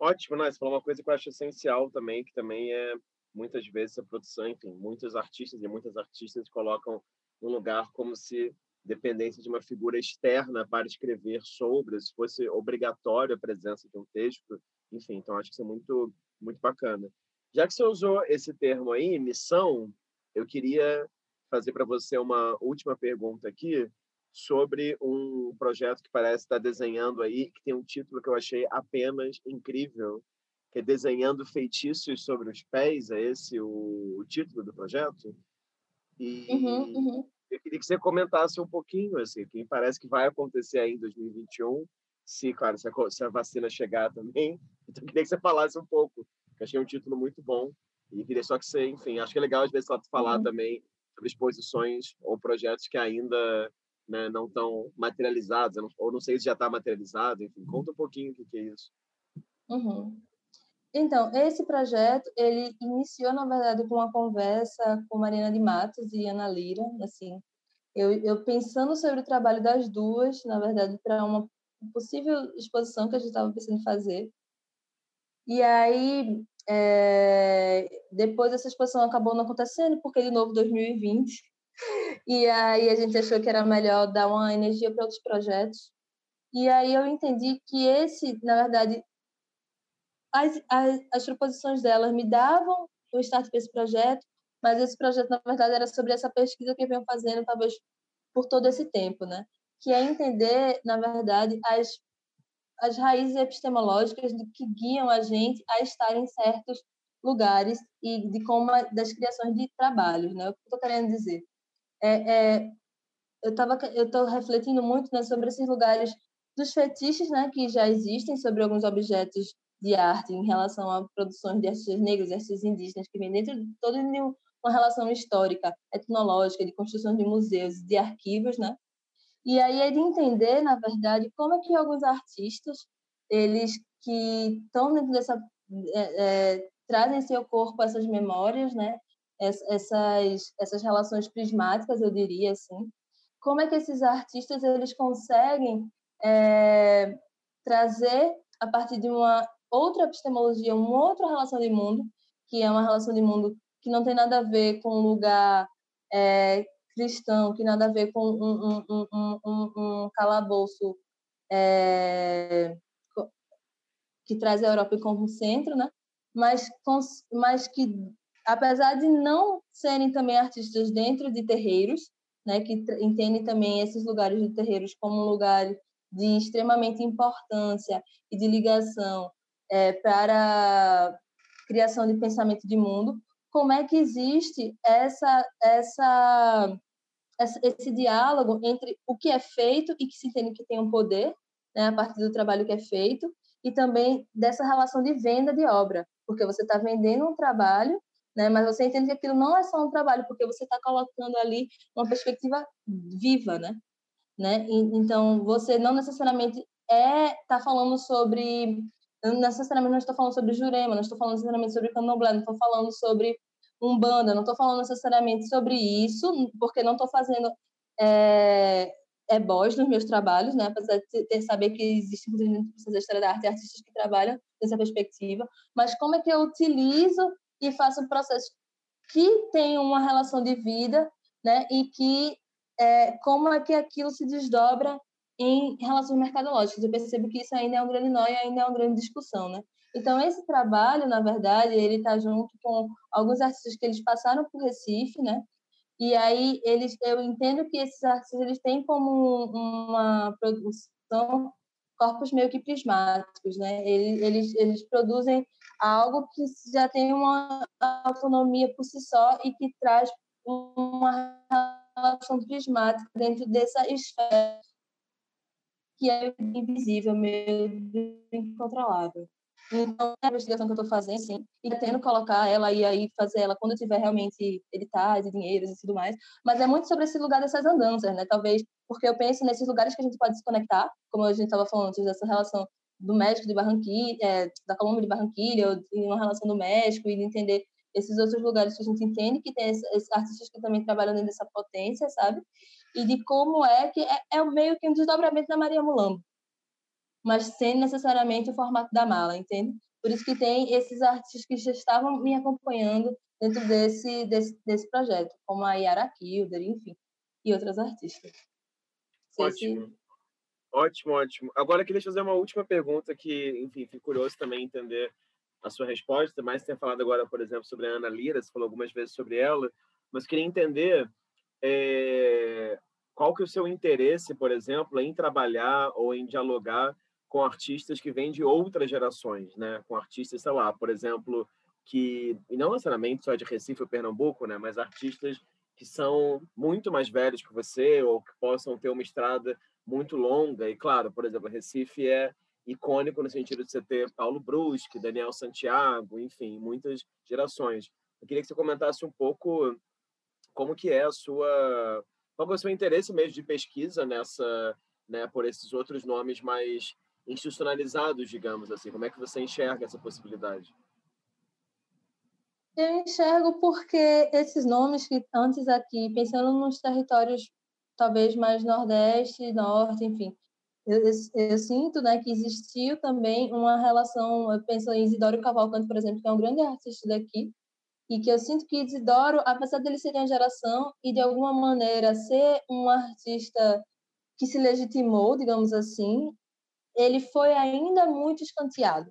[0.00, 0.50] Ótimo, né?
[0.50, 2.94] Você falou uma coisa que eu acho essencial também, que também é
[3.34, 7.02] muitas vezes a produção, enfim, muitos artistas e muitas artistas colocam
[7.40, 13.34] um lugar como se dependesse de uma figura externa para escrever sobre, se fosse obrigatório
[13.34, 14.60] a presença de um texto,
[14.92, 17.08] enfim, então acho que isso é muito muito bacana.
[17.54, 19.92] Já que você usou esse termo aí, missão,
[20.34, 21.08] eu queria
[21.50, 23.88] fazer para você uma última pergunta aqui
[24.32, 28.66] sobre um projeto que parece estar desenhando aí, que tem um título que eu achei
[28.70, 30.24] apenas incrível,
[30.72, 35.36] que é Desenhando Feitiços sobre os Pés, é esse o, o título do projeto?
[36.18, 37.30] E uhum, uhum.
[37.50, 40.98] eu queria que você comentasse um pouquinho, assim, que parece que vai acontecer aí em
[40.98, 41.86] 2021,
[42.24, 44.60] se, claro, se a, se a vacina chegar também.
[44.88, 46.26] Então, queria que você falasse um pouco,
[46.58, 47.72] que achei um título muito bom.
[48.10, 50.42] E queria só que você, enfim, acho que é legal às vezes falar uhum.
[50.42, 50.84] também
[51.14, 53.72] sobre exposições ou projetos que ainda
[54.06, 58.32] né, não estão materializados, ou não sei se já está materializado, enfim, conta um pouquinho
[58.32, 58.90] o que, que é isso.
[59.70, 60.20] Uhum.
[60.94, 66.26] Então, esse projeto, ele iniciou, na verdade, com uma conversa com Marina de Matos e
[66.26, 67.40] Ana Lira, assim,
[67.94, 71.48] eu, eu pensando sobre o trabalho das duas, na verdade, para uma
[71.92, 74.30] possível exposição que a gente estava pensando em fazer.
[75.46, 81.42] E aí, é, depois essa exposição acabou não acontecendo, porque de novo 2020.
[82.26, 85.90] E aí a gente achou que era melhor dar uma energia para outros projetos.
[86.52, 89.02] E aí eu entendi que esse, na verdade,
[90.32, 94.24] as, as, as proposições delas me davam o start para esse projeto,
[94.62, 97.74] mas esse projeto, na verdade, era sobre essa pesquisa que eu venho fazendo, talvez
[98.34, 99.46] por todo esse tempo, né?
[99.82, 101.88] Que é entender, na verdade, as,
[102.80, 106.82] as raízes epistemológicas que guiam a gente a estar em certos
[107.22, 110.48] lugares e de como das criações de trabalhos, né?
[110.48, 111.42] O que eu estou querendo dizer?
[112.02, 112.70] É, é,
[113.42, 116.14] eu tava, eu estou refletindo muito né, sobre esses lugares
[116.56, 121.60] dos fetiches, né, que já existem sobre alguns objetos de arte em relação a produções
[121.60, 126.64] de artistas negros e artistas indígenas que vem dentro de toda uma relação histórica, etnológica,
[126.64, 128.76] de construção de museus, de arquivos, né?
[129.44, 132.86] E aí é de entender, na verdade, como é que alguns artistas,
[133.30, 135.40] eles que estão dentro dessa
[135.94, 138.98] é, é, trazem em seu corpo essas memórias, né?
[139.40, 142.90] Essas essas relações prismáticas, eu diria assim.
[143.40, 145.88] Como é que esses artistas eles conseguem
[146.24, 147.18] é,
[147.64, 152.04] trazer a partir de uma outra epistemologia, uma outra relação de mundo,
[152.48, 155.66] que é uma relação de mundo que não tem nada a ver com um lugar
[156.12, 156.64] é,
[156.94, 160.96] cristão, que nada a ver com um, um, um, um, um calabouço
[161.50, 162.76] é,
[164.26, 165.88] que traz a Europa como centro, né?
[166.34, 166.68] mas,
[167.32, 167.92] mas que,
[168.46, 172.10] apesar de não serem também artistas dentro de terreiros,
[172.46, 175.66] né, que entendem também esses lugares de terreiros como um lugar
[176.10, 179.30] de extremamente importância e de ligação
[179.70, 181.16] é, para
[181.68, 183.14] criação de pensamento de mundo,
[183.52, 186.78] como é que existe essa, essa,
[187.62, 191.34] esse diálogo entre o que é feito e que se entende que tem um poder,
[191.76, 195.64] né, a partir do trabalho que é feito, e também dessa relação de venda de
[195.66, 198.00] obra, porque você está vendendo um trabalho,
[198.34, 201.36] né, mas você entende que aquilo não é só um trabalho, porque você está colocando
[201.36, 203.76] ali uma perspectiva viva, né?
[204.38, 204.66] né?
[204.66, 206.58] E, então, você não necessariamente
[206.90, 208.82] é tá falando sobre
[209.24, 212.92] necessariamente não estou falando sobre Jurema, não estou falando necessariamente sobre Candomblé, não estou falando
[212.92, 213.36] sobre
[213.80, 217.50] Umbanda, não estou falando necessariamente sobre isso, porque não estou fazendo
[218.00, 218.92] é,
[219.28, 220.66] é voz nos meus trabalhos, né?
[220.66, 224.38] apesar de ter, saber que existe, inclusive, no da História da Arte, artistas que trabalham
[224.60, 228.50] nessa perspectiva, mas como é que eu utilizo e faço um processo
[229.12, 231.10] que tem uma relação de vida,
[231.44, 231.66] né?
[231.70, 232.36] E que
[232.80, 234.98] é, como é que aquilo se desdobra
[235.42, 236.82] em relações mercadológicas.
[236.82, 239.48] Eu percebo que isso ainda é um grande nó e ainda é uma grande discussão,
[239.48, 239.60] né?
[239.94, 244.62] Então, esse trabalho, na verdade, ele está junto com alguns artistas que eles passaram por
[244.62, 245.42] Recife, né?
[246.00, 251.52] E aí, eles, eu entendo que esses artistas eles têm como uma produção
[251.98, 253.86] corpos meio que prismáticos, né?
[253.88, 255.46] Eles, eles, eles produzem
[255.78, 257.64] algo que já tem uma
[258.04, 260.10] autonomia por si só e que traz
[260.44, 261.38] uma
[261.96, 264.60] relação prismática dentro dessa esfera
[266.02, 267.70] que é invisível, meio
[268.32, 269.28] incontrolável.
[269.72, 273.08] Então, é a investigação que eu estou fazendo, sim, e pretendo colocar ela e aí
[273.16, 277.04] fazer ela quando tiver realmente editais e dinheiros e tudo mais, mas é muito sobre
[277.04, 278.26] esse lugar dessas andanças, né?
[278.28, 281.44] Talvez porque eu penso nesses lugares que a gente pode se conectar, como a gente
[281.44, 282.66] estava falando antes, dessa relação
[282.98, 287.08] do México de Barranquilha, é, da Colômbia de Barranquilha, ou de uma relação do México,
[287.08, 287.62] e de entender
[287.94, 291.28] esses outros lugares que a gente entende que tem esses artistas que também trabalham dentro
[291.28, 292.40] dessa potência, sabe?
[292.94, 296.22] E de como é que é, é meio que um desdobramento da Maria Mulambo,
[297.24, 299.76] mas sem necessariamente o formato da mala, entende?
[300.02, 304.90] Por isso que tem esses artistas que já estavam me acompanhando dentro desse, desse, desse
[304.90, 306.96] projeto, como a Yara Kilder, enfim,
[307.44, 308.32] e outras artistas.
[309.38, 309.86] Ótimo.
[309.86, 310.02] Se...
[310.74, 311.52] Ótimo, ótimo.
[311.54, 315.12] Agora, eu queria fazer uma última pergunta que, enfim, fico curioso também entender
[315.62, 318.66] a sua resposta, mais tem falado agora, por exemplo, sobre a Ana Lira, você falou
[318.66, 319.70] algumas vezes sobre ela,
[320.10, 321.08] mas queria entender
[321.62, 322.78] é,
[323.14, 326.96] qual que é o seu interesse, por exemplo, em trabalhar ou em dialogar
[327.28, 329.82] com artistas que vêm de outras gerações, né?
[329.88, 331.48] Com artistas, sei lá, por exemplo,
[331.84, 334.58] que e não necessariamente só de Recife ou Pernambuco, né?
[334.58, 335.40] Mas artistas
[335.74, 340.68] que são muito mais velhos que você ou que possam ter uma estrada muito longa.
[340.68, 342.34] E claro, por exemplo, Recife é
[342.66, 347.90] icônico no sentido de você ter Paulo Brusque, Daniel Santiago, enfim, muitas gerações.
[348.20, 349.76] Eu queria que você comentasse um pouco
[350.54, 352.04] como que é a sua
[352.36, 354.76] qual é o seu interesse mesmo de pesquisa nessa,
[355.08, 358.90] né, por esses outros nomes mais institucionalizados, digamos assim?
[358.90, 360.74] Como é que você enxerga essa possibilidade?
[362.76, 367.52] Eu enxergo porque esses nomes que antes aqui, pensando nos territórios
[367.96, 370.34] talvez mais nordeste, norte, enfim,
[370.86, 371.12] eu, eu,
[371.50, 376.20] eu, sinto né, que existiu também uma relação, eu penso em Isidoro Cavalcante, por exemplo,
[376.20, 377.52] que é um grande artista daqui,
[378.10, 381.52] e que eu sinto que Isidoro, apesar dele ser de uma geração e de alguma
[381.52, 383.82] maneira ser um artista
[384.38, 386.30] que se legitimou, digamos assim,
[386.96, 389.10] ele foi ainda muito escanteado,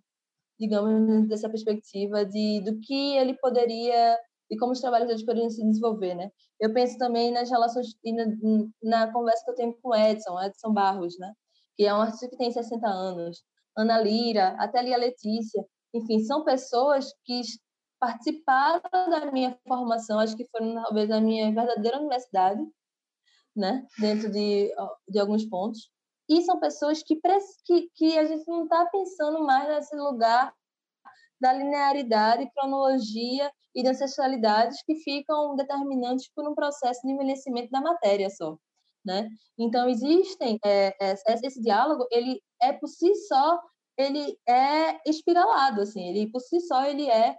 [0.60, 4.20] digamos, dessa perspectiva de do que ele poderia
[4.52, 6.30] e como os trabalhos deles poderiam se desenvolver, né?
[6.60, 8.26] Eu penso também nas relações e na,
[8.84, 11.34] na conversa que eu tenho com Edson, Edson Barros, né?
[11.82, 13.44] Que é um artista que tem 60 anos,
[13.76, 17.42] Ana Lira, até ali a Letícia, enfim, são pessoas que
[18.00, 22.62] participaram da minha formação, acho que foram talvez a minha verdadeira universidade,
[23.56, 23.84] né?
[23.98, 24.72] Dentro de,
[25.10, 25.90] de alguns pontos.
[26.30, 27.20] E são pessoas que,
[27.66, 30.54] que, que a gente não está pensando mais nesse lugar
[31.40, 37.82] da linearidade, cronologia e de ancestralidades que ficam determinantes por um processo de envelhecimento da
[37.82, 38.56] matéria só.
[39.04, 39.28] Né?
[39.58, 43.60] Então existem é, é, esse diálogo ele é por si só
[43.98, 47.36] ele é espiralado assim ele por si só ele é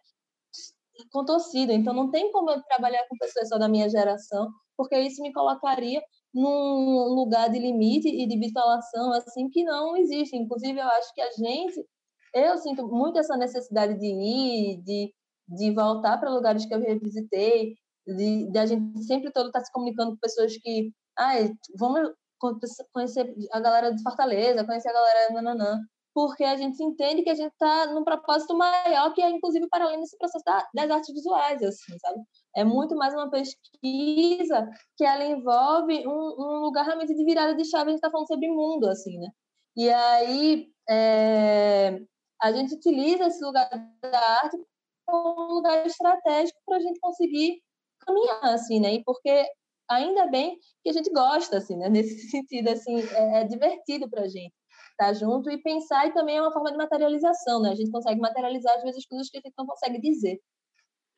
[1.13, 5.23] contorcido então não tem como eu trabalhar com pessoas só da minha geração porque isso
[5.23, 6.03] me colocaria
[6.35, 10.37] num lugar de limite e de bitolação assim que não existe.
[10.37, 11.87] Inclusive, eu acho que a gente,
[12.35, 15.13] eu sinto muito essa necessidade de ir, de,
[15.49, 17.75] de voltar para lugares que eu revisitei,
[18.07, 22.13] de, de a gente sempre todo estar tá se comunicando com pessoas que, ai, vamos
[22.93, 25.81] conhecer a galera de Fortaleza, conhecer a galera nananã
[26.15, 29.85] porque a gente entende que a gente está num propósito maior que é inclusive para
[29.85, 32.21] além desse processo da, das artes visuais, assim, sabe?
[32.55, 37.65] É muito mais uma pesquisa que ela envolve um, um lugar realmente de virada de
[37.65, 39.29] chave, a gente está falando sobre mundo, assim, né?
[39.77, 41.99] E aí é,
[42.43, 43.69] a gente utiliza esse lugar
[44.03, 44.59] da arte
[45.07, 47.63] como um lugar estratégico para a gente conseguir
[48.01, 48.95] caminhar, assim, né?
[48.95, 49.47] E porque
[49.95, 51.89] ainda bem que a gente gosta, assim, né?
[51.89, 54.55] Nesse sentido, assim, é, é divertido para a gente
[54.93, 57.71] estar tá junto e pensar, e também é uma forma de materialização, né?
[57.71, 60.39] A gente consegue materializar, às vezes, coisas que a gente não consegue dizer.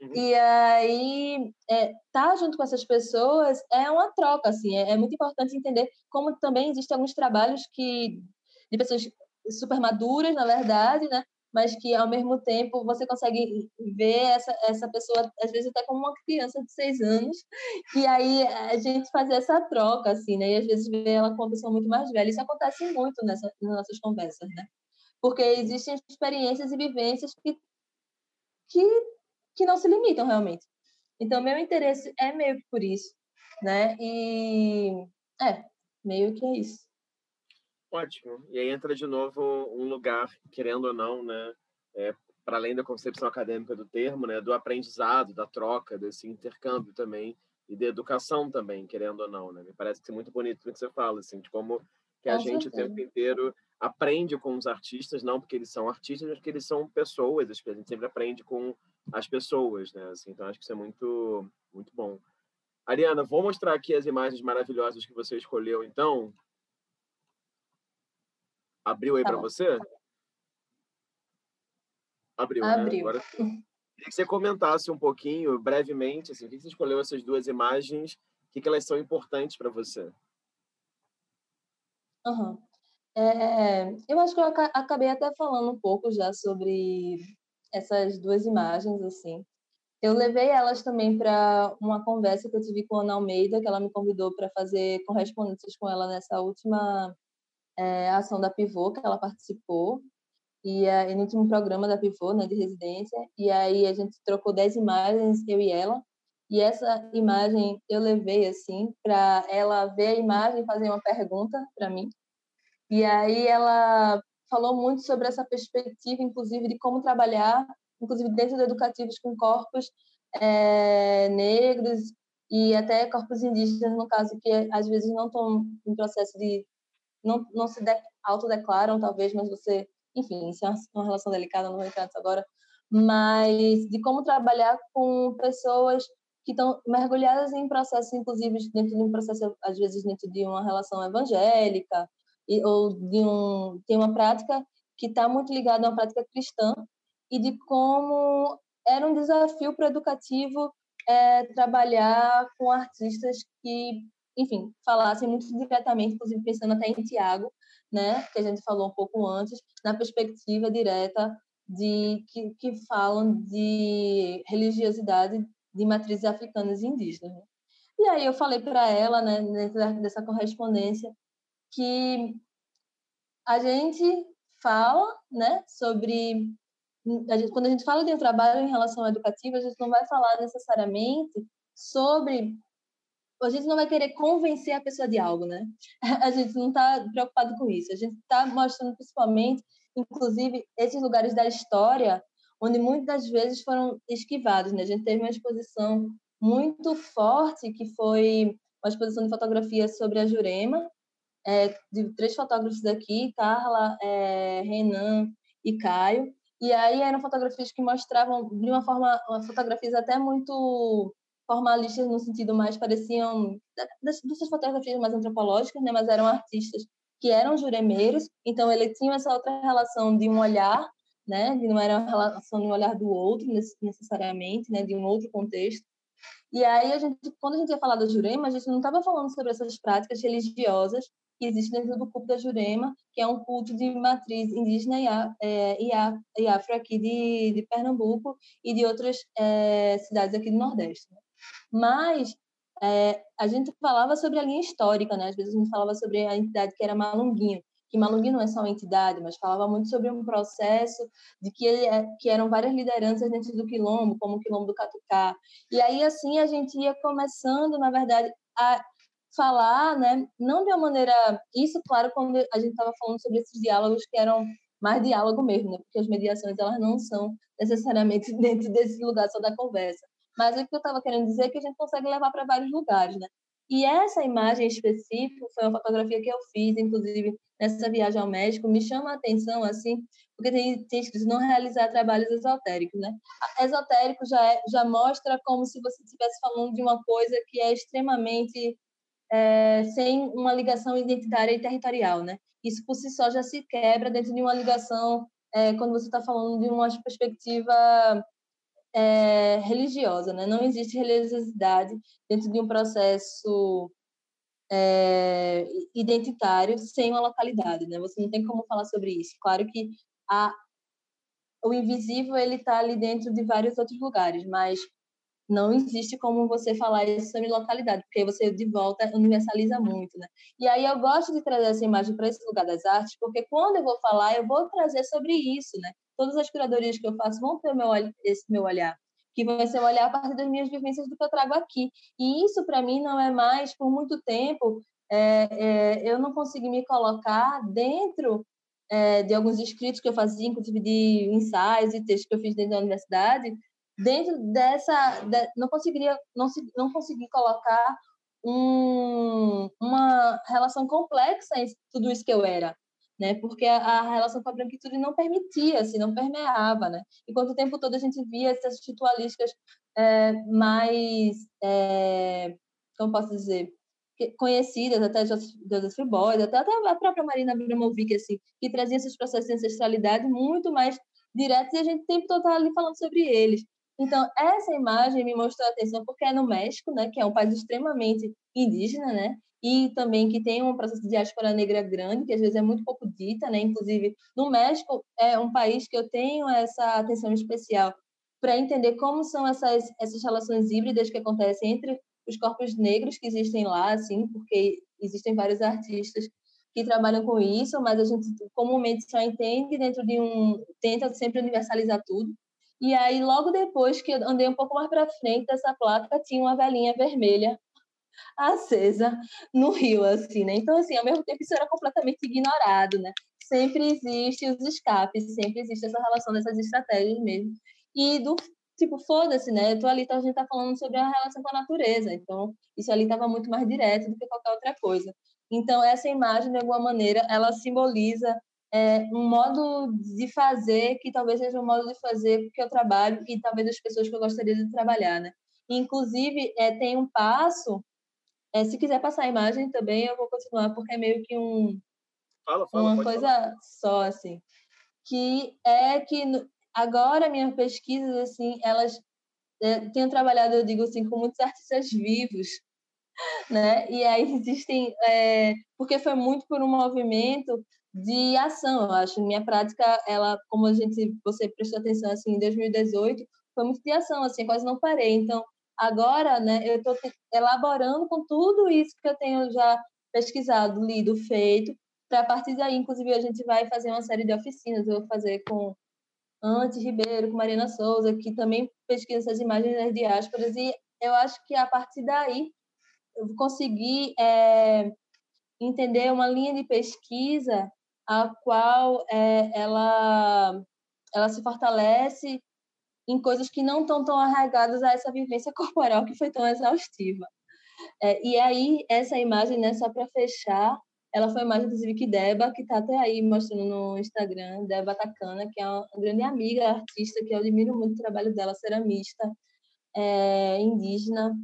[0.01, 0.15] Uhum.
[0.15, 4.97] E aí, é, estar tá junto com essas pessoas é uma troca, assim, é, é,
[4.97, 8.21] muito importante entender como também existem alguns trabalhos que
[8.71, 9.03] de pessoas
[9.51, 11.23] super maduras, na verdade, né?
[11.55, 16.01] Mas que, ao mesmo tempo, você consegue ver essa, essa pessoa, às vezes, até como
[16.01, 17.36] uma criança de seis anos,
[17.97, 20.51] e aí a gente fazer essa troca, assim, né?
[20.52, 22.28] E, às vezes, ver ela com uma pessoa muito mais velha.
[22.28, 24.64] Isso acontece muito nessa, nas nossas conversas, né?
[25.20, 27.56] Porque existem experiências e vivências que,
[28.70, 29.14] que
[29.56, 30.66] que não se limitam realmente.
[31.20, 33.14] Então, meu interesse é meio que por isso,
[33.62, 33.97] né?
[34.01, 35.06] E
[35.40, 35.64] é,
[36.05, 36.84] meio que é isso.
[37.95, 38.45] Ótimo.
[38.51, 39.41] E aí entra de novo
[39.73, 41.55] um lugar, querendo ou não, né?
[41.95, 42.12] É,
[42.45, 44.41] para além da concepção acadêmica do termo, né?
[44.41, 47.39] Do aprendizado, da troca, desse intercâmbio também
[47.69, 49.62] e da educação também, querendo ou não, né?
[49.62, 51.81] Me parece que é muito bonito o que você fala, assim, de como
[52.21, 56.29] que a gente o tempo inteiro aprende com os artistas, não porque eles são artistas,
[56.29, 57.49] mas porque eles são pessoas.
[57.49, 58.75] A gente sempre aprende com
[59.12, 60.03] as pessoas, né?
[60.11, 62.19] Assim, então acho que isso é muito, muito bom.
[62.85, 66.35] Ariana, vou mostrar aqui as imagens maravilhosas que você escolheu, então.
[68.85, 69.78] Abriu aí tá para você?
[72.36, 72.74] Abriu, né?
[72.74, 72.93] Abriu.
[72.93, 73.01] Né?
[73.01, 73.65] Agora, queria
[74.06, 78.15] que você comentasse um pouquinho, brevemente, assim, o que você escolheu essas duas imagens,
[78.48, 80.12] o que, que elas são importantes para você?
[82.27, 82.59] Uhum.
[83.16, 87.19] É, eu acho que eu acabei até falando um pouco já sobre
[87.73, 89.44] essas duas imagens, assim.
[90.02, 93.66] Eu levei elas também para uma conversa que eu tive com a Ana Almeida, que
[93.66, 97.16] ela me convidou para fazer correspondências com ela nessa última
[97.79, 100.01] é, ação da Pivô, que ela participou,
[100.65, 103.19] e é, no último programa da Pivô, né, de residência.
[103.39, 106.03] E aí a gente trocou dez imagens, eu e ela,
[106.51, 111.59] e essa imagem eu levei assim para ela ver a imagem e fazer uma pergunta
[111.77, 112.09] para mim.
[112.91, 117.67] E aí ela falou muito sobre essa perspectiva, inclusive, de como trabalhar
[118.01, 119.91] inclusive dentro do educativos com corpos
[120.41, 122.13] é, negros
[122.51, 126.65] e até corpos indígenas, no caso, que às vezes não estão em processo de.
[127.25, 127.93] Não, não se de,
[128.25, 129.89] autodeclaram, talvez, mas você.
[130.17, 132.47] Enfim, isso é uma relação delicada, não vou entrar nisso agora.
[132.91, 136.05] Mas de como trabalhar com pessoas
[136.45, 140.63] que estão mergulhadas em processos, inclusive dentro de um processo, às vezes dentro de uma
[140.65, 142.09] relação evangélica,
[142.65, 143.81] ou de um.
[143.87, 144.65] tem uma prática
[144.97, 146.75] que está muito ligada a uma prática cristã,
[147.31, 150.73] e de como era um desafio para o educativo
[151.09, 154.03] é, trabalhar com artistas que,
[154.36, 157.52] enfim, falassem muito diretamente, inclusive pensando até em Tiago,
[157.93, 161.36] né, que a gente falou um pouco antes, na perspectiva direta
[161.69, 167.32] de que, que falam de religiosidade de matrizes africanas e indígenas.
[167.32, 167.43] Né?
[167.98, 171.15] E aí eu falei para ela, né, dentro dessa correspondência,
[171.73, 172.35] que
[173.47, 174.27] a gente
[174.61, 176.55] fala, né, sobre
[177.31, 179.77] a gente, quando a gente fala de um trabalho em relação ao educativo, a gente
[179.78, 182.56] não vai falar necessariamente sobre.
[183.43, 185.66] A gente não vai querer convencer a pessoa de algo, né?
[186.23, 187.93] A gente não está preocupado com isso.
[187.93, 189.62] A gente está mostrando principalmente,
[189.97, 192.23] inclusive, esses lugares da história
[192.61, 194.82] onde muitas vezes foram esquivados, né?
[194.82, 196.09] A gente teve uma exposição
[196.40, 200.90] muito forte que foi uma exposição de fotografia sobre a Jurema,
[201.47, 205.28] é, de três fotógrafos aqui, Carla, é, Renan
[205.65, 211.15] e Caio, e aí eram fotografias que mostravam de uma forma, fotografias até muito
[211.47, 213.59] formalistas no sentido mais pareciam
[214.03, 216.85] dessas fotografias mais antropológicas, né, mas eram artistas
[217.21, 220.87] que eram juremeiros, então ele tinha essa outra relação de um olhar,
[221.27, 223.47] né, de não era uma relação de um olhar do outro
[223.81, 225.85] necessariamente, né, de um outro contexto.
[226.53, 229.03] E aí a gente, quando a gente ia falar da Jurema, a gente não estava
[229.03, 231.05] falando sobre essas práticas religiosas
[231.39, 235.83] que existe dentro do culto da Jurema, que é um culto de matriz indígena é,
[235.83, 235.93] e
[236.47, 241.12] afro aqui de, de Pernambuco e de outras é, cidades aqui do Nordeste.
[241.12, 241.19] Né?
[241.73, 242.35] Mas
[242.83, 245.29] é, a gente falava sobre a linha histórica, né?
[245.29, 247.61] Às vezes a gente falava sobre a entidade que era Malunguinho,
[247.91, 251.03] que Malunguinho não é só uma entidade, mas falava muito sobre um processo
[251.41, 255.35] de que, é, que eram várias lideranças dentro do quilombo, como o quilombo do Catucá.
[255.71, 258.85] E aí, assim, a gente ia começando, na verdade, a
[259.37, 261.12] falar, né, não de uma maneira,
[261.55, 264.45] isso claro quando a gente estava falando sobre esses diálogos que eram
[264.81, 269.41] mais diálogo mesmo, né, porque as mediações elas não são necessariamente dentro desse lugar só
[269.41, 272.31] da conversa, mas o que eu estava querendo dizer é que a gente consegue levar
[272.31, 273.27] para vários lugares, né?
[273.70, 278.69] E essa imagem específica foi uma fotografia que eu fiz, inclusive nessa viagem ao México,
[278.69, 280.02] me chama a atenção assim,
[280.36, 283.12] porque tem, tem escrito não realizar trabalhos esotéricos, né?
[283.61, 287.73] Esotérico já é, já mostra como se você estivesse falando de uma coisa que é
[287.73, 288.77] extremamente
[289.32, 292.39] é, sem uma ligação identitária e territorial, né?
[292.62, 296.23] Isso por si só já se quebra dentro de uma ligação é, quando você está
[296.23, 297.73] falando de uma perspectiva
[298.95, 300.47] é, religiosa, né?
[300.47, 301.95] Não existe religiosidade
[302.29, 303.91] dentro de um processo
[304.71, 307.99] é, identitário sem uma localidade, né?
[307.99, 309.37] Você não tem como falar sobre isso.
[309.41, 309.91] Claro que
[310.31, 310.53] a,
[311.65, 314.79] o invisível ele está ali dentro de vários outros lugares, mas
[315.49, 320.27] não existe como você falar isso sobre localidade, porque você de volta universaliza muito, né?
[320.59, 323.77] E aí eu gosto de trazer essa imagem para esse lugar das artes, porque quando
[323.77, 325.93] eu vou falar, eu vou trazer sobre isso, né?
[326.16, 327.89] Todas as curadorias que eu faço vão ter meu,
[328.24, 328.97] esse meu olhar,
[329.35, 331.91] que vai ser o olhar a partir das minhas vivências do que eu trago aqui.
[332.19, 334.81] E isso, para mim, não é mais, por muito tempo,
[335.11, 338.47] é, é, eu não consegui me colocar dentro
[338.91, 342.55] é, de alguns escritos que eu fazia, inclusive de ensaios e textos que eu fiz
[342.55, 343.57] dentro da universidade,
[343.99, 347.97] dentro dessa de, não conseguiria não não consegui colocar
[348.45, 352.77] um, uma relação complexa em tudo isso que eu era
[353.19, 353.35] né?
[353.35, 357.03] Porque a, a relação com a branquitude não permitia assim não permeava né?
[357.28, 359.51] Enquanto o tempo todo a gente via essas ritualísticas
[359.97, 362.57] é, mais é,
[362.99, 363.73] como posso dizer?
[364.39, 369.47] Conhecidas, até Joseph Beuys, até, até a própria Marina Abramovic, assim, que trazia esses processos
[369.47, 370.97] de ancestralidade muito mais
[371.35, 373.65] diretos e a gente tem todo ali falando sobre eles.
[373.99, 377.55] Então, essa imagem me mostrou atenção porque é no México, né, que é um país
[377.55, 382.41] extremamente indígena, né, e também que tem um processo de diáspora negra grande, que às
[382.41, 386.47] vezes é muito pouco dita, né, inclusive no México é um país que eu tenho
[386.51, 387.95] essa atenção especial
[388.43, 393.27] para entender como são essas, essas relações híbridas que acontecem entre os corpos negros que
[393.27, 396.27] existem lá, assim, porque existem vários artistas
[396.74, 401.41] que trabalham com isso, mas a gente comumente só entende dentro de um tenta sempre
[401.41, 402.31] universalizar tudo.
[402.82, 406.43] E aí logo depois que eu andei um pouco mais para frente dessa placa tinha
[406.43, 407.59] uma velhinha vermelha
[408.39, 409.16] acesa
[409.53, 410.55] no rio assim, né?
[410.55, 413.12] Então assim, ao mesmo tempo isso era completamente ignorado, né?
[413.43, 417.53] Sempre existe os escapes, sempre existe essa relação dessas estratégias mesmo.
[417.95, 418.36] E do
[418.77, 419.73] tipo, foda-se, né?
[419.73, 422.12] Eu tô ali, então a gente tá falando sobre a relação com a natureza.
[422.12, 425.15] Então, isso ali estava muito mais direto do que qualquer outra coisa.
[425.51, 428.36] Então, essa imagem, de alguma maneira, ela simboliza
[428.73, 433.23] é, um modo de fazer que talvez seja um modo de fazer que eu trabalho
[433.28, 435.32] e talvez as pessoas que eu gostaria de trabalhar, né?
[435.69, 437.82] Inclusive, é, tem um passo.
[438.55, 441.78] É, se quiser passar a imagem também, eu vou continuar, porque é meio que um,
[442.47, 443.55] fala, fala, uma coisa falar.
[443.62, 444.40] só, assim.
[445.06, 446.24] Que é que
[446.74, 448.98] Agora, minhas pesquisas, assim, elas
[449.62, 452.48] é, tenho trabalhado, eu digo assim, com muitos artistas vivos,
[453.51, 453.90] né?
[453.90, 457.64] E aí existem, é, porque foi muito por um movimento
[457.94, 459.24] de ação, eu acho.
[459.24, 463.24] Minha prática, ela, como a gente, você prestou atenção, assim, em 2018,
[463.55, 465.14] foi muito de ação, assim, quase não parei.
[465.14, 465.44] Então,
[465.79, 466.97] agora, né, eu estou
[467.33, 469.83] elaborando com tudo isso que eu tenho já
[470.13, 471.75] pesquisado, lido, feito,
[472.09, 475.07] para a partir daí, inclusive, a gente vai fazer uma série de oficinas, eu vou
[475.09, 475.75] fazer com
[476.43, 481.45] Antes Ribeiro, com Mariana Souza, que também pesquisa essas imagens das diásporas, e eu acho
[481.47, 482.53] que a partir daí
[483.17, 484.93] eu consegui é,
[485.61, 487.71] entender uma linha de pesquisa
[488.07, 490.63] a qual é, ela,
[491.15, 492.43] ela se fortalece
[493.09, 497.26] em coisas que não estão tão arraigadas a essa vivência corporal que foi tão exaustiva.
[498.02, 500.78] É, e aí, essa imagem, né, só para fechar,
[501.14, 505.48] ela foi mais, inclusive, que Deba, que está até aí mostrando no Instagram, Deba Takana,
[505.52, 509.31] que é uma grande amiga, artista, que eu admiro muito o trabalho dela, ceramista,
[509.97, 511.36] é, indígena,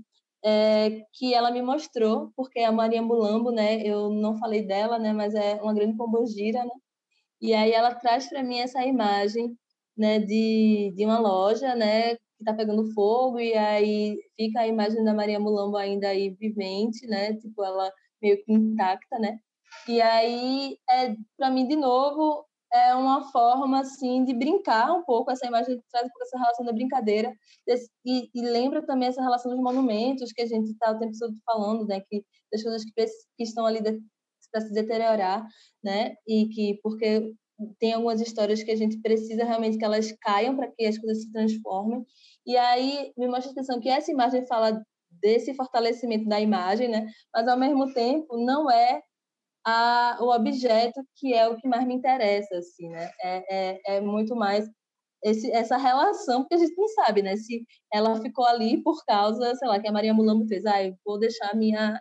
[0.45, 5.13] é, que ela me mostrou, porque a Maria Mulambo, né, eu não falei dela, né,
[5.13, 6.71] mas é uma grande pombogira, né,
[7.41, 9.57] e aí ela traz para mim essa imagem,
[10.01, 15.05] né, de, de uma loja, né, que está pegando fogo, e aí fica a imagem
[15.05, 19.39] da Maria Mulambo ainda aí vivente, né, tipo, ela meio que intacta, né,
[19.87, 25.31] e aí, é, para mim, de novo, é uma forma assim de brincar um pouco
[25.31, 27.33] essa imagem traz um pouco essa relação da brincadeira
[28.07, 31.35] e, e, lembra também essa relação dos monumentos que a gente está o tempo todo
[31.45, 32.93] falando né que das coisas que,
[33.37, 33.81] que estão ali
[34.53, 35.45] para se deteriorar
[35.83, 37.35] né e que porque
[37.79, 41.23] tem algumas histórias que a gente precisa realmente que elas caiam para que as coisas
[41.23, 42.05] se transformem
[42.47, 47.07] e aí me mostra a atenção que essa imagem fala desse fortalecimento da imagem né
[47.35, 49.03] mas ao mesmo tempo não é
[49.65, 53.11] a, o objeto que é o que mais me interessa, assim, né?
[53.23, 54.69] É, é, é muito mais
[55.23, 57.37] esse, essa relação, porque a gente não sabe, né?
[57.37, 60.95] Se ela ficou ali por causa, sei lá, que a Maria Mulambo fez, ah, eu
[61.05, 62.01] vou deixar minha,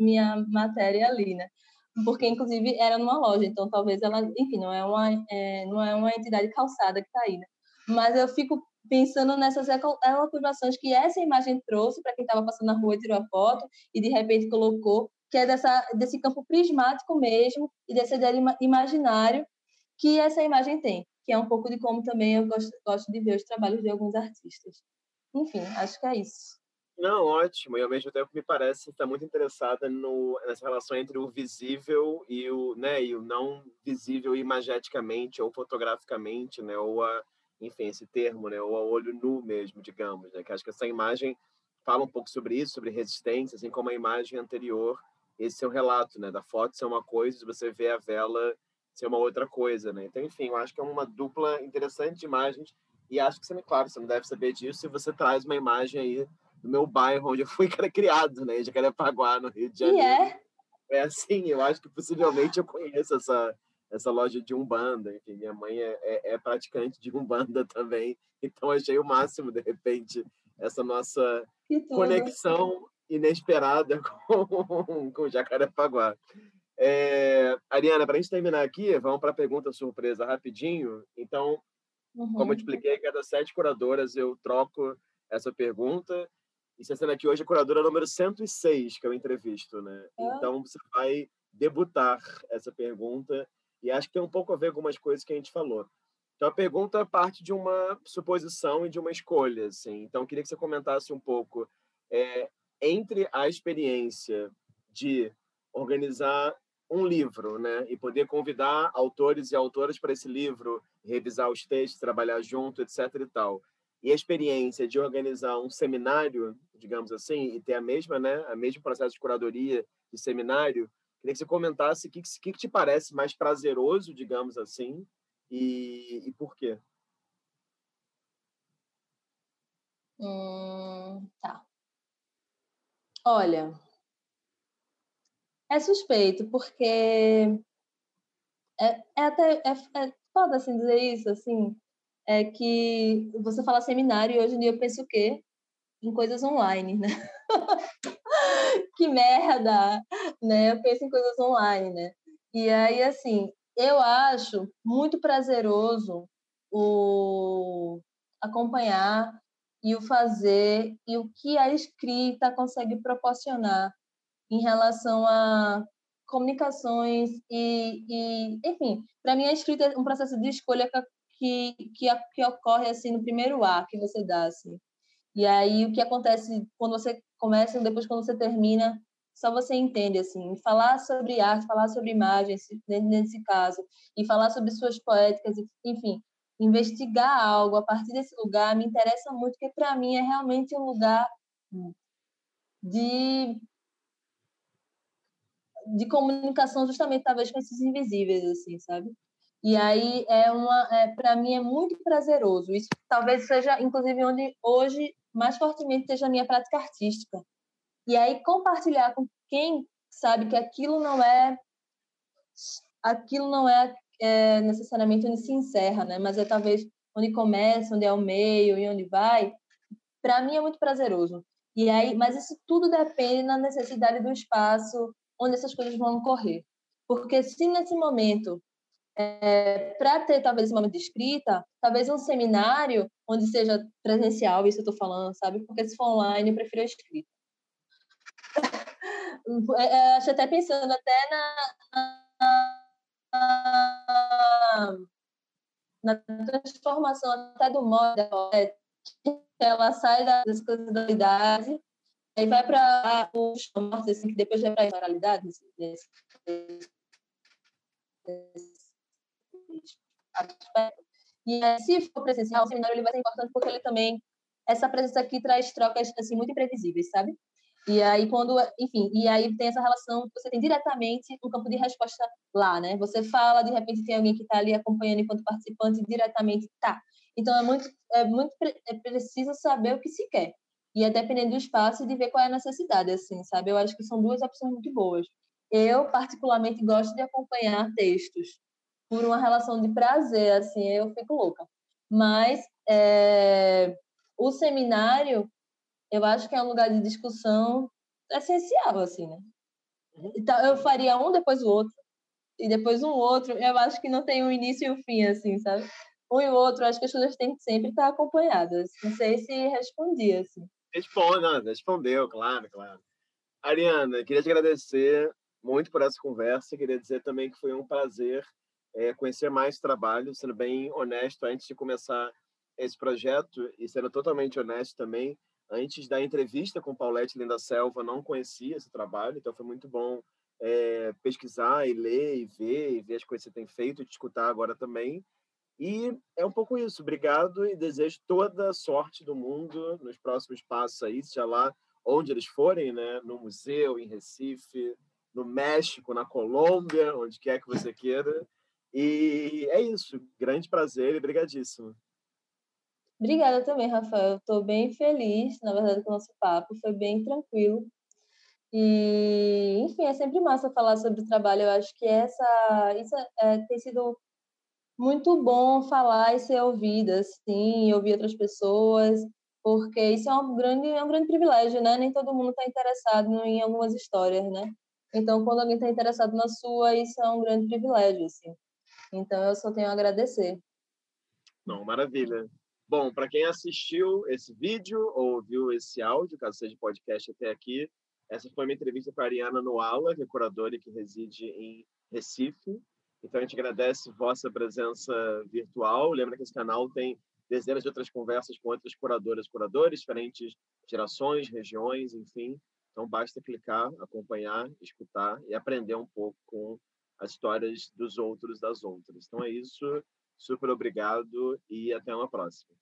[0.00, 1.48] minha matéria ali, né?
[2.04, 5.94] Porque, inclusive, era numa loja, então talvez ela, enfim, não é uma, é, não é
[5.94, 7.46] uma entidade calçada que está aí, né?
[7.88, 12.78] Mas eu fico pensando nessas elucubrações que essa imagem trouxe para quem estava passando na
[12.80, 17.18] rua e tirou a foto e de repente colocou que é dessa, desse campo prismático
[17.18, 19.46] mesmo e desse ideal imaginário
[19.98, 23.20] que essa imagem tem, que é um pouco de como também eu gosto, gosto de
[23.20, 24.82] ver os trabalhos de alguns artistas.
[25.34, 26.61] Enfim, acho que é isso.
[26.98, 27.78] Não, ótimo.
[27.78, 32.24] E ao mesmo tempo me parece estar muito interessada no, nessa relação entre o visível
[32.28, 37.22] e o, né, e o não visível imageticamente ou fotograficamente, né, ou a,
[37.60, 40.86] enfim, esse termo, né, ou a olho nu mesmo, digamos, né, que acho que essa
[40.86, 41.36] imagem
[41.84, 44.98] fala um pouco sobre isso, sobre resistência, assim como a imagem anterior
[45.38, 46.30] esse seu relato, né?
[46.30, 48.54] Da foto ser uma coisa, você vê a vela
[48.94, 50.04] ser uma outra coisa, né?
[50.04, 52.74] Então, enfim, eu acho que é uma dupla interessante de imagens
[53.10, 56.00] e acho que, você, claro, você não deve saber disso se você traz uma imagem
[56.00, 56.28] aí
[56.62, 58.62] do meu bairro onde eu fui criado, né?
[58.62, 59.98] Jacarepaguá, no Rio de Janeiro.
[59.98, 60.40] E é?
[60.90, 63.58] É assim, eu acho que possivelmente eu conheço essa,
[63.90, 65.14] essa loja de Umbanda.
[65.14, 69.60] Enfim, minha mãe é, é, é praticante de Umbanda também, então achei o máximo, de
[69.60, 70.24] repente,
[70.58, 71.44] essa nossa
[71.88, 76.16] conexão inesperada com, com Jacarepaguá.
[76.78, 81.04] É, Ariana, para a gente terminar aqui, vamos para a pergunta surpresa rapidinho.
[81.16, 81.60] Então,
[82.14, 82.32] uhum.
[82.32, 84.96] como eu expliquei, cada sete curadoras eu troco
[85.30, 86.28] essa pergunta
[86.82, 90.04] E você sendo aqui hoje a curadora número 106 que eu entrevisto, né?
[90.18, 90.34] Ah.
[90.36, 92.18] Então você vai debutar
[92.50, 93.48] essa pergunta
[93.80, 95.86] e acho que tem um pouco a ver com algumas coisas que a gente falou.
[96.34, 100.02] Então a pergunta parte de uma suposição e de uma escolha, assim.
[100.02, 101.70] Então queria que você comentasse um pouco
[102.10, 102.50] é,
[102.80, 104.50] entre a experiência
[104.90, 105.32] de
[105.72, 106.52] organizar
[106.90, 112.00] um livro, né, e poder convidar autores e autoras para esse livro, revisar os textos,
[112.00, 112.98] trabalhar junto, etc.
[113.20, 113.62] e tal.
[114.02, 118.56] E a experiência de organizar um seminário, digamos assim, e ter a mesma, né, a
[118.56, 123.14] mesmo processo de curadoria de seminário, queria que você comentasse o que, que, te parece
[123.14, 125.06] mais prazeroso, digamos assim,
[125.50, 126.78] e, e por quê.
[130.18, 131.64] Hum, tá.
[133.24, 133.72] Olha,
[135.70, 137.46] é suspeito, porque é,
[139.16, 139.72] é até é,
[140.06, 141.76] é foda assim dizer isso, assim,
[142.26, 145.42] é que você fala seminário e hoje em dia eu penso o quê?
[146.02, 147.08] Em coisas online, né?
[148.96, 150.02] que merda,
[150.42, 150.72] né?
[150.72, 152.12] Eu penso em coisas online, né?
[152.54, 156.28] E aí, assim, eu acho muito prazeroso
[156.70, 158.00] o
[158.42, 159.32] acompanhar
[159.82, 163.92] e o fazer e o que a escrita consegue proporcionar
[164.50, 165.84] em relação a
[166.26, 170.88] comunicações e, e enfim, para mim a escrita é um processo de escolha
[171.42, 174.78] que, que, que ocorre assim no primeiro ar que você dá assim.
[175.34, 176.48] E aí o que acontece
[176.78, 178.96] quando você começa, depois quando você termina,
[179.34, 183.82] só você entende assim, falar sobre arte, falar sobre imagens nesse caso,
[184.16, 186.20] e falar sobre suas poéticas, enfim,
[186.60, 190.84] investigar algo a partir desse lugar me interessa muito, porque para mim é realmente um
[190.84, 191.26] lugar
[192.82, 193.60] de
[195.96, 199.10] de comunicação justamente talvez com esses invisíveis assim sabe
[199.62, 202.72] e aí é uma é, para mim é muito prazeroso.
[202.72, 207.42] Isso talvez seja inclusive onde hoje mais fortemente esteja a minha prática artística.
[208.06, 211.56] E aí compartilhar com quem sabe que aquilo não é
[213.02, 216.18] aquilo não é, é necessariamente onde se encerra né?
[216.18, 216.84] Mas é talvez
[217.16, 219.52] onde começa onde é o meio e onde vai
[220.20, 221.44] para mim é muito prazeroso.
[221.76, 226.64] E aí mas isso tudo depende da necessidade do espaço onde essas coisas vão ocorrer.
[227.06, 228.60] Porque se nesse momento,
[229.16, 234.78] é, para ter talvez esse momento de escrita, talvez um seminário onde seja presencial, isso
[234.78, 235.64] eu estou falando, sabe?
[235.66, 237.28] Porque se for online, eu prefiro a escrita.
[239.78, 241.54] é, é, acho até pensando até na,
[243.32, 244.96] na,
[246.04, 246.16] na
[246.46, 248.50] transformação até do modo
[249.24, 251.80] que ela sai das coisas da idade
[252.36, 255.46] Aí vai para os mortos, assim, que depois vai para a oralidade,
[255.78, 256.08] nesse,
[260.34, 261.02] aspecto.
[261.46, 264.22] E se for presencial, o seminário ele vai ser importante porque ele também,
[264.68, 267.36] essa presença aqui traz trocas, assim, muito imprevisíveis, sabe?
[267.88, 271.76] E aí, quando, enfim, e aí tem essa relação você tem diretamente um campo de
[271.76, 272.96] resposta lá, né?
[272.98, 277.00] Você fala, de repente tem alguém que está ali acompanhando enquanto participante, diretamente tá.
[277.36, 278.54] Então, é muito, é muito
[278.88, 280.52] é preciso saber o que se quer
[280.94, 283.70] e é dependendo do espaço e de ver qual é a necessidade, assim, sabe?
[283.70, 285.26] Eu acho que são duas opções muito boas.
[285.70, 288.60] Eu, particularmente, gosto de acompanhar textos
[289.12, 291.68] por uma relação de prazer, assim, eu fico louca.
[292.10, 293.94] Mas é,
[294.38, 295.46] o seminário,
[296.10, 297.90] eu acho que é um lugar de discussão
[298.30, 299.36] essencial, assim, né?
[300.34, 301.92] Então, eu faria um depois o outro,
[302.58, 305.58] e depois um outro, eu acho que não tem um início e um fim, assim,
[305.58, 305.86] sabe?
[306.32, 308.92] Um e o outro, acho que as coisas têm que sempre estar acompanhadas.
[309.04, 310.66] Não sei se respondi, assim.
[310.94, 312.98] Responda, respondeu, claro, claro.
[313.62, 315.30] Ariana, queria te agradecer
[315.62, 316.78] muito por essa conversa.
[316.78, 318.42] Queria dizer também que foi um prazer
[318.94, 322.32] é, conhecer mais trabalho, sendo bem honesto antes de começar
[322.76, 325.38] esse projeto e sendo totalmente honesto também.
[325.70, 330.22] Antes da entrevista com Paulette Linda Selva, não conhecia esse trabalho, então foi muito bom
[330.60, 334.12] é, pesquisar e ler e ver e ver as coisas que você tem feito te
[334.12, 335.24] escutar agora também.
[335.78, 337.02] E é um pouco isso.
[337.02, 341.74] Obrigado e desejo toda a sorte do mundo nos próximos passos aí, seja lá
[342.04, 343.20] onde eles forem, né?
[343.24, 344.94] No museu, em Recife,
[345.34, 348.46] no México, na Colômbia, onde quer que você queira.
[348.92, 350.20] E é isso.
[350.38, 351.94] Grande prazer e brigadíssimo.
[353.18, 354.36] Obrigada também, Rafael.
[354.36, 356.74] Estou bem feliz, na verdade, com o nosso papo.
[356.80, 357.86] Foi bem tranquilo.
[358.72, 361.62] E, enfim, é sempre massa falar sobre o trabalho.
[361.62, 364.18] Eu acho que essa, isso é, tem sido
[364.98, 369.20] muito bom falar e ser ouvida, assim, ouvir outras pessoas,
[369.62, 371.96] porque isso é um grande, é um grande privilégio, né?
[371.98, 374.72] Nem todo mundo está interessado em algumas histórias, né?
[375.14, 378.54] Então, quando alguém está interessado na sua, isso é um grande privilégio, assim.
[379.12, 380.58] Então, eu só tenho a agradecer.
[381.66, 382.48] Não, maravilha.
[382.88, 387.90] Bom, para quem assistiu esse vídeo ou ouviu esse áudio, caso seja podcast até aqui,
[388.30, 391.86] essa foi uma entrevista com a Ariana Noala, que é curadora e que reside em
[392.10, 392.80] Recife.
[393.22, 395.12] Então, a gente agradece vossa presença
[395.50, 396.10] virtual.
[396.12, 397.18] Lembra que esse canal tem
[397.48, 400.54] dezenas de outras conversas com outras curadoras, curadores, diferentes
[400.90, 402.58] gerações, regiões, enfim.
[402.90, 406.78] Então, basta clicar, acompanhar, escutar e aprender um pouco com
[407.22, 409.26] as histórias dos outros, das outras.
[409.26, 410.04] Então, é isso.
[410.36, 412.74] Super obrigado e até uma próxima.